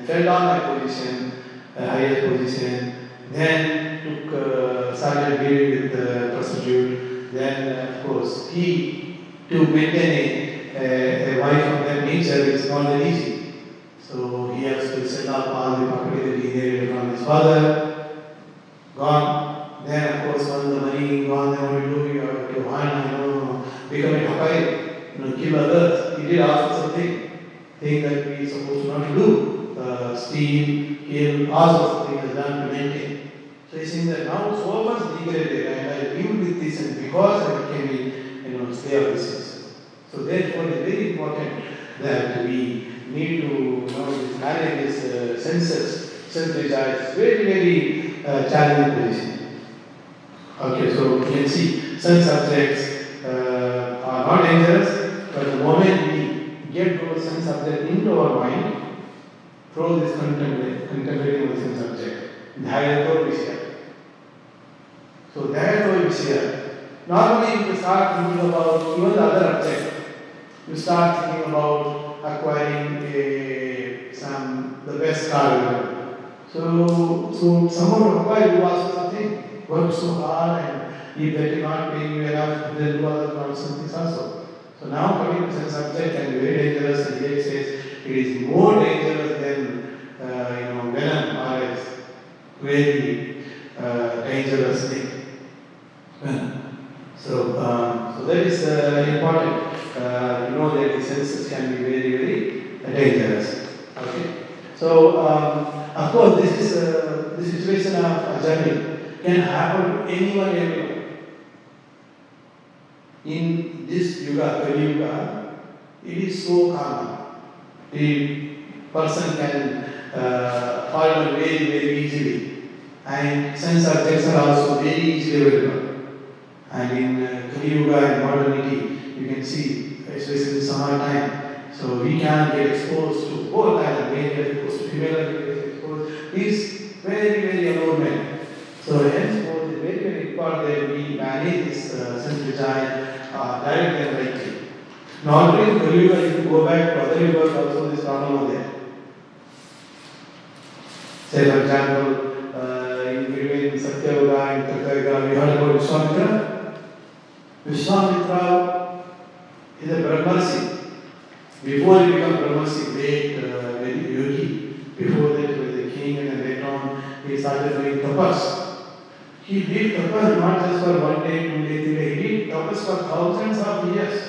fell 0.05 0.23
down 0.23 0.45
my 0.45 0.79
position, 0.79 1.31
higher 1.77 2.27
position. 2.29 3.09
Then 3.31 3.95
took, 4.05 4.33
uh, 4.33 4.95
started 4.95 5.39
dealing 5.39 5.81
with 5.81 5.91
the 5.91 6.29
prostitute. 6.33 7.33
Then, 7.33 7.77
uh, 7.77 7.97
of 7.97 8.05
course, 8.05 8.51
he, 8.51 9.17
to 9.49 9.67
maintain 9.67 10.75
a, 10.75 11.37
a, 11.37 11.41
wife 11.41 11.65
of 11.65 11.85
that 11.85 12.05
nature 12.05 12.35
is 12.35 12.69
not 12.69 12.83
that 12.83 13.01
easy. 13.01 13.53
So 13.99 14.53
he 14.53 14.63
has 14.65 14.91
to 14.91 15.07
set 15.07 15.27
up 15.27 15.47
all 15.47 15.77
the 15.77 15.87
property 15.87 16.29
that 16.29 16.39
he 16.39 16.51
inherited 16.51 16.89
from 16.89 17.09
his 17.09 17.25
father. 17.25 18.07
Gone. 18.95 19.83
Then, 19.85 20.27
of 20.27 20.31
course, 20.31 20.49
all 20.49 20.61
the 20.61 20.81
money 20.81 21.27
gone, 21.27 21.51
then 21.55 21.73
what 21.73 21.81
do 21.81 21.89
you 21.89 21.95
do? 21.95 22.13
You 22.13 22.21
have 22.21 22.55
to 22.55 22.69
hunt, 22.69 23.11
you 23.11 23.17
know, 23.17 23.65
become 23.89 24.15
a 24.15 24.19
hakai, 24.19 25.17
you 25.17 25.25
know, 25.25 25.35
kill 25.35 25.59
others. 25.59 26.19
He 26.19 26.27
did 26.27 26.39
ask 26.39 26.75
sorts 26.75 26.87
of 26.87 26.95
things, 26.95 27.31
things 27.79 28.03
that 28.03 28.39
we 28.39 28.47
supposed 28.47 28.87
not 28.87 29.07
to 29.07 29.15
do. 29.15 29.54
Steal, 30.17 30.95
kill, 31.07 31.53
all 31.53 31.77
sorts 31.77 31.93
of 31.93 32.07
things 32.09 32.29
is 32.29 32.35
done 32.35 32.67
to 32.67 32.73
maintain. 32.73 33.31
So 33.71 33.77
he's 33.77 33.91
saying 33.91 34.07
that 34.07 34.25
now 34.25 34.55
so 34.55 34.83
much 34.83 35.19
degraded 35.19 35.67
and 35.67 35.89
I 35.89 36.13
live 36.13 36.39
with 36.39 36.61
this 36.61 36.81
and 36.81 37.03
because 37.03 37.41
I 37.41 37.71
became 37.71 37.89
a 38.45 38.49
you 38.49 38.57
know, 38.57 38.73
slave 38.73 39.07
of 39.07 39.13
this. 39.13 39.75
So 40.11 40.23
therefore 40.23 40.65
it's 40.69 40.77
very 40.77 41.11
important 41.11 41.65
that 42.01 42.45
we 42.45 42.87
need 43.07 43.41
to 43.41 43.47
you 43.47 43.85
know, 43.85 44.37
manage 44.39 44.85
these 44.85 45.05
uh, 45.05 45.39
senses, 45.39 46.11
sense 46.31 46.53
desires. 46.53 47.15
Very, 47.15 47.45
very 47.45 48.25
uh, 48.25 48.49
challenging 48.49 49.07
position. 49.07 49.61
Okay, 50.59 50.95
so 50.95 51.17
you 51.17 51.25
can 51.25 51.47
see 51.47 51.99
sense 51.99 52.29
objects 52.29 53.25
uh, 53.25 54.01
are 54.05 54.25
not 54.27 54.43
dangerous, 54.43 55.33
but 55.33 55.45
the 55.45 55.57
moment 55.57 56.13
we 56.13 56.71
get 56.71 57.01
those 57.01 57.23
sense 57.23 57.47
objects 57.47 57.89
into 57.89 58.19
our 58.19 58.39
mind, 58.39 58.84
through 59.75 59.99
this 59.99 60.17
contemplating, 60.17 61.49
of 61.49 61.55
the 61.55 61.61
sense 61.61 61.81
object, 61.81 62.31
Dhyato 62.61 63.29
Vishya. 63.29 63.75
So 65.33 65.41
Dhyato 65.47 66.07
Vishya. 66.07 66.61
Normally 67.09 67.67
you 67.67 67.75
start 67.75 68.25
thinking 68.25 68.49
about 68.49 68.97
even 68.97 69.11
the 69.11 69.21
other 69.21 69.57
object. 69.57 69.93
You 70.69 70.77
start 70.77 71.25
thinking 71.25 71.51
about 71.51 72.19
acquiring 72.23 73.03
a, 73.03 74.13
some 74.13 74.81
the 74.85 74.97
best 74.97 75.29
car. 75.29 76.15
So 76.51 77.29
so 77.33 77.67
someone 77.67 78.19
acquire 78.19 78.55
you 78.55 78.63
ask 78.63 78.95
something 78.95 79.67
work 79.67 79.91
so 79.91 80.13
hard 80.13 80.63
and 80.63 81.21
if 81.21 81.37
they 81.37 81.49
cannot 81.55 81.91
pay 81.91 82.07
you 82.07 82.21
enough, 82.21 82.77
then 82.77 82.99
do 82.99 83.07
other 83.07 83.53
things 83.53 83.93
also. 83.93 84.47
So 84.79 84.87
now 84.87 85.17
coming 85.17 85.49
to 85.49 85.53
sense 85.53 85.75
object 85.75 86.15
can 86.15 86.31
be 86.31 86.39
very 86.39 86.57
dangerous 86.73 87.09
and 87.09 87.19
here 87.19 87.37
it 87.37 87.43
says 87.43 87.85
it 88.05 88.17
is 88.17 88.41
more 88.47 88.75
dangerous 88.75 89.34
you 90.49 90.73
know 90.73 90.91
venom 90.91 91.35
a 91.37 91.75
very 92.61 93.43
dangerous 94.27 94.89
thing. 94.89 95.15
So, 97.17 97.57
um, 97.59 98.13
so 98.15 98.25
that 98.25 98.37
is 98.45 98.67
uh, 98.67 99.03
important. 99.07 99.73
Uh, 99.97 100.47
you 100.49 100.57
know 100.57 100.69
that 100.77 100.97
the 100.97 101.03
senses 101.03 101.49
can 101.49 101.71
be 101.71 101.83
very, 101.83 102.11
very 102.11 102.93
dangerous. 102.93 103.67
Okay. 103.97 104.45
So, 104.75 105.25
um, 105.25 105.65
of 105.95 106.11
course, 106.11 106.41
this 106.41 106.59
is 106.59 106.77
uh, 106.77 107.33
the 107.37 107.43
situation 107.43 107.95
of 107.95 108.37
Ajahn 108.37 109.21
can 109.23 109.41
happen 109.41 110.05
to 110.05 110.13
anyone, 110.13 110.49
everyone. 110.55 111.03
In 113.23 113.87
this 113.87 114.21
yuga, 114.21 114.61
Kali 114.61 114.93
Yuga, 114.93 115.55
it 116.05 116.17
is 116.17 116.47
so 116.47 116.77
common. 116.77 117.17
The 117.91 118.57
person 118.93 119.37
can 119.37 119.94
uh, 120.15 120.91
fall 120.91 121.09
down 121.09 121.35
very, 121.35 121.65
very 121.65 122.05
easily. 122.05 122.69
And 123.05 123.57
sense 123.57 123.87
objects 123.87 124.27
are 124.27 124.49
also 124.49 124.81
very 124.81 125.01
easily 125.01 125.47
available. 125.47 125.95
And 126.71 126.97
in 126.97 127.23
uh, 127.23 127.51
Kali 127.53 127.69
Yuga 127.69 127.97
and 127.97 128.23
modernity, 128.23 129.19
you 129.19 129.27
can 129.27 129.43
see, 129.43 129.99
especially 130.07 130.59
in 130.59 130.61
summer 130.61 130.97
time, 130.97 131.71
so 131.71 132.03
we 132.03 132.19
can 132.19 132.51
get 132.51 132.67
exposed 132.67 133.27
to 133.29 133.51
both 133.51 133.85
either 133.85 134.09
male 134.11 134.35
get 134.35 134.47
exposed 134.47 134.83
to 134.83 134.89
female 134.89 135.31
get 135.31 135.67
exposed. 135.67 136.33
Is 136.33 136.75
very, 137.03 137.41
very 137.41 137.77
alone 137.77 138.39
So 138.81 139.09
henceforth, 139.09 139.71
it's 139.71 139.81
very, 139.81 139.99
very 139.99 140.31
important 140.31 140.67
that 140.67 140.89
we 140.89 141.15
manage 141.15 141.65
this 141.65 141.93
uh, 141.93 142.21
sense 142.21 142.39
design 142.39 142.87
uh, 143.33 143.63
directly 143.63 144.07
and 144.07 144.17
rightly. 144.17 144.53
Not 145.23 145.55
only 145.55 145.71
in 145.71 145.79
Kali 145.79 146.01
Yuga, 146.03 146.25
if 146.25 146.43
you 146.43 146.49
go 146.49 146.65
back 146.65 146.93
to 146.93 147.01
other 147.01 147.15
yugas, 147.15 147.55
also 147.55 147.89
this 147.89 148.03
problem 148.03 148.41
was 148.41 148.51
there. 148.53 148.74
Say, 151.35 151.51
for 151.51 151.63
example, 151.63 152.53
uh, 152.55 153.09
in 153.09 153.25
between 153.25 153.77
Satya 153.77 154.19
and 154.23 154.85
Treta 154.85 155.27
we 155.27 155.35
heard 155.35 155.57
about 155.57 155.75
Vishwamitra. 155.75 156.77
Vishwamitra 157.67 159.03
is 159.83 159.89
a 159.89 159.95
Brahmarsi. 159.95 160.93
Before 161.61 161.99
he 161.99 162.13
became 162.13 162.37
Brahmasi, 162.37 162.93
great 162.93 163.43
uh, 163.43 163.73
very 163.79 164.15
yogi, 164.15 164.79
before 164.97 165.33
that 165.33 165.49
he 165.49 165.59
was 165.59 165.75
a 165.75 165.91
king 165.91 166.19
and 166.19 166.39
later 166.39 166.67
on 166.67 167.03
he 167.27 167.37
started 167.37 167.81
doing 167.81 167.99
tapas. 167.99 168.95
He 169.43 169.63
did 169.63 169.99
tapas 169.99 170.39
not 170.39 170.69
just 170.69 170.85
for 170.85 171.01
one 171.01 171.27
day, 171.27 171.49
two 171.49 171.67
day, 171.67 171.83
three 171.83 171.95
day, 171.95 172.15
he 172.15 172.21
did 172.21 172.49
tapas 172.49 172.77
for 172.77 173.03
thousands 173.09 173.59
of 173.59 173.93
years. 173.93 174.21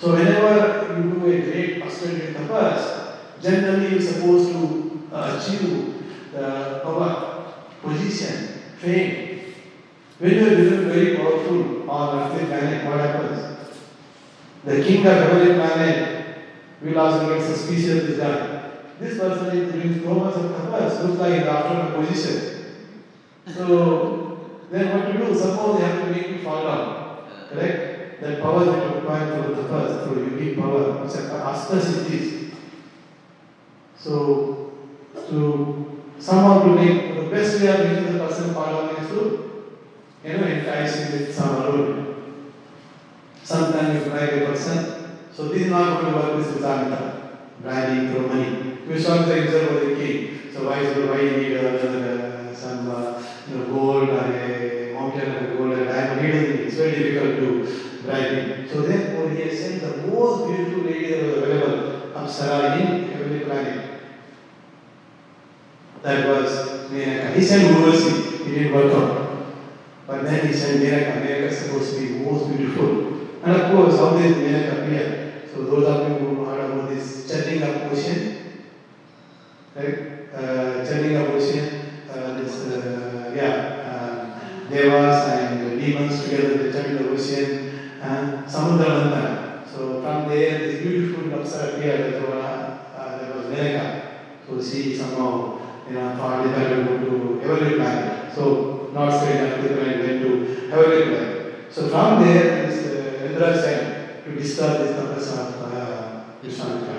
So 0.00 0.14
whenever 0.14 0.96
you 0.96 1.02
do 1.12 1.26
a 1.26 1.40
great 1.42 1.82
austerity 1.82 2.32
tapas, 2.32 3.18
generally 3.42 3.90
you're 3.90 4.00
supposed 4.00 4.52
to 4.52 4.81
uh, 4.81 4.81
Uh, 5.12 5.38
achieve 5.38 6.02
the 6.32 6.42
uh, 6.42 6.80
power, 6.80 7.52
position, 7.82 8.62
fame. 8.78 9.54
When 10.18 10.30
you 10.30 10.44
become 10.56 10.88
very 10.88 11.16
powerful 11.16 11.90
on 11.90 12.32
earthly 12.32 12.46
planet, 12.46 12.86
what 12.86 12.98
happens? 12.98 13.58
The 14.64 14.82
king 14.82 15.06
of 15.06 15.12
heavenly 15.12 15.54
planet 15.54 16.38
will 16.80 16.98
also 16.98 17.28
get 17.28 17.44
suspicious 17.44 18.06
this 18.06 18.18
guy. 18.18 18.70
This 18.98 19.18
person 19.18 19.48
is 19.58 19.72
doing 19.72 20.02
so 20.02 20.14
much 20.14 20.34
of 20.36 20.50
tapas, 20.52 21.04
looks 21.04 21.18
like 21.18 21.40
he's 21.40 21.46
after 21.46 21.78
a 21.78 22.00
position. 22.00 22.64
So 23.46 24.56
then 24.70 24.96
what 24.96 25.12
to 25.12 25.18
do? 25.18 25.34
Suppose 25.38 25.78
they 25.78 25.84
have 25.84 26.04
to 26.06 26.10
make 26.10 26.28
you 26.28 26.38
fall 26.38 26.62
down. 26.62 27.26
Correct? 27.50 28.22
That 28.22 28.40
power 28.40 28.64
that 28.64 28.76
you 28.76 28.98
acquire 28.98 29.42
through 29.42 29.56
tapas, 29.56 30.04
through 30.04 30.36
unique 30.36 30.56
power, 30.56 31.04
which 31.04 31.16
are 31.16 31.42
asta 31.42 31.76
siddhis. 31.76 32.54
So 33.98 34.61
to 35.30 36.02
somehow 36.18 36.64
to 36.64 36.74
make 36.74 37.14
the 37.16 37.22
best 37.30 37.60
way 37.60 37.68
of 37.68 37.78
making 37.90 38.12
the 38.12 38.24
person 38.24 38.54
fall 38.54 38.66
down 38.66 39.02
is 39.02 39.08
to 39.10 39.74
you 40.24 40.32
know 40.38 40.46
entice 40.46 40.96
him 40.96 41.20
with 41.20 41.34
some. 41.34 42.12
Sometimes 43.44 44.04
you 44.04 44.10
bribe 44.10 44.34
a 44.34 44.46
person. 44.46 45.18
So 45.32 45.48
this 45.48 45.62
is 45.62 45.70
not 45.70 46.00
going 46.00 46.12
to 46.12 46.18
work 46.18 46.36
with 46.36 46.46
Siddhanta, 46.46 47.38
bribing 47.60 48.12
through 48.12 48.28
money. 48.28 48.78
We 48.86 49.00
saw 49.00 49.22
the 49.22 49.34
himself 49.34 49.72
was 49.72 49.88
the 49.88 49.94
king. 49.96 50.50
So 50.52 50.68
why 50.68 50.78
is 50.80 50.96
why 51.08 51.20
you 51.20 51.36
need 51.38 51.56
uh, 51.56 52.54
some 52.54 52.90
uh, 52.90 53.22
you 53.50 53.64
gold 53.66 54.08
or 54.10 54.24
a 54.32 54.94
mountain 54.94 55.36
of 55.36 55.58
gold 55.58 55.72
or 55.72 55.84
diamond? 55.84 56.20
He 56.24 56.32
doesn't. 56.32 56.60
It's 56.60 56.74
very 56.76 56.92
difficult 56.92 57.36
to 57.40 58.02
bribe 58.04 58.30
him. 58.32 58.68
So 58.68 58.82
therefore 58.82 59.30
he 59.30 59.42
has 59.42 59.58
sent 59.58 59.82
the 59.82 60.06
most 60.06 60.46
beautiful 60.48 60.84
lady 60.84 61.14
that 61.14 61.24
was 61.24 61.36
available, 61.38 62.10
Apsara 62.14 62.80
in 62.80 63.08
heavenly 63.10 63.40
planet. 63.40 63.91
That 66.02 66.28
was 66.28 66.90
Menaka. 66.90 67.34
He 67.34 67.42
sent 67.42 67.76
Urvashi. 67.76 68.44
He 68.44 68.54
didn't 68.54 68.74
work 68.74 68.92
out. 68.92 69.56
But 70.06 70.24
then 70.24 70.46
he 70.46 70.52
sent 70.52 70.82
Menaka. 70.82 71.22
Menaka 71.22 71.48
is 71.50 71.58
supposed 71.58 71.94
to 71.94 72.00
be 72.00 72.24
most 72.24 72.48
beautiful. 72.48 73.28
And 73.42 73.56
of 73.56 73.72
course, 73.72 73.96
how 73.96 74.16
did 74.16 74.36
Menaka 74.36 74.84
appear? 74.84 75.42
So 75.52 75.64
those 75.64 75.86
of 75.86 76.08
you 76.08 76.26
who 76.26 76.44
heard 76.44 76.70
about 76.70 76.88
this 76.88 77.30
churning 77.30 77.62
of 77.62 77.92
ocean, 77.92 78.64
right? 79.76 80.12
Uh, 80.34 80.84
churning 80.84 81.16
uh, 81.16 82.40
this, 82.40 82.66
uh, 82.66 83.32
yeah, 83.34 83.54
uh, 83.88 84.68
devas 84.70 85.28
and 85.28 85.78
demons 85.78 86.24
together, 86.24 86.56
they 86.56 86.72
churned 86.72 86.98
the 86.98 87.10
ocean, 87.10 87.90
and 88.00 88.44
Samudra. 88.44 89.64
So 89.66 90.02
from 90.02 90.28
there, 90.28 90.58
this 90.58 90.82
beautiful 90.82 91.24
Apsara 91.24 91.76
appeared, 91.76 92.14
that 92.14 92.22
was, 92.22 92.44
uh, 92.44 93.18
that 93.20 93.36
was 93.36 93.46
Menaka. 93.46 94.02
So 94.46 94.60
she 94.62 94.94
somehow, 94.94 95.61
you 95.88 95.94
know, 95.94 96.16
thought 96.16 96.46
if 96.46 96.52
I 96.56 96.64
better 96.64 96.84
go 96.84 96.98
to 96.98 97.38
heavenly 97.40 97.76
planet. 97.76 98.32
So 98.34 98.90
not 98.92 99.10
straight 99.10 99.40
up, 99.40 99.60
they 99.60 99.74
went 99.74 100.22
to 100.22 100.68
heavenly 100.70 101.02
planet. 101.10 101.54
So 101.70 101.88
from 101.88 102.22
there, 102.24 102.66
this 102.66 102.86
uh, 102.86 103.26
Indra 103.26 103.54
said 103.60 104.24
to 104.24 104.34
disturb 104.36 104.78
this 104.78 104.96
tapas 104.96 105.28
of 105.38 105.72
uh, 105.72 106.24
Vishwamitra. 106.42 106.98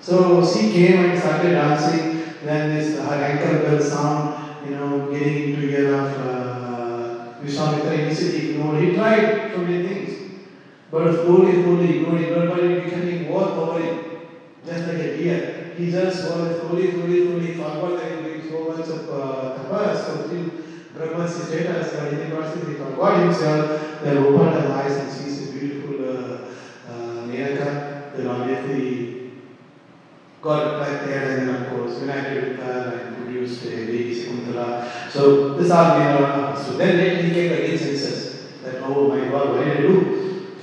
So 0.00 0.44
she 0.44 0.72
came 0.72 1.04
and 1.04 1.18
started 1.18 1.52
dancing. 1.52 2.22
Then 2.44 2.74
this 2.74 2.98
her 2.98 3.14
ankle 3.14 3.68
bell 3.68 3.80
sound, 3.80 4.66
you 4.66 4.76
know, 4.76 5.10
getting 5.10 5.54
into 5.54 5.68
ear 5.70 5.94
of 5.94 6.20
uh, 6.20 7.34
Vishwamitra. 7.42 7.98
Initially 8.00 8.50
ignored. 8.50 8.82
He 8.82 8.94
tried 8.94 9.52
so 9.52 9.58
many 9.62 9.86
things, 9.86 10.32
but 10.90 11.12
slowly, 11.12 11.62
slowly 11.62 12.00
ignored, 12.00 12.20
ignored, 12.20 12.48
but 12.50 12.64
it 12.64 12.84
becoming 12.84 13.28
more 13.30 13.48
powering, 13.48 13.98
just 14.66 14.86
like 14.88 14.98
a 14.98 15.16
deer. 15.16 15.72
He 15.76 15.90
just 15.90 16.30
was 16.30 16.60
slowly, 16.60 16.90
slowly, 16.92 17.26
slowly 17.26 17.54
forgot 17.54 18.00
that 18.00 18.23
much 18.60 18.88
of 18.88 19.08
uh, 19.10 19.58
tapas, 19.58 20.06
status, 21.46 21.92
but 21.94 22.12
in 22.12 22.18
the 22.30 22.36
process 22.36 22.66
he 22.68 22.74
forgot 22.74 23.20
himself, 23.20 24.02
then 24.02 24.18
opened 24.18 24.62
his 24.62 24.70
eyes 24.70 24.96
and 24.96 25.12
sees 25.12 25.48
a 25.48 25.52
beautiful 25.52 25.96
uh, 26.04 26.38
uh, 26.88 27.26
Menaka, 27.26 28.16
then 28.16 28.26
obviously 28.26 29.32
got 30.40 30.80
back 30.80 31.06
there 31.06 31.38
and 31.38 31.48
then 31.48 31.62
of 31.62 31.70
course 31.70 32.00
united 32.00 32.48
with 32.48 32.58
her 32.60 33.00
and 33.00 33.16
produced 33.16 33.64
a 33.64 33.70
baby. 33.86 34.04
So 35.14 35.54
this 35.54 35.70
all 35.70 35.94
Menaka. 35.94 36.58
So 36.58 36.76
then 36.76 36.96
later 36.96 37.22
he 37.22 37.30
came 37.32 37.52
again 37.52 37.78
senses 37.78 38.50
that 38.64 38.82
oh 38.82 39.08
my 39.08 39.28
God, 39.28 39.50
what 39.50 39.64
did 39.64 39.76
I 39.76 39.80
do? 39.80 40.56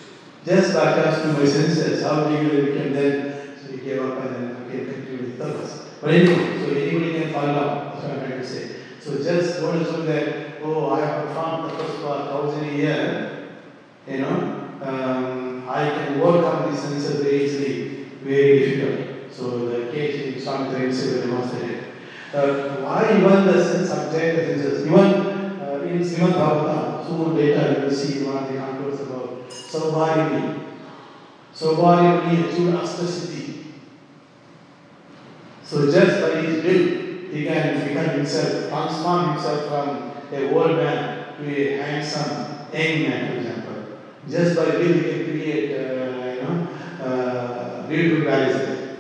Just 0.44 0.74
by 0.74 0.94
to 1.22 1.34
my 1.34 1.46
senses, 1.46 2.04
how 2.04 2.26
do 2.26 2.36
became 2.74 2.94
then? 2.94 3.56
So 3.58 3.72
he 3.72 3.78
gave 3.78 4.02
up 4.02 4.26
and 4.26 4.36
then 4.36 4.70
again 4.70 4.94
continued 4.94 5.22
with 5.22 5.40
tapas. 5.40 5.88
But 6.02 6.10
anyway, 6.12 6.60
so 6.60 6.74
can 6.90 7.01
fall 7.42 7.92
that's 7.92 8.04
what 8.04 8.12
I'm 8.14 8.20
trying 8.20 8.42
to 8.42 8.48
say. 8.48 8.76
So 9.00 9.18
just 9.18 9.62
don't 9.62 9.82
assume 9.82 10.06
that, 10.06 10.62
oh, 10.64 10.92
I 10.92 11.00
have 11.06 11.28
performed 11.28 11.72
tapas 11.72 12.02
for 12.02 12.16
a 12.16 12.26
thousand 12.26 12.70
a 12.70 12.74
year, 12.74 13.48
you 14.08 14.20
know, 14.20 14.70
um, 14.82 15.66
I 15.68 15.90
can 15.90 16.22
overcome 16.22 16.72
these 16.72 16.82
senses 16.82 17.22
very 17.22 17.46
easily, 17.46 18.06
very 18.24 18.60
difficult. 18.60 19.32
So 19.32 19.70
the 19.70 19.92
case 19.92 20.36
in 20.36 20.42
Swami 20.42 20.70
Trayasya 20.70 21.22
demonstrated. 21.22 21.84
Uh, 22.34 22.78
why 22.82 23.18
even 23.18 23.46
the 23.46 23.86
subject 23.86 24.38
the 24.38 24.46
senses? 24.46 24.86
Even 24.86 24.96
uh, 24.96 25.82
in 25.84 26.00
Srimad 26.00 26.34
Bhagavatam, 26.34 27.06
soon 27.06 27.36
later 27.36 27.76
you 27.78 27.86
will 27.86 27.92
see 27.92 28.24
one 28.24 28.44
of 28.44 28.52
the 28.52 28.58
cantos 28.58 29.02
about 29.02 29.50
Saubharini. 29.50 30.68
Saubharini 31.54 32.50
achieved 32.50 32.74
Astasiddhi. 32.74 33.66
So 35.64 35.92
just 35.92 36.22
by 36.22 36.42
his 36.42 36.64
will, 36.64 37.11
he 37.32 37.46
can 37.46 37.88
become 37.88 38.10
himself, 38.18 38.70
transform 38.70 39.30
himself 39.32 39.68
from 39.70 40.12
a 40.32 40.54
old 40.54 40.78
man 40.78 41.36
to 41.38 41.44
a 41.48 41.78
handsome 41.78 42.68
young 42.74 43.10
man, 43.10 43.28
for 43.28 43.38
example. 43.38 44.00
Just 44.28 44.56
by 44.56 44.66
will, 44.66 44.94
he 44.94 45.02
can 45.10 45.26
create, 45.26 45.72
uh, 45.74 46.34
you 46.34 46.42
know, 46.42 46.68
uh, 47.04 47.88
beautiful 47.88 48.26
palaces. 48.30 49.00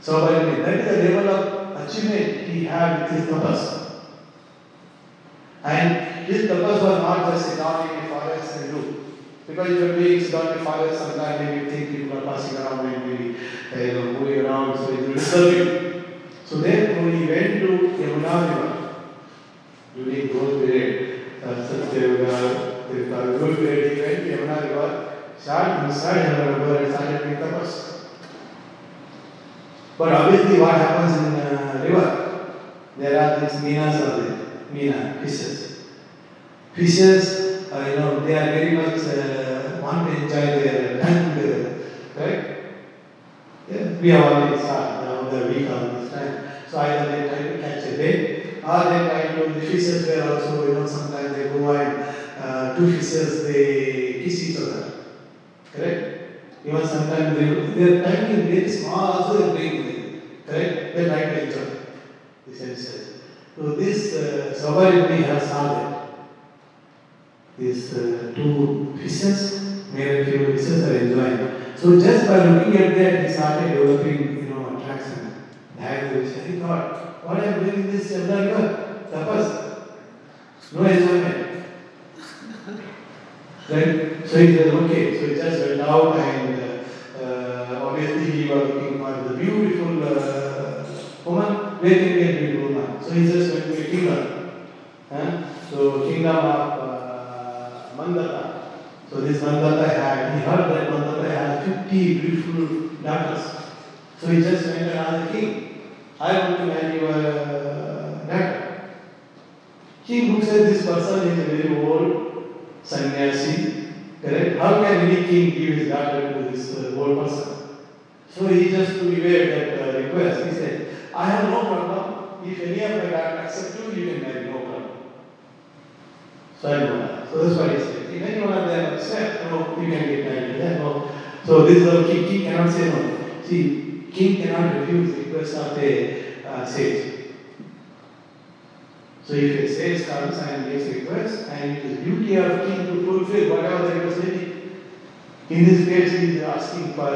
So 0.00 0.22
by 0.22 0.32
that 0.32 0.74
is 0.74 0.86
the 0.86 1.10
level 1.10 1.28
of 1.28 1.88
achievement 1.88 2.48
he 2.48 2.64
had 2.64 3.02
with 3.02 3.10
his 3.10 3.28
tapas. 3.28 3.74
And 5.64 6.24
his 6.24 6.48
tapas 6.48 6.80
was 6.80 6.98
not 7.02 7.30
just 7.30 7.50
sit 7.50 7.58
down 7.58 7.88
in 7.88 8.04
a 8.04 8.08
forest 8.08 8.56
and 8.56 8.70
do. 8.70 9.04
Because 9.46 9.70
if 9.70 9.78
you're 9.78 9.96
doing 9.96 10.20
sit 10.20 10.32
down 10.32 10.52
in 10.52 10.58
a 10.60 10.64
forest, 10.64 10.98
sometimes 10.98 11.40
maybe 11.40 11.70
think 11.70 11.90
people 11.90 12.18
are 12.18 12.22
passing 12.22 12.56
around 12.56 12.86
and 12.86 13.04
maybe 13.06 13.36
uh, 13.74 13.78
you 13.80 13.92
know, 13.92 14.12
moving 14.12 14.46
around, 14.46 14.76
so 14.76 14.92
it 14.92 15.00
will 15.00 15.14
disturb 15.14 15.52
you. 15.52 15.87
So 16.48 16.60
therefore 16.62 17.10
he 17.10 17.26
went 17.26 17.60
to 17.60 17.68
Yamuna 18.00 18.34
River 18.48 18.94
during 19.94 20.28
those 20.32 20.64
period. 20.64 21.20
Uh, 21.44 21.68
such 21.68 21.94
a 21.94 22.26
uh, 22.26 23.38
good 23.38 23.56
period 23.58 23.96
he 23.96 24.00
went 24.00 24.24
to 24.24 24.30
Yamuna 24.32 24.62
River, 24.62 25.14
sat 25.36 25.84
inside 25.84 26.24
Yamuna 26.24 26.58
River 26.58 26.84
and 26.84 26.94
started 26.94 27.18
doing 27.22 27.36
tapas. 27.36 27.98
But 29.98 30.12
obviously 30.12 30.58
what 30.58 30.76
happens 30.76 31.18
in 31.18 31.34
uh, 31.34 31.84
river, 31.84 32.54
there 32.96 33.20
are 33.20 33.40
these 33.40 33.60
minas 33.62 34.00
of 34.00 34.24
there, 34.24 34.64
mina, 34.72 35.18
fishes. 35.20 35.84
Fishes, 36.72 37.70
uh, 37.70 37.84
you 37.90 37.96
know, 37.96 38.24
they 38.24 38.34
are 38.38 38.52
very 38.52 38.74
much 38.74 39.00
uh, 39.00 39.80
want 39.82 40.08
to 40.08 40.22
enjoy 40.22 40.62
their 40.62 41.02
time 41.02 41.38
together, 41.38 41.78
correct? 42.14 42.74
Yeah, 43.70 44.00
we 44.00 44.08
have 44.08 44.24
already 44.24 44.56
started 44.56 45.04
now 45.04 45.28
the 45.28 45.46
week 45.52 45.68
on 45.68 45.97
either 46.78 47.10
they 47.10 47.28
try 47.28 47.42
to 47.48 47.58
catch 47.62 47.86
a 47.86 47.96
bait 47.96 48.62
or 48.64 48.84
they 48.90 49.08
try 49.08 49.22
to, 49.34 49.52
the 49.52 49.60
fishes 49.60 50.06
were 50.06 50.22
also, 50.34 50.68
you 50.68 50.74
know, 50.74 50.86
sometimes 50.86 51.36
they 51.36 51.48
go 51.48 51.70
and 51.72 52.04
uh, 52.38 52.76
two 52.76 52.92
fishes, 52.92 53.44
they 53.44 54.22
kiss 54.22 54.50
each 54.50 54.56
other, 54.58 54.92
correct? 55.72 56.18
Even 56.64 56.86
sometimes 56.86 57.36
they, 57.36 57.82
are 57.82 58.02
trying 58.02 58.36
to 58.36 58.42
very 58.42 58.68
small, 58.68 59.00
also 59.00 59.38
they 59.38 59.68
are 59.68 59.76
with 59.76 59.86
it, 59.86 60.46
correct? 60.46 60.96
They 60.96 61.04
try 61.06 61.20
to 61.22 61.44
enjoy 61.44 61.78
the 62.46 62.54
senses. 62.54 63.18
So 63.56 63.74
this 63.74 64.14
uh, 64.14 64.54
Sabarimi 64.54 65.24
has 65.24 65.48
started. 65.48 65.94
These 67.58 67.92
uh, 67.96 68.32
two 68.36 68.94
fishes, 68.96 69.90
male 69.92 70.18
and 70.18 70.26
female 70.28 70.52
fishes 70.52 70.84
are 70.84 70.96
enjoying. 70.96 71.74
So 71.74 71.98
just 71.98 72.28
by 72.28 72.44
looking 72.44 72.76
at 72.76 72.94
that, 72.94 73.26
he 73.26 73.32
started 73.32 73.74
developing, 73.74 74.37
language. 75.78 76.36
And 76.36 76.54
he 76.54 76.60
thought, 76.60 77.24
what 77.24 77.40
am 77.40 77.54
I 77.54 77.58
doing 77.58 77.70
oh, 77.70 77.74
in 77.74 77.90
this 77.90 78.12
Chandrayuga? 78.12 79.10
Tapas. 79.10 79.68
No 80.72 80.84
enjoyment. 80.84 81.64
right? 83.68 84.28
So 84.28 84.38
he 84.38 84.56
said, 84.56 84.74
okay. 84.74 85.18
So 85.18 85.26
he 85.28 85.34
just 85.34 85.68
went 85.68 85.80
out 85.80 86.16
and 86.18 86.84
uh, 87.22 87.86
obviously 87.86 88.30
he 88.30 88.48
was 88.48 88.68
looking 88.68 88.98
for 88.98 89.12
the 89.28 89.34
beautiful 89.34 90.04
uh, 90.04 90.84
woman. 91.24 91.80
Where 91.80 91.94
can 91.94 92.14
we 92.14 92.22
get 92.22 92.38
beautiful 92.38 92.74
woman? 92.74 93.02
So 93.02 93.10
he 93.12 93.26
just 93.26 93.54
went 93.54 93.66
to 93.66 93.86
a 93.86 93.90
kingdom. 93.90 94.68
Huh? 95.10 95.44
So 95.70 96.02
kingdom 96.02 96.36
of 96.36 96.78
uh, 96.80 97.90
Mandata. 97.96 98.54
So 99.10 99.20
this 99.22 99.42
Mandata 99.42 99.88
had, 99.88 100.34
he 100.34 100.44
heard 100.44 100.70
that 100.70 100.90
Mandata 100.90 101.30
had 101.30 101.84
50 101.84 102.18
beautiful 102.20 102.88
daughters. 103.02 103.58
So 104.20 104.26
he 104.26 104.42
just 104.42 104.66
went 104.66 104.78
and 104.82 104.90
asked 104.98 105.32
the 105.32 105.40
king. 105.40 105.67
I 106.20 106.38
want 106.38 106.58
to 106.58 106.66
marry 106.66 107.00
your 107.00 107.12
uh, 107.12 108.26
daughter. 108.26 108.90
King 110.04 110.34
looks 110.34 110.48
at 110.48 110.66
this 110.66 110.84
person, 110.84 111.22
he 111.22 111.28
is 111.34 111.38
a 111.38 111.56
very 111.56 111.86
old 111.86 112.56
sannyasi, 112.82 113.92
correct? 114.20 114.58
How 114.58 114.82
can 114.82 115.06
any 115.06 115.26
king 115.26 115.50
give 115.50 115.74
his 115.78 115.88
daughter 115.88 116.32
to 116.32 116.50
this 116.50 116.76
uh, 116.76 116.96
old 116.98 117.18
person? 117.18 117.78
So 118.28 118.48
he 118.48 118.70
just 118.70 118.94
to 118.94 119.12
evade 119.12 119.50
that 119.50 119.80
uh, 119.80 119.98
request, 119.98 120.44
he 120.44 120.50
said, 120.50 120.88
I 121.14 121.26
have 121.26 121.50
no 121.50 121.64
problem. 121.64 122.44
If 122.44 122.60
any 122.60 122.82
of 122.82 123.02
my 123.02 123.10
daughter 123.10 123.38
accept 123.38 123.78
you, 123.80 123.92
you 123.92 124.12
can 124.12 124.22
marry, 124.22 124.46
no 124.46 124.58
problem. 124.58 124.90
So 126.60 126.72
I 126.72 126.78
know. 126.80 127.26
So 127.30 127.44
that's 127.44 127.58
what 127.58 127.70
he 127.70 127.78
said. 127.78 128.14
If 128.14 128.22
any 128.22 128.40
one 128.44 128.58
of 128.58 128.66
them 128.68 128.94
accept, 128.94 129.44
no, 129.50 129.76
you 129.80 129.92
can 129.92 130.06
get 130.08 130.24
married. 130.24 130.60
Then, 130.60 130.80
no. 130.80 131.08
So 131.44 131.64
this 131.64 131.78
is 131.78 131.84
the 131.84 132.04
king, 132.12 132.26
king 132.26 132.42
cannot 132.44 132.70
say 132.70 132.90
no. 132.90 133.42
See, 133.42 133.87
king 134.12 134.42
cannot 134.42 134.80
refuse 134.80 135.14
the 135.14 135.22
request 135.24 135.56
of 135.56 135.76
the 135.76 136.46
uh, 136.46 136.64
sage. 136.64 137.14
So 139.24 139.34
if 139.34 139.60
a 139.60 139.74
sage 139.74 140.08
comes 140.08 140.38
and 140.38 140.66
makes 140.66 140.84
a 140.86 141.00
request, 141.00 141.48
and 141.50 141.76
it 141.76 141.84
is 141.84 141.98
duty 141.98 142.36
of 142.36 142.66
king 142.66 142.86
to 142.86 143.04
fulfill 143.04 143.56
whatever 143.56 143.88
the 143.88 143.94
request 144.00 144.22
be. 144.22 145.54
In 145.54 145.64
this 145.64 145.86
case, 145.86 146.12
he 146.12 146.36
is 146.36 146.42
asking 146.42 146.94
for 146.94 147.10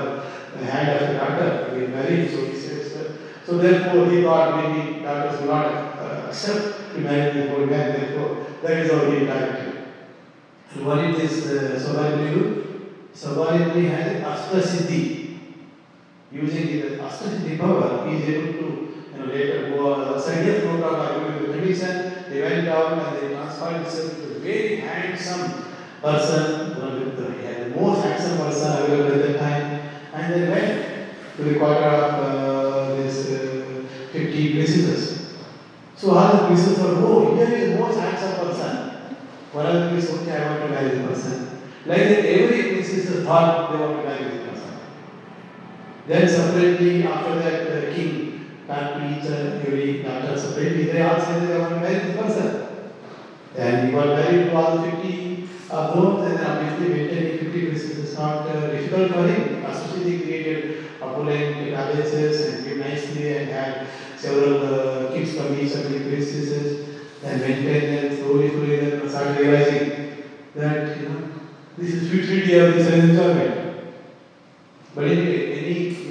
the 0.58 0.64
hand 0.66 0.88
of 0.90 1.08
a 1.08 1.18
daughter 1.18 1.70
to 1.70 1.80
be 1.80 1.86
married, 1.86 2.30
so 2.30 2.44
he 2.44 2.54
says 2.54 2.92
that. 2.94 3.10
So 3.46 3.58
therefore, 3.58 4.10
he 4.10 4.22
thought 4.22 4.62
maybe 4.62 5.02
daughters 5.02 5.40
will 5.40 5.48
not 5.48 5.66
uh, 5.66 6.26
accept 6.28 6.94
to 6.94 7.00
marry 7.00 7.32
the 7.32 7.56
old 7.56 7.70
man, 7.70 7.92
therefore, 7.98 8.46
that 8.62 8.78
is 8.78 8.92
how 8.92 9.10
he 9.10 9.26
directed. 9.26 9.84
And 10.74 10.86
what 10.86 10.98
it 10.98 11.18
is 11.18 11.46
uh, 11.46 11.78
Sabaribri 11.80 12.34
do? 12.34 12.58
Has 13.88 14.22
Astasiddhi. 14.22 15.21
Using 16.32 16.66
his 16.68 16.92
Astasiddhi 16.98 17.58
power, 17.58 18.08
he 18.08 18.16
is 18.16 18.28
able 18.30 18.52
to 18.54 18.68
you 19.12 19.18
know, 19.18 19.26
later 19.26 19.70
go 19.70 19.92
uh, 19.92 20.18
said 20.18 20.46
yes, 20.46 20.64
no 20.64 20.78
problem, 20.80 21.00
I 21.00 21.28
give 21.30 21.42
you 21.42 21.46
the 21.48 21.58
medicine. 21.58 22.24
They 22.30 22.40
went 22.40 22.64
down 22.64 22.98
and 22.98 23.16
they 23.16 23.34
transferred 23.34 23.82
himself 23.82 24.16
to 24.16 24.36
a 24.36 24.38
very 24.40 24.76
handsome 24.76 25.64
person, 26.00 26.70
you 26.70 26.74
know, 26.76 26.98
with 26.98 27.16
the, 27.16 27.32
he 27.38 27.44
had 27.44 27.58
the 27.66 27.80
most 27.80 28.02
handsome 28.02 28.38
person 28.38 28.72
available 28.82 29.22
at 29.22 29.28
that 29.28 29.38
time. 29.38 29.90
And 30.14 30.32
they 30.32 30.48
went 30.48 31.36
to 31.36 31.42
the 31.44 31.58
quarter 31.58 31.84
of 31.84 32.14
uh, 32.14 32.94
this 32.96 33.30
uh, 33.30 33.84
50 34.12 34.52
princesses. 34.54 35.34
So 35.96 36.16
all 36.16 36.32
the 36.32 36.46
princesses 36.46 36.78
were, 36.82 36.94
oh, 36.96 37.36
here 37.36 37.46
is 37.46 37.72
the 37.72 37.78
most 37.78 37.98
handsome 37.98 38.46
person. 38.46 38.90
One 39.52 39.66
of 39.66 39.74
the 39.74 39.88
princesses, 39.90 40.22
okay, 40.22 40.36
I 40.36 40.50
want 40.50 40.62
to 40.62 40.68
marry 40.70 40.88
this 40.96 41.06
person. 41.06 41.62
Like 41.84 42.02
that, 42.08 42.24
every 42.24 42.72
princess 42.72 43.24
thought 43.24 43.70
they 43.72 43.78
want 43.78 43.98
to 43.98 44.08
marry 44.08 44.24
this 44.24 44.40
person. 44.40 44.51
Then 46.06 46.28
separately, 46.28 47.04
after 47.04 47.34
that, 47.38 47.70
the 47.70 47.94
king 47.94 48.32
each 48.72 49.26
and 49.26 49.66
every 49.66 50.02
daughter 50.02 50.38
separately. 50.38 50.84
They 50.84 51.02
all 51.02 51.20
said 51.20 51.48
they 51.48 51.58
want 51.58 51.74
to 51.74 51.80
marry 51.80 51.94
this 51.94 52.16
person. 52.16 52.66
And 53.56 53.86
he 53.86 53.92
got 53.92 54.06
married 54.06 54.50
to 54.50 54.56
all 54.56 54.78
the 54.78 54.90
50 54.90 55.48
of 55.70 55.94
those, 55.94 56.26
and 56.26 56.38
then 56.38 56.46
obviously 56.46 56.88
maintaining 56.88 57.38
50 57.38 57.66
princesses 57.66 57.98
is 58.10 58.18
not 58.18 58.46
uh, 58.46 58.70
difficult 58.70 59.12
for 59.12 59.26
him. 59.26 59.64
Especially 59.64 60.10
he 60.10 60.24
created 60.24 60.84
opulent 61.02 61.74
palaces 61.74 62.40
and 62.46 62.64
lived 62.64 62.80
nicely 62.80 63.36
and 63.36 63.50
had 63.50 63.86
several 64.16 64.62
uh, 64.64 65.12
kids 65.12 65.36
from 65.36 65.54
each 65.54 65.74
of 65.74 65.90
the 65.90 66.00
princesses 66.08 66.88
and 67.24 67.40
maintained 67.40 67.92
them 67.94 68.18
slowly, 68.18 68.50
slowly, 68.50 68.76
then 68.76 69.08
started 69.08 69.38
realizing 69.38 70.24
that, 70.54 70.96
you 70.96 71.08
know, 71.08 71.28
this 71.76 71.94
is 71.94 72.10
futility 72.10 72.54
of 72.58 72.74
this 72.74 72.88
enjoyment. 72.92 73.62
But 74.94 75.04
anyway, 75.04 75.51
any 75.51 75.51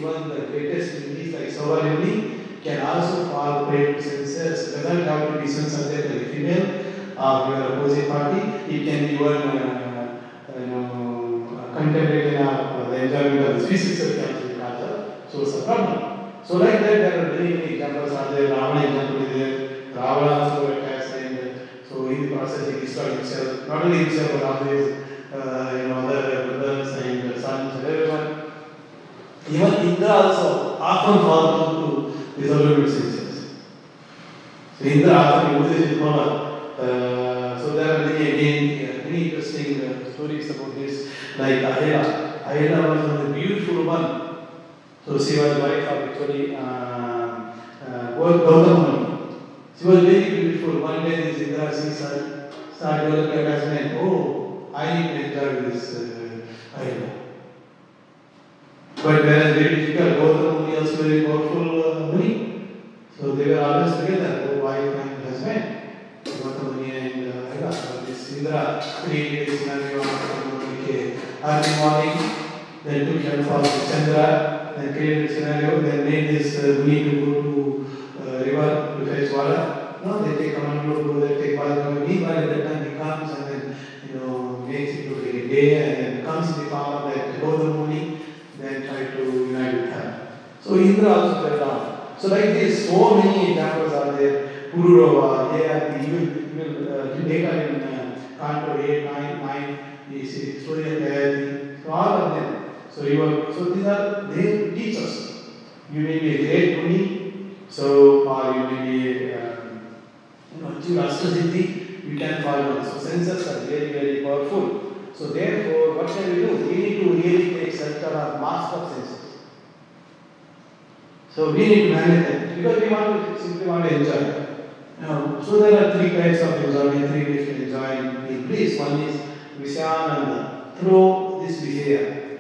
even 0.02 0.30
the 0.30 0.41
greatest 0.47 0.93
release 1.02 1.34
like 1.34 1.49
Savarili 1.49 2.64
can 2.64 2.82
also 2.86 3.30
fall 3.30 3.66
prey 3.68 3.93
to 3.93 4.02
senses. 4.02 4.74
Doesn't 4.74 5.04
have 5.04 5.34
to 5.34 5.41
be 5.41 5.47
sensitive 5.47 6.12
like 6.12 6.28
female 6.34 6.86
of 7.18 7.49
your 7.49 7.78
opposite 7.78 8.10
party. 8.10 8.41
It 8.74 8.86
can 8.86 9.10
even 9.10 9.58
uh, 9.58 10.20
you 10.60 10.66
know, 10.68 11.72
contemplate 11.74 12.34
enough 12.34 12.89
the 12.89 13.04
enjoyment 13.04 13.47
of 13.47 13.60
the 13.60 13.66
species 13.66 14.02
of 14.02 14.18
culture. 14.18 15.14
So 15.30 15.41
it's 15.41 15.56
a 15.58 15.62
problem. 15.64 16.34
So 16.43 16.58
like 16.58 16.80
that, 16.82 16.97
there 17.02 17.26
are 17.26 17.34
many, 17.34 17.54
many 17.54 17.74
examples 17.74 18.12
are 18.12 18.32
there. 18.32 18.49
Ravana 18.49 18.86
example 18.86 19.24
is 19.24 19.34
there. 19.34 19.70
Ravana 19.95 20.32
also 20.43 20.78
attacks 20.78 21.12
and 21.14 21.62
so 21.88 22.08
in 22.08 22.30
the 22.30 22.36
process 22.36 22.74
he 22.74 22.82
destroyed 22.82 23.18
himself. 23.18 23.68
Not 23.68 23.86
only 23.86 23.99
himself 23.99 24.32
but 24.34 24.43
also 24.43 24.66
his 24.66 25.06
uh, 25.34 25.80
you 25.82 25.88
know 25.88 26.08
other 26.08 26.41
Even 29.52 29.74
Indra 29.86 30.10
also 30.10 30.78
often 30.80 31.20
falls 31.24 31.76
into 31.76 32.41
disobedient 32.41 32.89
senses. 32.89 33.56
So 34.80 34.86
Indra 34.86 35.14
often 35.14 35.62
uses 35.62 35.89
his 35.89 35.99
power. 35.99 36.47
Uh, 36.80 37.60
so 37.60 37.76
there 37.76 37.95
are 37.95 38.06
many 38.06 38.32
again 38.32 38.62
uh, 38.89 39.04
many 39.04 39.30
interesting 39.30 39.82
uh, 39.82 40.14
stories 40.14 40.49
about 40.52 40.74
this, 40.76 41.12
like 41.38 41.64
Ahila. 41.64 42.39
Ahila 42.45 42.80
was 42.89 43.28
a 43.28 43.34
beautiful 43.34 43.84
woman. 43.84 44.47
So 45.06 45.20
she 45.20 45.38
was 45.39 45.60
wife 45.60 45.84
of 45.89 46.10
actually 46.10 46.56
uh, 46.56 47.52
uh, 47.86 48.16
Gautama 48.16 49.30
She 49.78 49.86
was 49.86 49.99
very 49.99 50.30
beautiful. 50.30 50.80
One 50.82 51.04
day 51.04 51.34
this 51.34 51.41
Indra 51.41 51.68
she 51.76 51.89
started, 51.89 52.54
started 52.74 53.10
developing 53.10 53.39
attachment. 53.39 53.97
Oh, 54.02 54.70
I 54.74 54.86
enjoy 54.91 55.70
this 55.70 55.95
uh, 55.97 56.80
Ahila. 56.80 57.20
But 59.04 59.24
whereas 59.24 59.56
very 59.56 59.76
difficult, 59.78 60.20
Gautama 60.20 60.60
Muni 60.60 60.78
also 60.78 61.02
very 61.02 61.26
powerful 61.26 61.70
uh, 61.84 62.16
Muni. 62.16 62.68
So 63.18 63.34
they 63.34 63.49
were 63.49 63.60
always 63.60 63.95
together, 63.97 64.49
oh, 64.54 64.64
wife 64.64 64.95
and 64.95 65.24
husband. 65.24 65.64
Gautama 66.24 66.74
Muni 66.74 66.97
and 66.97 67.34
uh. 67.34 67.72
So 67.72 68.02
this 68.06 68.38
Indra 68.38 68.80
created 69.04 69.49
a 69.49 69.58
scenario 69.58 70.02
of 70.02 70.06
ke 70.86 71.18
early 71.43 71.74
morning, 71.78 72.18
then 72.84 73.06
took 73.06 73.22
help 73.22 73.66
of 73.66 73.89
Chandra, 73.89 74.74
then 74.78 74.93
created 74.93 75.32
a 75.32 75.34
scenario, 75.34 75.82
then 75.82 76.10
made 76.10 76.30
this 76.30 76.60
uh, 76.60 76.84
Muni 76.86 77.04
to 77.04 77.26
go 77.26 77.41
to 77.41 77.88
uh, 78.22 78.43
river 78.45 78.97
to 78.99 79.06
fetch 79.06 79.32
water. 79.34 79.97
No, 80.06 80.24
they 80.24 80.43
take 80.43 80.56
command 80.56 80.82
to 80.89 81.04
go 81.04 81.20
there, 81.20 81.41
take 81.41 81.58
water. 81.58 81.89
Meanwhile, 81.91 82.38
at 82.38 82.49
that 82.49 82.64
time 82.72 82.91
he 82.91 82.97
comes 82.97 83.32
and 83.32 83.47
then, 83.47 83.76
you 84.08 84.20
know, 84.20 84.58
makes 84.68 84.91
it 84.93 85.10
to 85.10 85.14
a 85.20 85.47
day 85.47 85.68
and 85.84 86.18
then 86.18 86.26
comes 86.26 86.58
in 86.58 86.66
the 86.66 86.70
form 86.70 86.93
of 86.93 87.14
that 87.14 87.41
Gautama 87.41 87.91
So 90.64 90.76
Indra 90.76 91.09
also 91.09 91.49
fell 91.49 91.59
down. 91.59 92.16
So 92.20 92.28
like 92.28 92.53
this, 92.53 92.88
so 92.88 93.16
many 93.16 93.51
examples 93.51 93.93
are 93.93 94.12
there. 94.12 94.70
Pururava, 94.72 95.51
they 95.51 95.68
are 95.68 95.89
the 95.91 96.07
evil, 96.07 96.38
evil 96.38 96.93
uh, 96.93 97.16
data 97.28 97.68
in 97.68 97.82
uh, 97.82 98.16
Canto 98.39 98.82
8, 98.82 99.05
9, 99.05 99.45
9, 99.45 99.80
the 100.09 100.20
of 100.20 101.01
Gayatri. 101.01 101.84
So 101.84 101.91
all 101.91 102.22
of 102.22 102.36
them. 102.36 102.76
So 102.89 103.03
you 103.05 103.24
are, 103.24 103.51
so 103.51 103.66
these 103.66 103.86
are, 103.86 104.28
they 104.28 104.72
teach 104.72 104.97
us. 104.97 105.49
You 105.91 106.01
may 106.01 106.20
be 106.20 106.36
a 106.36 106.38
great 106.38 106.84
Muni, 106.84 107.55
so 107.70 108.30
or 108.30 108.53
you 108.53 108.64
may 108.70 108.91
be, 108.91 109.34
um, 109.34 109.95
you 110.55 110.62
know, 110.62 110.78
achieve 110.78 110.97
Astasiddhi, 110.97 112.07
you 112.07 112.18
can 112.18 112.43
follow. 112.43 112.84
So 112.84 112.99
senses 112.99 113.47
are 113.47 113.59
very, 113.62 113.91
very 113.91 114.24
powerful. 114.24 114.93
So 115.14 115.28
therefore, 115.28 115.95
what 115.95 116.07
can 116.07 116.30
we 116.30 116.36
do? 116.45 116.55
We 116.68 116.76
need 116.76 116.99
to 117.01 117.09
really 117.14 117.53
take 117.55 117.74
shelter 117.74 118.07
of 118.07 118.39
master 118.39 118.93
senses. 118.93 119.20
So 121.34 121.53
we 121.53 121.59
need 121.59 121.88
to 121.88 121.93
manage 121.95 122.27
that 122.27 122.55
because 122.57 122.82
we 122.82 122.89
want 122.89 123.38
to 123.38 123.41
simply 123.41 123.65
want 123.65 123.88
to 123.88 123.95
enjoy. 123.95 124.47
Now, 124.99 125.41
so 125.41 125.59
there 125.59 125.79
are 125.79 125.97
three 125.97 126.09
types 126.09 126.41
of 126.41 126.63
enjoyment, 126.63 127.09
three 127.09 127.23
ways 127.23 127.47
to 127.47 127.63
enjoy 127.63 128.27
in 128.27 128.47
bliss. 128.47 128.79
One 128.79 129.01
is 129.01 129.15
Visyananda. 129.57 130.75
Through 130.77 131.45
this 131.45 131.61
behavior, 131.61 132.39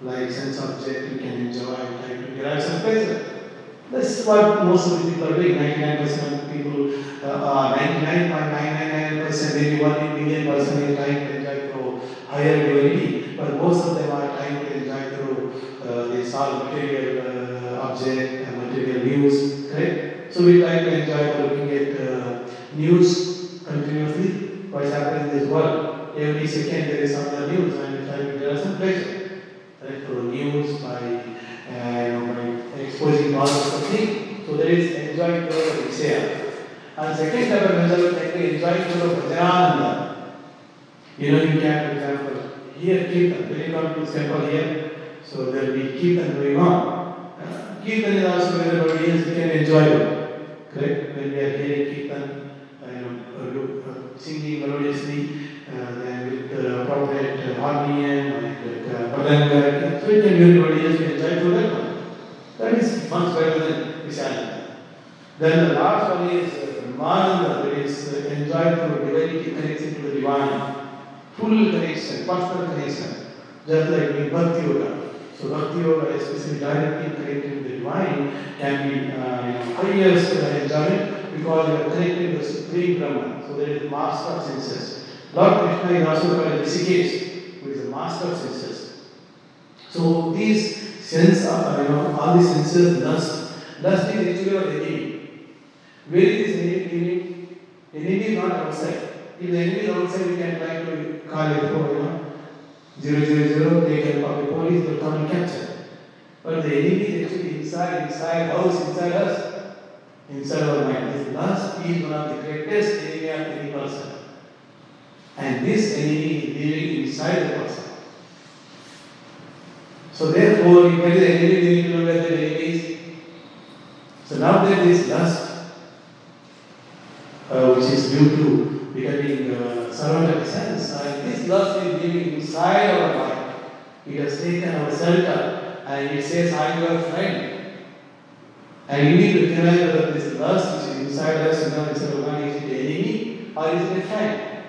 like 0.00 0.30
sense 0.30 0.60
object, 0.60 1.12
you 1.12 1.18
can 1.18 1.46
enjoy, 1.46 1.74
try 1.74 2.16
to 2.16 2.34
derive 2.34 2.62
some 2.62 2.80
pleasure. 2.80 3.36
That's 3.90 4.26
what 4.26 4.64
most 4.64 4.90
of 4.90 5.04
the 5.04 5.12
people 5.12 5.32
are 5.32 5.36
doing. 5.36 5.56
99% 5.56 6.44
of 6.44 6.52
people, 6.52 6.92
uh, 7.22 7.32
uh, 7.32 7.78
99.999%, 7.78 9.54
maybe 9.54 9.82
1 9.82 10.14
million 10.14 10.46
person 10.46 10.82
is 10.82 10.96
trying 10.96 11.14
to 11.14 11.36
enjoy 11.36 11.72
through 11.72 12.00
higher 12.28 12.66
divinity, 12.66 13.36
but 13.36 13.54
most 13.54 13.86
of 13.86 13.94
them 13.96 14.10
are 14.10 14.36
trying 14.36 14.64
to 14.64 14.72
enjoy 14.74 15.16
through 15.16 15.52
uh, 15.82 16.06
this 16.08 16.34
all 16.34 16.64
material 16.64 17.15
uh, 17.15 17.15
object 17.96 18.48
and 18.48 18.56
material 18.62 19.04
news, 19.04 19.70
correct? 19.72 20.34
So 20.34 20.44
we 20.44 20.60
try 20.60 20.80
to 20.80 21.00
enjoy 21.00 21.42
looking 21.42 21.70
at 21.70 22.00
uh, 22.00 22.46
news 22.74 23.62
continuously, 23.64 24.68
what's 24.70 24.90
happening 24.90 25.30
in 25.30 25.38
this 25.38 25.48
world. 25.48 26.14
Every 26.16 26.46
second 26.46 26.88
there 26.88 27.02
is 27.02 27.14
some 27.14 27.50
news 27.50 27.74
and 27.74 28.00
we 28.00 28.06
try 28.06 28.16
to 28.18 28.38
get 28.38 28.62
some 28.62 28.76
pleasure, 28.76 29.42
right? 29.82 30.04
Through 30.04 30.30
news, 30.30 30.80
by, 30.82 30.96
uh, 30.96 32.06
you 32.06 32.12
know, 32.12 32.70
by 32.74 32.80
exposing 32.80 33.34
of 33.34 33.48
something. 33.48 34.44
So 34.46 34.56
there 34.56 34.68
is 34.68 34.94
enjoying 34.94 35.48
through 35.48 35.64
the 35.64 35.88
Visaya. 35.88 36.52
And 36.96 37.16
second 37.16 37.48
type 37.50 37.70
of 37.70 37.78
enjoyment, 37.78 38.14
like 38.16 38.34
enjoying 38.36 38.84
through 38.84 39.08
the 39.08 39.14
Bhajananda. 39.16 40.16
You 41.18 41.32
know, 41.32 41.42
you 41.42 41.60
can, 41.60 41.86
for 41.86 41.92
example, 41.92 42.42
here 42.78 43.08
you 43.08 43.72
come 43.72 43.94
to 43.94 44.00
this 44.00 44.14
temple 44.14 44.46
here, 44.46 44.92
So 45.24 45.50
there 45.50 45.64
will 45.66 45.72
be 45.72 45.98
Kirtan 45.98 46.34
going 46.34 46.56
on. 46.58 47.05
Uh, 52.08 52.18
uh, 52.82 52.90
you 52.90 53.00
know, 53.02 53.14
uh, 53.38 53.50
do- 53.52 53.84
uh, 53.88 54.18
singing 54.18 54.60
melodiously, 54.60 55.50
uh, 55.68 55.94
then 56.02 56.30
with 56.30 56.64
uh, 56.64 56.82
appropriate 56.82 57.38
uh, 57.48 57.60
harmonium 57.60 58.32
and 58.34 58.90
uh, 58.90 59.16
padanga, 59.16 60.00
so 60.00 60.08
it 60.08 60.22
can 60.24 60.34
be 60.34 60.44
everybody 60.44 60.86
else 60.86 60.96
can 60.98 61.10
enjoy 61.12 61.40
through 61.40 61.54
that 61.54 61.72
one. 61.72 61.96
That 62.58 62.74
is 62.74 63.08
much 63.08 63.34
better 63.36 63.58
than 63.60 64.08
Vishalanda. 64.08 64.62
Then 65.38 65.68
the 65.68 65.74
last 65.74 66.10
one 66.18 66.28
is 66.28 66.54
uh, 66.56 66.82
Brahmananda, 66.96 67.62
that 67.62 67.72
is 67.72 68.14
uh, 68.14 68.28
enjoyed 68.28 68.78
through 68.78 69.04
divinity 69.06 69.54
connection 69.54 69.94
to 69.94 70.00
the 70.02 70.14
divine. 70.20 70.74
Full 71.34 71.70
connection, 71.70 72.26
personal 72.26 72.66
connection, 72.66 73.26
just 73.66 73.90
like 73.90 74.10
in 74.16 74.32
Bhakti 74.32 74.62
Yoga. 74.66 75.05
So 75.38 75.50
Bhakti 75.50 75.80
Yoga, 75.80 76.14
especially 76.16 76.60
directly 76.60 77.14
connected 77.14 77.52
to 77.52 77.68
the 77.68 77.76
divine, 77.76 78.32
can 78.58 78.88
be 78.88 79.12
uh, 79.12 79.74
highest 79.74 80.36
uh, 80.36 80.46
enjoyment 80.46 81.36
because 81.36 81.68
you 81.68 81.74
are 81.76 81.90
connected 81.90 82.32
to 82.32 82.38
the 82.38 82.44
Supreme 82.44 82.98
Brahman. 82.98 83.42
So 83.46 83.56
there 83.56 83.68
is 83.68 83.82
the 83.82 83.90
master 83.90 84.32
of 84.32 84.42
senses. 84.44 85.04
Lord 85.34 85.52
Krishna 85.60 85.98
is 85.98 86.08
also 86.08 86.42
called 86.42 86.60
Hrishikesh, 86.60 87.60
who 87.60 87.70
is 87.70 87.82
the 87.84 87.90
master 87.90 88.28
of 88.28 88.38
senses. 88.38 89.08
So 89.90 90.32
these 90.32 90.76
sense 91.04 91.46
of, 91.46 91.82
you 91.82 91.88
know, 91.88 92.18
all 92.18 92.36
these 92.38 92.50
senses, 92.50 92.98
lust, 93.02 93.82
lust 93.82 94.14
is 94.14 94.38
actually 94.38 94.56
our 94.56 94.64
enemy. 94.64 95.30
Where 96.08 96.22
is 96.22 96.56
enemy? 96.56 97.48
Enemy 97.94 98.24
is 98.24 98.38
not 98.38 98.52
outside. 98.52 99.08
If 99.40 99.50
the 99.50 99.58
enemy 99.58 99.80
is 99.80 99.90
outside, 99.90 100.26
we 100.26 100.36
can 100.36 100.58
try 100.58 100.84
to 100.84 101.20
call 101.28 101.52
it 101.52 101.60
for, 101.72 101.95
zero 103.00 103.24
zero 103.24 103.48
zero, 103.48 103.80
they 103.80 104.02
can 104.02 104.22
call 104.22 104.36
the 104.36 104.46
police, 104.52 104.86
they'll 104.86 105.00
come 105.00 105.14
and 105.14 105.30
capture. 105.30 105.86
But 106.42 106.62
the 106.62 106.74
enemy 106.74 107.02
is 107.02 107.32
actually 107.32 107.58
inside, 107.58 108.02
inside 108.04 108.50
house, 108.50 108.88
inside 108.88 109.12
us, 109.12 109.74
inside 110.28 110.62
our 110.62 110.84
mind. 110.84 111.12
This 111.12 111.34
lust 111.34 111.84
is 111.84 112.02
one 112.04 112.12
of 112.12 112.36
the 112.36 112.42
greatest 112.42 113.00
enemy 113.00 113.28
of 113.28 113.40
any 113.40 113.72
person. 113.72 114.12
And 115.36 115.64
this 115.64 115.94
enemy 115.94 116.34
is 116.34 116.54
living 116.54 117.02
inside 117.02 117.40
the 117.40 117.58
person. 117.58 117.84
So 120.12 120.30
therefore, 120.30 120.86
if 120.86 120.96
there 120.96 121.10
is 121.10 121.22
enemy, 121.22 121.60
we 121.60 121.82
need 121.82 121.90
know 121.90 122.04
where 122.04 122.22
the 122.22 122.28
enemy 122.28 122.54
is. 122.54 122.98
So 124.24 124.38
now 124.38 124.64
there 124.64 124.80
is 124.80 125.08
lust, 125.08 125.50
uh, 127.50 127.74
which 127.74 127.84
is 127.84 128.10
due 128.10 128.30
to 128.30 128.65
It 134.26 134.32
has 134.32 134.42
taken 134.42 134.74
our 134.74 134.90
shelter 134.90 135.84
and 135.86 136.18
it 136.18 136.24
says, 136.24 136.52
I 136.52 136.70
am 136.72 136.82
your 136.82 137.00
friend. 137.00 137.76
And 138.88 139.08
you 139.08 139.16
need 139.16 139.32
to 139.34 139.54
realize 139.54 139.80
whether 139.80 140.10
this 140.10 140.34
lust 140.40 140.88
which 140.88 140.96
is 140.96 141.06
inside 141.06 141.46
us, 141.46 141.62
you 141.62 141.76
know, 141.76 141.84
is 141.84 142.02
a 142.02 142.22
one 142.22 142.42
is 142.42 142.60
the 142.60 142.76
enemy 142.76 143.52
or 143.54 143.68
is 143.68 143.88
it 143.88 143.98
a 143.98 144.00
friend? 144.08 144.64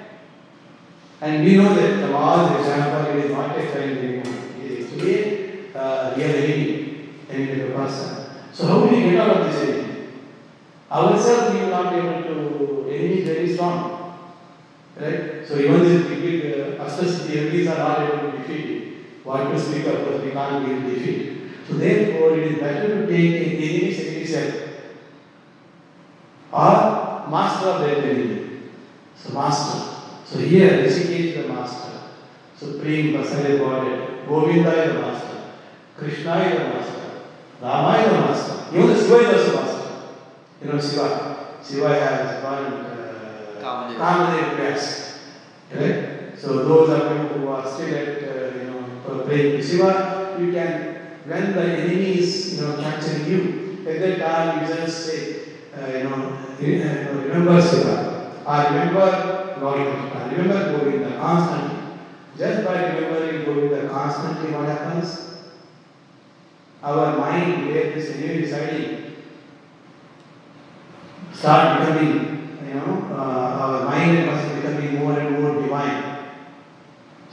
And 1.22 1.44
we 1.44 1.58
know 1.58 1.74
that 1.74 2.02
the 2.02 2.08
Mars 2.08 2.60
example, 2.60 3.18
it 3.18 3.26
is 3.26 3.32
not 3.32 3.58
a 3.58 3.68
friend 3.72 3.98
anymore. 3.98 4.44
It 4.64 4.72
is 4.72 4.94
actually 4.94 5.74
a 5.74 6.14
real 6.16 6.36
enemy, 6.36 7.10
enemy 7.28 7.62
of 7.62 7.70
a 7.72 7.74
person. 7.74 8.26
So 8.54 8.68
how 8.68 8.86
do 8.86 8.96
we 8.96 9.10
get 9.10 9.20
out 9.20 9.38
of 9.38 9.52
this 9.52 9.70
enemy? 9.70 10.10
Ourselves 10.92 11.56
we 11.56 11.62
will 11.62 11.70
not 11.70 11.94
be 11.94 12.00
able 12.00 12.22
to, 12.22 12.90
enemy 12.92 13.22
is 13.22 13.28
very 13.28 13.54
strong. 13.56 14.20
Right? 14.96 15.48
So 15.48 15.58
even 15.58 15.82
this 15.82 16.08
big 16.08 16.46
uh, 16.46 16.68
enemies 17.38 17.68
are 17.68 17.78
not 17.78 18.02
able 18.02 18.32
to 18.32 18.38
defeat 18.38 18.70
it. 18.70 18.77
What 19.28 19.52
to 19.52 19.60
speak 19.60 19.86
of 19.88 20.06
course 20.06 20.24
we 20.24 20.32
can't 20.32 20.66
to 20.66 20.90
defeat. 20.90 21.52
So 21.68 21.74
therefore 21.74 22.38
it 22.38 22.52
is 22.52 22.60
better 22.60 22.88
to 22.88 23.08
take 23.08 23.36
an 23.36 23.50
enemy 23.62 23.94
second 23.94 24.26
self 24.26 24.54
or 26.54 27.30
master 27.30 27.68
of 27.72 27.82
that 27.82 27.98
enemy. 28.06 28.70
So 29.18 29.34
master. 29.34 29.80
So 30.24 30.40
here 30.40 30.70
Hrishikesh 30.80 31.26
is 31.26 31.36
the 31.42 31.54
master. 31.54 31.92
Supreme 32.56 33.18
Personal 33.18 33.58
Godhead. 33.58 34.28
Govinda 34.30 34.72
is 34.84 34.94
the 34.94 35.02
master. 35.02 35.38
Krishna 35.98 36.38
is 36.46 36.54
the 36.60 36.66
master. 36.70 37.12
Rama 37.62 37.98
is 38.00 38.10
the 38.10 38.20
master. 38.20 38.78
Even 38.78 38.88
the 38.88 38.96
Shiva 38.96 39.18
is 39.18 39.50
also 39.50 39.62
master. 39.62 39.92
You 40.62 40.72
know 40.72 40.80
Shiva. 40.80 41.10
Shiva 41.68 41.90
has 42.00 42.44
one 42.46 42.66
uh, 42.86 43.92
Kamadev. 44.00 44.56
Pairs. 44.56 45.20
Correct? 45.70 46.40
So 46.40 46.64
those 46.64 46.90
are 46.92 47.14
you 47.14 47.28
who 47.28 47.48
are 47.50 47.68
still 47.68 47.94
at 47.94 48.24
uh, 48.24 48.37
you 49.28 49.44
know 49.44 49.48
praying 49.48 49.62
to 49.62 49.68
Shiva, 49.68 50.38
you 50.40 50.52
can 50.52 50.96
when 51.26 51.54
the 51.56 51.64
enemy 51.64 52.20
is 52.20 52.60
you 52.60 52.66
know 52.66 52.78
capturing 52.78 53.26
you, 53.26 53.86
at 53.86 54.00
that 54.00 54.20
time 54.20 54.62
you 54.62 54.76
just 54.76 55.06
say, 55.06 55.54
uh, 55.76 55.88
you 55.88 56.04
know, 56.04 56.16
uh, 56.26 57.18
remember 57.24 57.62
Shiva. 57.62 58.46
I 58.46 58.68
remember 58.68 59.60
Lord 59.62 59.88
Krishna. 59.88 60.38
Remember 60.38 60.78
Govinda 60.78 61.18
constantly. 61.18 61.78
Just 62.38 62.64
by 62.66 62.88
remembering 62.88 63.46
Govinda 63.46 63.90
constantly, 63.90 64.52
what 64.52 64.68
happens? 64.68 65.42
Our 66.84 67.18
mind, 67.18 67.68
where 67.68 67.92
this 67.92 68.12
enemy 68.12 68.44
is 68.44 68.52
residing, 68.54 69.14
start 71.34 71.80
becoming, 71.80 72.58
you 72.66 72.76
know, 72.76 73.08
uh, 73.12 73.58
our 73.60 73.86
mind 73.86 74.28
must 74.28 74.57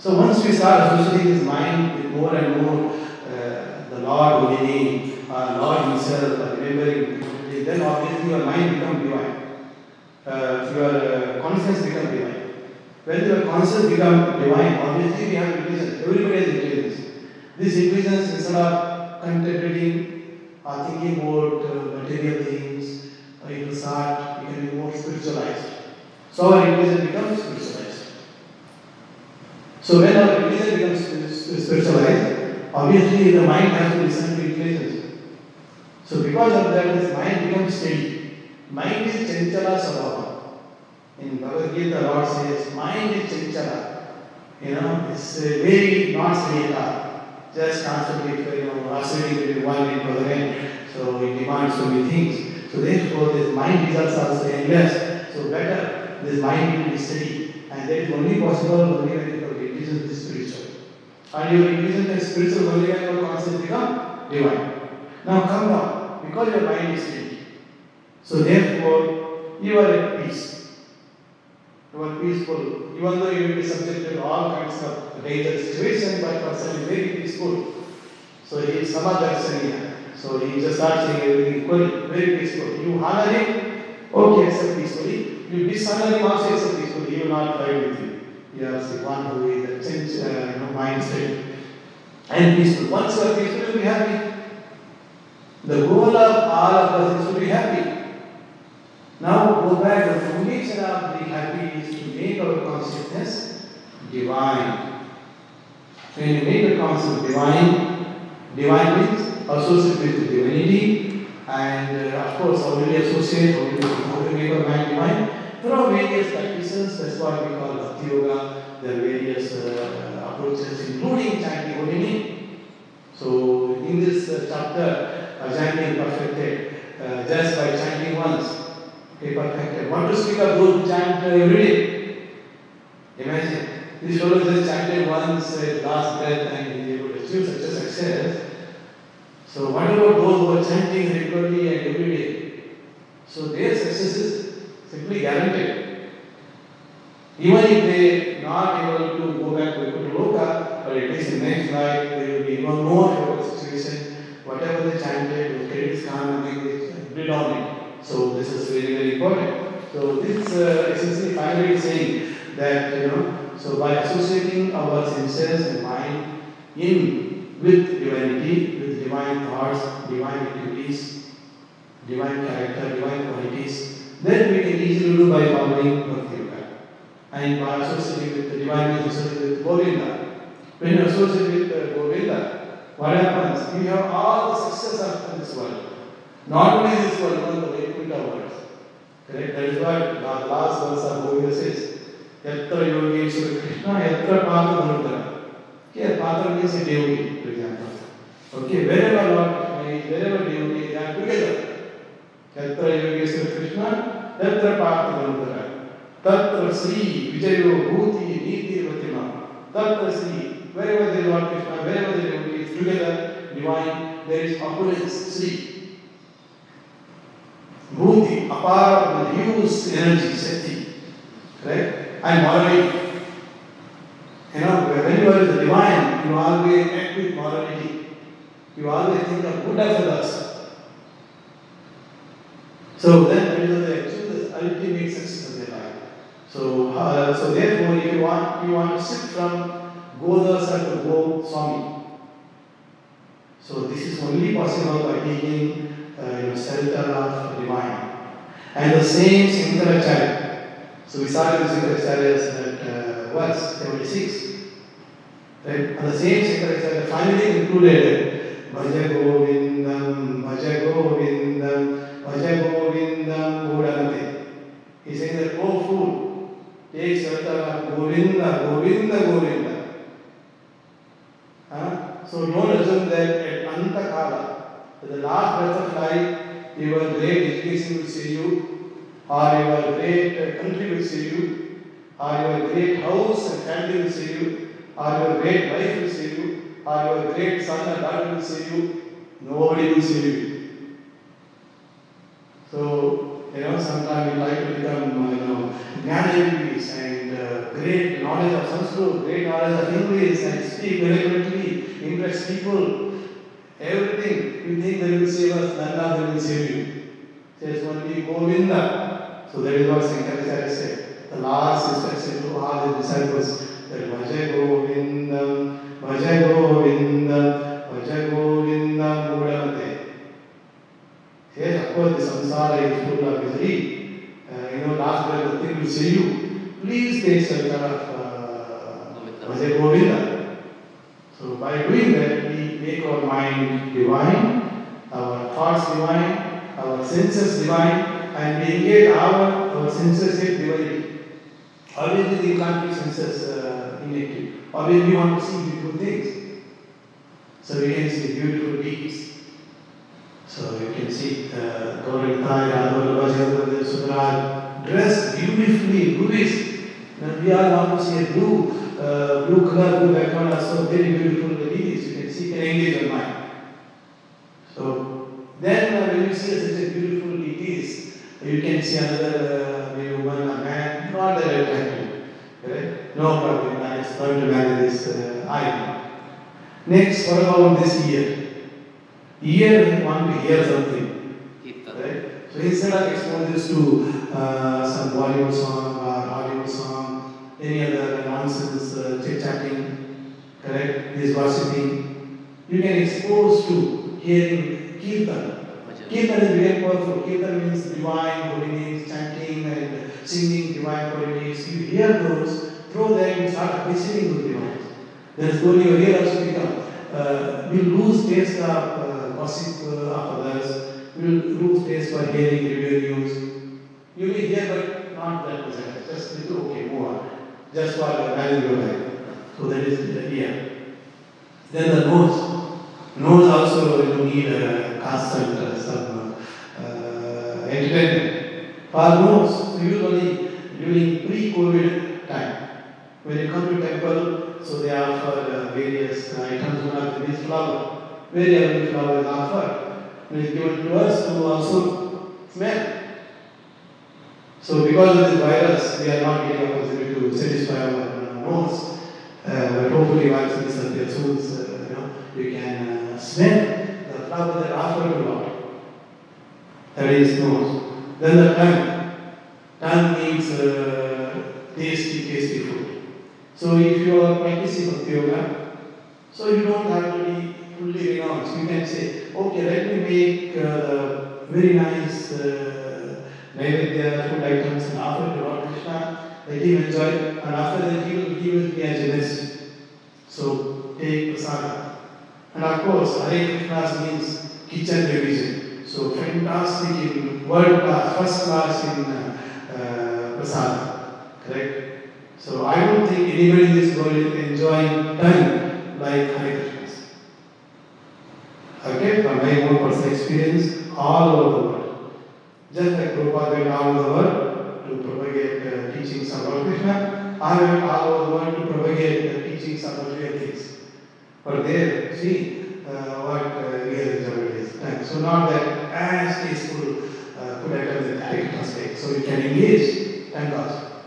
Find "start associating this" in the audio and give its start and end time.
0.52-1.44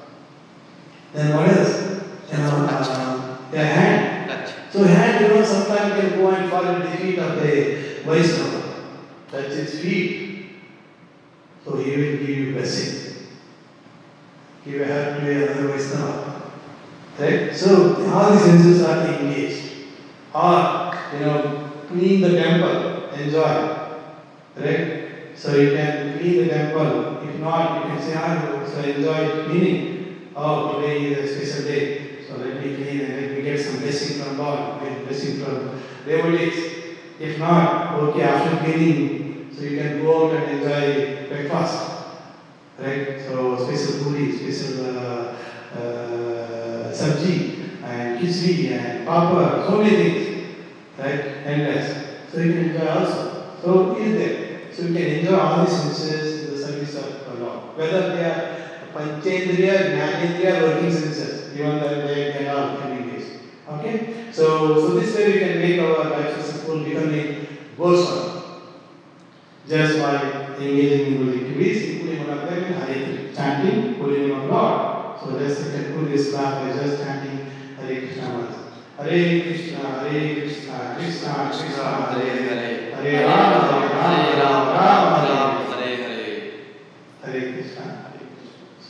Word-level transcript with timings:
Then 1.12 1.36
what 1.36 1.50
else? 1.50 2.04
You 2.32 2.38
know, 2.38 2.68
uh, 2.70 3.38
the 3.50 3.66
hand. 3.66 4.30
Touch. 4.30 4.54
So 4.72 4.84
hand, 4.84 5.26
you 5.26 5.30
know, 5.30 5.44
sometimes 5.44 6.00
can 6.00 6.20
go 6.20 6.30
and 6.30 6.52
fall 6.52 6.66
at 6.66 6.84
the 6.84 6.98
feet 6.98 7.18
of 7.18 7.42
the 7.42 7.97
Vaishnava. 8.08 8.62
Touch 9.30 9.52
his 9.52 9.80
feet. 9.82 10.28
So 11.64 11.78
he 11.78 11.92
will 11.92 12.18
give 12.18 12.30
you 12.30 12.54
blessing. 12.54 13.28
Give 14.64 14.82
a 14.82 14.86
help 14.86 15.20
to 15.20 15.32
another 15.32 15.68
Vaishnava. 15.68 16.42
Right? 17.20 17.56
So 17.56 18.06
all 18.14 18.32
the 18.32 18.40
senses 18.40 18.84
are 18.84 19.06
engaged. 19.08 19.64
Or, 20.34 20.94
you 21.14 21.20
know, 21.26 21.72
clean 21.88 22.22
the 22.22 22.42
temple, 22.42 23.10
enjoy. 23.10 24.00
Right? 24.56 25.08
So 25.36 25.56
you 25.56 25.72
can 25.72 26.18
clean 26.18 26.48
the 26.48 26.54
temple. 26.54 27.28
If 27.28 27.40
not, 27.40 27.86
you 27.86 27.92
can 27.92 28.02
say, 28.02 28.14
ah, 28.16 28.66
so 28.66 28.80
enjoy 28.80 29.46
cleaning. 29.46 30.32
Oh, 30.36 30.80
today 30.80 31.06
is 31.06 31.32
a 31.32 31.46
special 31.46 31.68
day. 31.68 32.26
So 32.28 32.38
let 32.38 32.64
me 32.64 32.76
clean 32.76 33.02
and 33.02 33.22
let 33.22 33.32
me 33.32 33.42
get 33.42 33.60
some 33.60 33.80
blessing 33.80 34.24
from 34.24 34.38
God, 34.38 34.82
get 34.82 35.06
blessing 35.06 35.44
from 35.44 35.82
devotees. 36.06 36.77
If 37.20 37.40
not, 37.40 37.96
okay, 37.96 38.24
after 38.24 38.58
cleaning, 38.58 39.50
so 39.54 39.64
you 39.64 39.80
can 39.80 40.04
go 40.04 40.28
out 40.28 40.36
and 40.36 40.60
enjoy 40.60 41.28
breakfast. 41.28 41.92
Right? 42.78 43.20
So 43.22 43.58
special 43.66 44.04
puri, 44.04 44.32
special 44.38 44.86
uh, 44.86 45.36
uh, 45.74 46.94
sabji, 46.94 47.82
and 47.84 48.20
khichdi, 48.20 48.72
and 48.72 49.08
papad, 49.08 49.68
so 49.68 49.82
many 49.82 49.96
things. 49.96 50.56
Right? 50.98 51.20
Endless. 51.46 52.32
So 52.32 52.40
you 52.40 52.54
can 52.54 52.70
enjoy 52.70 52.88
also. 52.88 53.58
So 53.64 53.98
is 53.98 54.14
there. 54.14 54.74
So 54.74 54.84
you 54.84 54.94
can 54.94 55.20
enjoy 55.20 55.40
all 55.40 55.66
the 55.66 55.72
senses 55.72 56.44
in 56.44 56.52
the 56.52 56.64
service 56.64 56.96
of 56.96 57.40
Lord. 57.40 57.78
Whether 57.78 58.16
they 58.16 58.24
are 58.26 58.68
Panchendriya, 58.94 59.94
Jnanendriya, 59.94 60.62
working 60.62 60.92
senses, 60.92 61.54
even 61.56 61.80
the 61.80 61.96
leg 62.06 62.36
and 62.36 62.48
all 62.50 62.78
can 62.78 62.96
be 62.96 63.04
engaged. 63.04 63.32
Okay? 63.70 64.32
So, 64.32 64.76
so 64.76 65.00
this 65.00 65.16
way 65.16 65.34
we 65.34 65.40
can 65.40 65.60
make 65.60 65.80
our 65.80 66.10
life 66.10 66.36
successful, 66.68 66.84
becoming 66.84 67.48
Goswami. 67.78 68.44
Just 69.68 70.00
by 70.00 70.56
engaging 70.60 71.08
in 71.08 71.26
those 71.26 71.36
activities, 71.36 71.90
including 71.90 72.24
could 72.24 72.38
of 72.38 72.50
them 72.50 72.64
in 72.64 72.74
Hare 72.74 73.34
chanting 73.36 73.96
holy 73.96 74.20
name 74.28 74.40
of 74.40 74.50
Lord. 74.50 75.20
So 75.20 75.38
just 75.40 75.74
you 75.74 75.94
put 75.94 76.10
this 76.10 76.32
class 76.32 76.52
by 76.62 76.82
just 76.82 77.04
chanting 77.04 77.38
Hare 77.76 78.02
Krishna 78.02 78.34
once. 78.34 78.56
Hare 78.98 79.42
Krishna, 79.42 79.80
Hare 79.80 80.36
Krishna, 80.36 80.96
Krishna 80.98 81.52
Krishna, 81.52 81.84
Hare 82.14 82.36
Hare, 82.48 82.96
Hare 82.96 83.28
Rama, 83.28 83.57